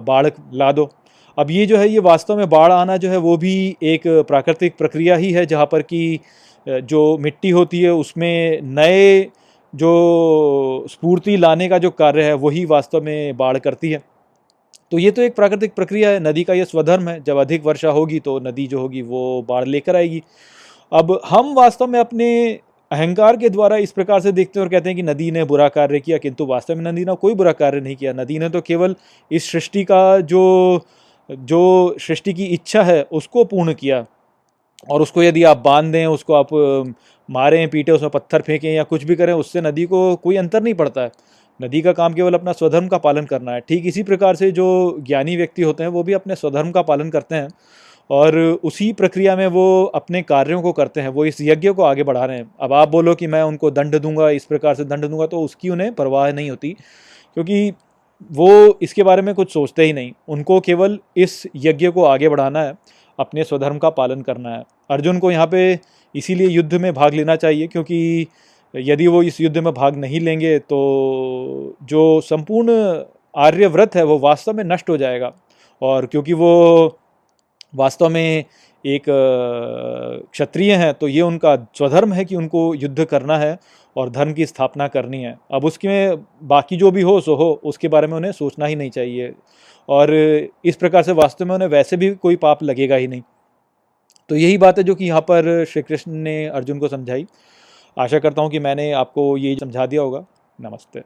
बाढ़ 0.04 0.30
ला 0.54 0.72
दो। 0.72 0.90
अब 1.38 1.52
ये 1.52 1.66
जो 1.66 1.78
है, 1.78 1.88
ये 1.90 2.00
वास्तव 2.02 2.38
में 2.38 2.50
बाढ़ 2.50 2.72
आना 2.72 2.98
जो 2.98 3.10
है, 3.10 3.18
वो 3.18 3.38
भी 3.38 3.76
एक 3.84 4.08
प्राकृतिक 4.28 4.78
प्रक्रिया 4.78 5.16
ही 5.16 5.32
है, 5.32 5.46
जहाँ 5.46 5.66
पर 5.66 5.82
कि 5.84 6.20
जो 6.68 7.18
मिट्टी 7.18 7.50
होती 7.50 7.82
है, 7.82 7.94
उसमें 7.94 8.62
नए 8.64 9.30
जो 9.74 10.86
स्फूर्ति 10.90 11.38
लाने 11.38 11.68
का 11.70 11.78
जो 11.78 11.90
कार्य 11.92 12.24
है 12.24 12.34
वही 12.36 12.66
वास्तव 12.66 13.02
में 13.02 13.38
बाढ़ 13.38 13.58
करती 13.60 13.92
है। 13.92 14.02
तो 14.92 15.00
ये 15.00 15.12
तो 15.12 15.22
एक 15.22 15.36
प्राकृतिक 15.36 15.74
प्रक्रिया 15.74 16.10
है, 16.10 16.20
नदी 16.20 16.44
का 16.44 16.54
ये 16.54 16.66
स्वधर्म 16.66 17.10
है, 17.10 17.24
जब 17.24 17.38
अधिक 17.38 17.66
वर्षा 17.66 17.90
होगी 17.90 18.20
तो 18.20 18.40
नदी 18.40 18.68
जो 18.68 18.80
होगी 18.80 19.02
वो 19.02 19.42
बाढ़ 19.50 19.68
लेकर 19.68 19.96
आएगी। 19.96 20.22
अब 20.92 21.20
हम 21.26 21.54
वास्तव 21.56 21.88
में 21.88 22.00
अपने 22.00 22.60
अहंकार 22.92 23.38
के 23.38 23.50
द्वारा 23.50 23.78
इस 23.78 23.92
प्रकार 23.92 24.20
से 24.22 24.32
देखते 24.32 24.60
हैं 24.60 24.66
और 24.66 24.72
कहते 24.72 24.90
हैं 24.90 24.96
कि 24.96 25.04
नदी 25.04 25.30
ने 25.32 25.44
बुरा 25.44 25.68
कार्य 25.70 26.00
किया, 26.00 26.18
किंतु 26.18 26.46
वास्तव 26.46 26.76
में 26.76 26.92
नदी 26.92 27.06
ने 27.06 27.16
कोई 27.16 27.36
बुरा 27.36 27.52
कार्य 27.52 27.80
नहीं 27.82 27.96
किया। 27.96 28.14
नदी 28.14 28.40
ने 28.40 28.50
तो 28.50 28.62
केवल 28.62 28.96
इस 29.32 29.52
सृष्टि 29.52 29.84
का 29.84 30.20
जो 30.20 30.86
जो 31.30 31.96
सृष्टि 32.00 32.34
की 32.34 32.46
इच्छा 32.46 32.82
है, 32.84 33.02
उसको 33.04 33.44
पूर्ण 33.46 33.74
किया। 33.74 34.06
और 34.92 35.02
उसको 35.02 35.24
यदि 35.24 35.44
आप 35.44 35.58
बाँध 35.58 35.92
दें, 35.92 36.06
उसको 36.06 36.34
आप 36.34 36.48
मारें, 37.30 37.68
पीटे, 37.70 37.92
उसमें 37.92 38.10
पत्थर 38.12 38.42
फेंकें 38.42 38.74
या 38.74 38.84
कुछ 38.84 39.04
भी 39.04 39.16
करें, 39.16 39.34
उससे 39.34 39.62
नदी 39.62 39.86
को 39.86 40.16
कोई 40.16 40.36
अंतर 40.36 40.64
नहीं 40.64 40.74
पड़ता 40.74 41.02
है। 41.02 41.12
नदी 41.60 41.82
का 41.82 41.92
काम 41.94 42.14
केवल 42.14 42.34
अपना 42.34 42.52
स्वधर्म 42.54 42.88
का 42.88 42.98
पालन 43.00 43.26
करना 43.26 43.52
है। 43.52 43.60
ठीक 43.62 43.86
इसी 43.86 44.04
प्रकार 44.04 44.36
से 44.36 44.52
जो 44.52 44.98
ज्ञानी 45.02 45.36
व्यक्ति 45.38 45.62
होते 45.62 45.84
हैं, 45.84 45.90
वो 45.92 46.04
भी 46.04 46.14
अपने 46.14 46.36
स्वधर्म 46.36 46.72
का 46.72 46.82
पालन 46.84 47.10
करते 47.10 47.36
हैं 47.36 47.48
और 48.10 48.38
उसी 48.64 48.92
प्रक्रिया 48.94 49.36
में 49.36 49.46
वो 49.50 49.84
अपने 49.96 50.22
कार्यों 50.24 50.62
को 50.62 50.72
करते 50.74 51.02
हैं, 51.02 51.10
वो 51.10 51.26
इस 51.26 51.42
यज्ञ 51.42 51.70
को 51.70 51.84
आगे 51.84 52.04
बढ़ा 52.04 52.26
रहे 52.26 52.38
हैं। 52.38 52.50
अब 52.60 52.74
आप 52.74 52.90
बोलो 52.90 53.16
कि 53.16 53.28
मैं 53.28 53.42
उनको 53.44 53.72
दंड 53.72 53.96
दूँगा, 53.98 54.30
इस 54.32 54.46
प्रकार 54.46 54.76
से 54.76 54.84
दंड 54.86 55.06
दूँगा 55.06 55.28
तो 55.28 55.42
उसकी 55.42 55.70
उन्हें 55.70 55.94
परवाह 55.96 56.32
नहीं 56.32 56.50
होती, 56.50 56.72
क्योंकि 57.38 57.74
वो 58.32 58.80
इसके 58.82 59.04
बारे 59.04 59.22
में 59.22 59.34
कुछ 59.36 59.54
सोचते 59.54 59.84
ही 59.84 59.94
नहीं। 59.94 60.12
उनको 60.28 60.60
केवल 60.62 61.00
इस 61.18 61.42
यज्ञ 61.58 61.90
को 61.90 62.04
आगे 62.06 62.30
बढ़ाना 62.30 62.62
है, 62.62 62.74
अपने 63.20 63.44
स्वधर्म 63.44 63.78
का 63.78 63.90
पालन 63.92 64.22
करना 64.22 64.50
है। 64.50 64.64
अर्जुन 64.90 65.20
को 65.20 65.32
यहाँ 65.32 65.48
पे 65.48 65.80
इसीलिए 66.16 66.48
युद्ध 66.48 66.74
में 66.74 66.94
भाग 66.94 67.14
लेना 67.14 67.36
चाहिए, 67.36 67.68
क्योंकि 67.68 68.28
यदि 68.74 69.08
वो 69.08 69.22
इस 69.24 69.40
युद्ध 69.42 69.58
में 69.58 69.74
भाग 69.74 69.96
नहीं 69.96 70.20
लेंगे 70.20 70.58
तो 70.60 71.78
जो 71.84 72.22
संपूर्ण 72.22 72.72
आर्यव्रत 73.36 73.96
है, 73.96 74.04
वो 74.04 74.18
वास्तव 74.20 74.54
में 74.54 74.64
नष्ट 74.64 74.90
हो 74.90 74.98
जाएगा। 74.98 75.32
और 75.82 76.06
क्योंकि 76.06 76.34
वो 76.34 77.00
वास्तव 77.76 78.10
में 78.10 78.46
एक 78.86 79.04
क्षत्रिय 80.32 80.74
हैं 80.74 80.94
तो 80.94 81.08
ये 81.08 81.22
उनका 81.22 81.56
स्वधर्म 81.78 82.14
है 82.14 82.26
कि 82.26 82.36
उनको 82.36 82.74
युद्ध 82.76 83.06
करना 83.06 83.38
है 83.38 83.58
और 83.96 84.10
धर्म 84.10 84.34
की 84.34 84.46
स्थापना 84.46 84.88
करनी 84.88 85.22
है। 85.24 85.36
अब 85.52 85.66
उसके 85.66 86.16
बाकी 86.46 86.78
जो 86.78 86.92
भी 86.92 87.02
हो, 87.02 87.20
सो 87.22 87.36
हो, 87.36 87.52
उसके 87.64 87.88
बारे 87.88 88.08
में 88.08 88.16
उन्हें 88.18 88.32
सोचना 88.32 88.66
ही 88.66 88.76
नहीं 88.76 88.90
चाहिए। 88.90 89.34
और 89.90 90.14
इस 90.66 90.76
प्रकार 90.76 91.04
से 91.04 91.12
वास्तव 91.12 91.46
में 91.46 91.54
उन्हें 91.56 91.70
वैसे 91.70 91.98
भी 91.98 92.10
कोई 92.16 92.36
पाप 92.36 92.64
लगेगा 92.64 92.96
ही 92.96 93.08
नहीं। 93.08 93.22
तो 94.30 94.36
यही 94.36 94.58
बात 94.58 94.78
है 94.78 94.84
जो 94.84 94.96
कि 94.96 95.06
यहाँ 95.06 95.22
पर 95.22 95.66
श्री 95.70 95.82
कृष्ण 95.82 96.12
ने 96.12 96.46
अर्जुन 96.48 96.80
को 96.80 96.88
समझाई। 96.88 97.26
आशा 97.98 98.20
करता 98.20 98.42
हूँ 98.42 98.50
कि 98.52 98.60
मैंने 98.60 98.92
आपको 98.92 99.38
ये 99.38 99.56
समझा 99.56 99.86
दिया 99.86 100.02
होगा। 100.02 100.26
नमस्ते। 100.62 101.04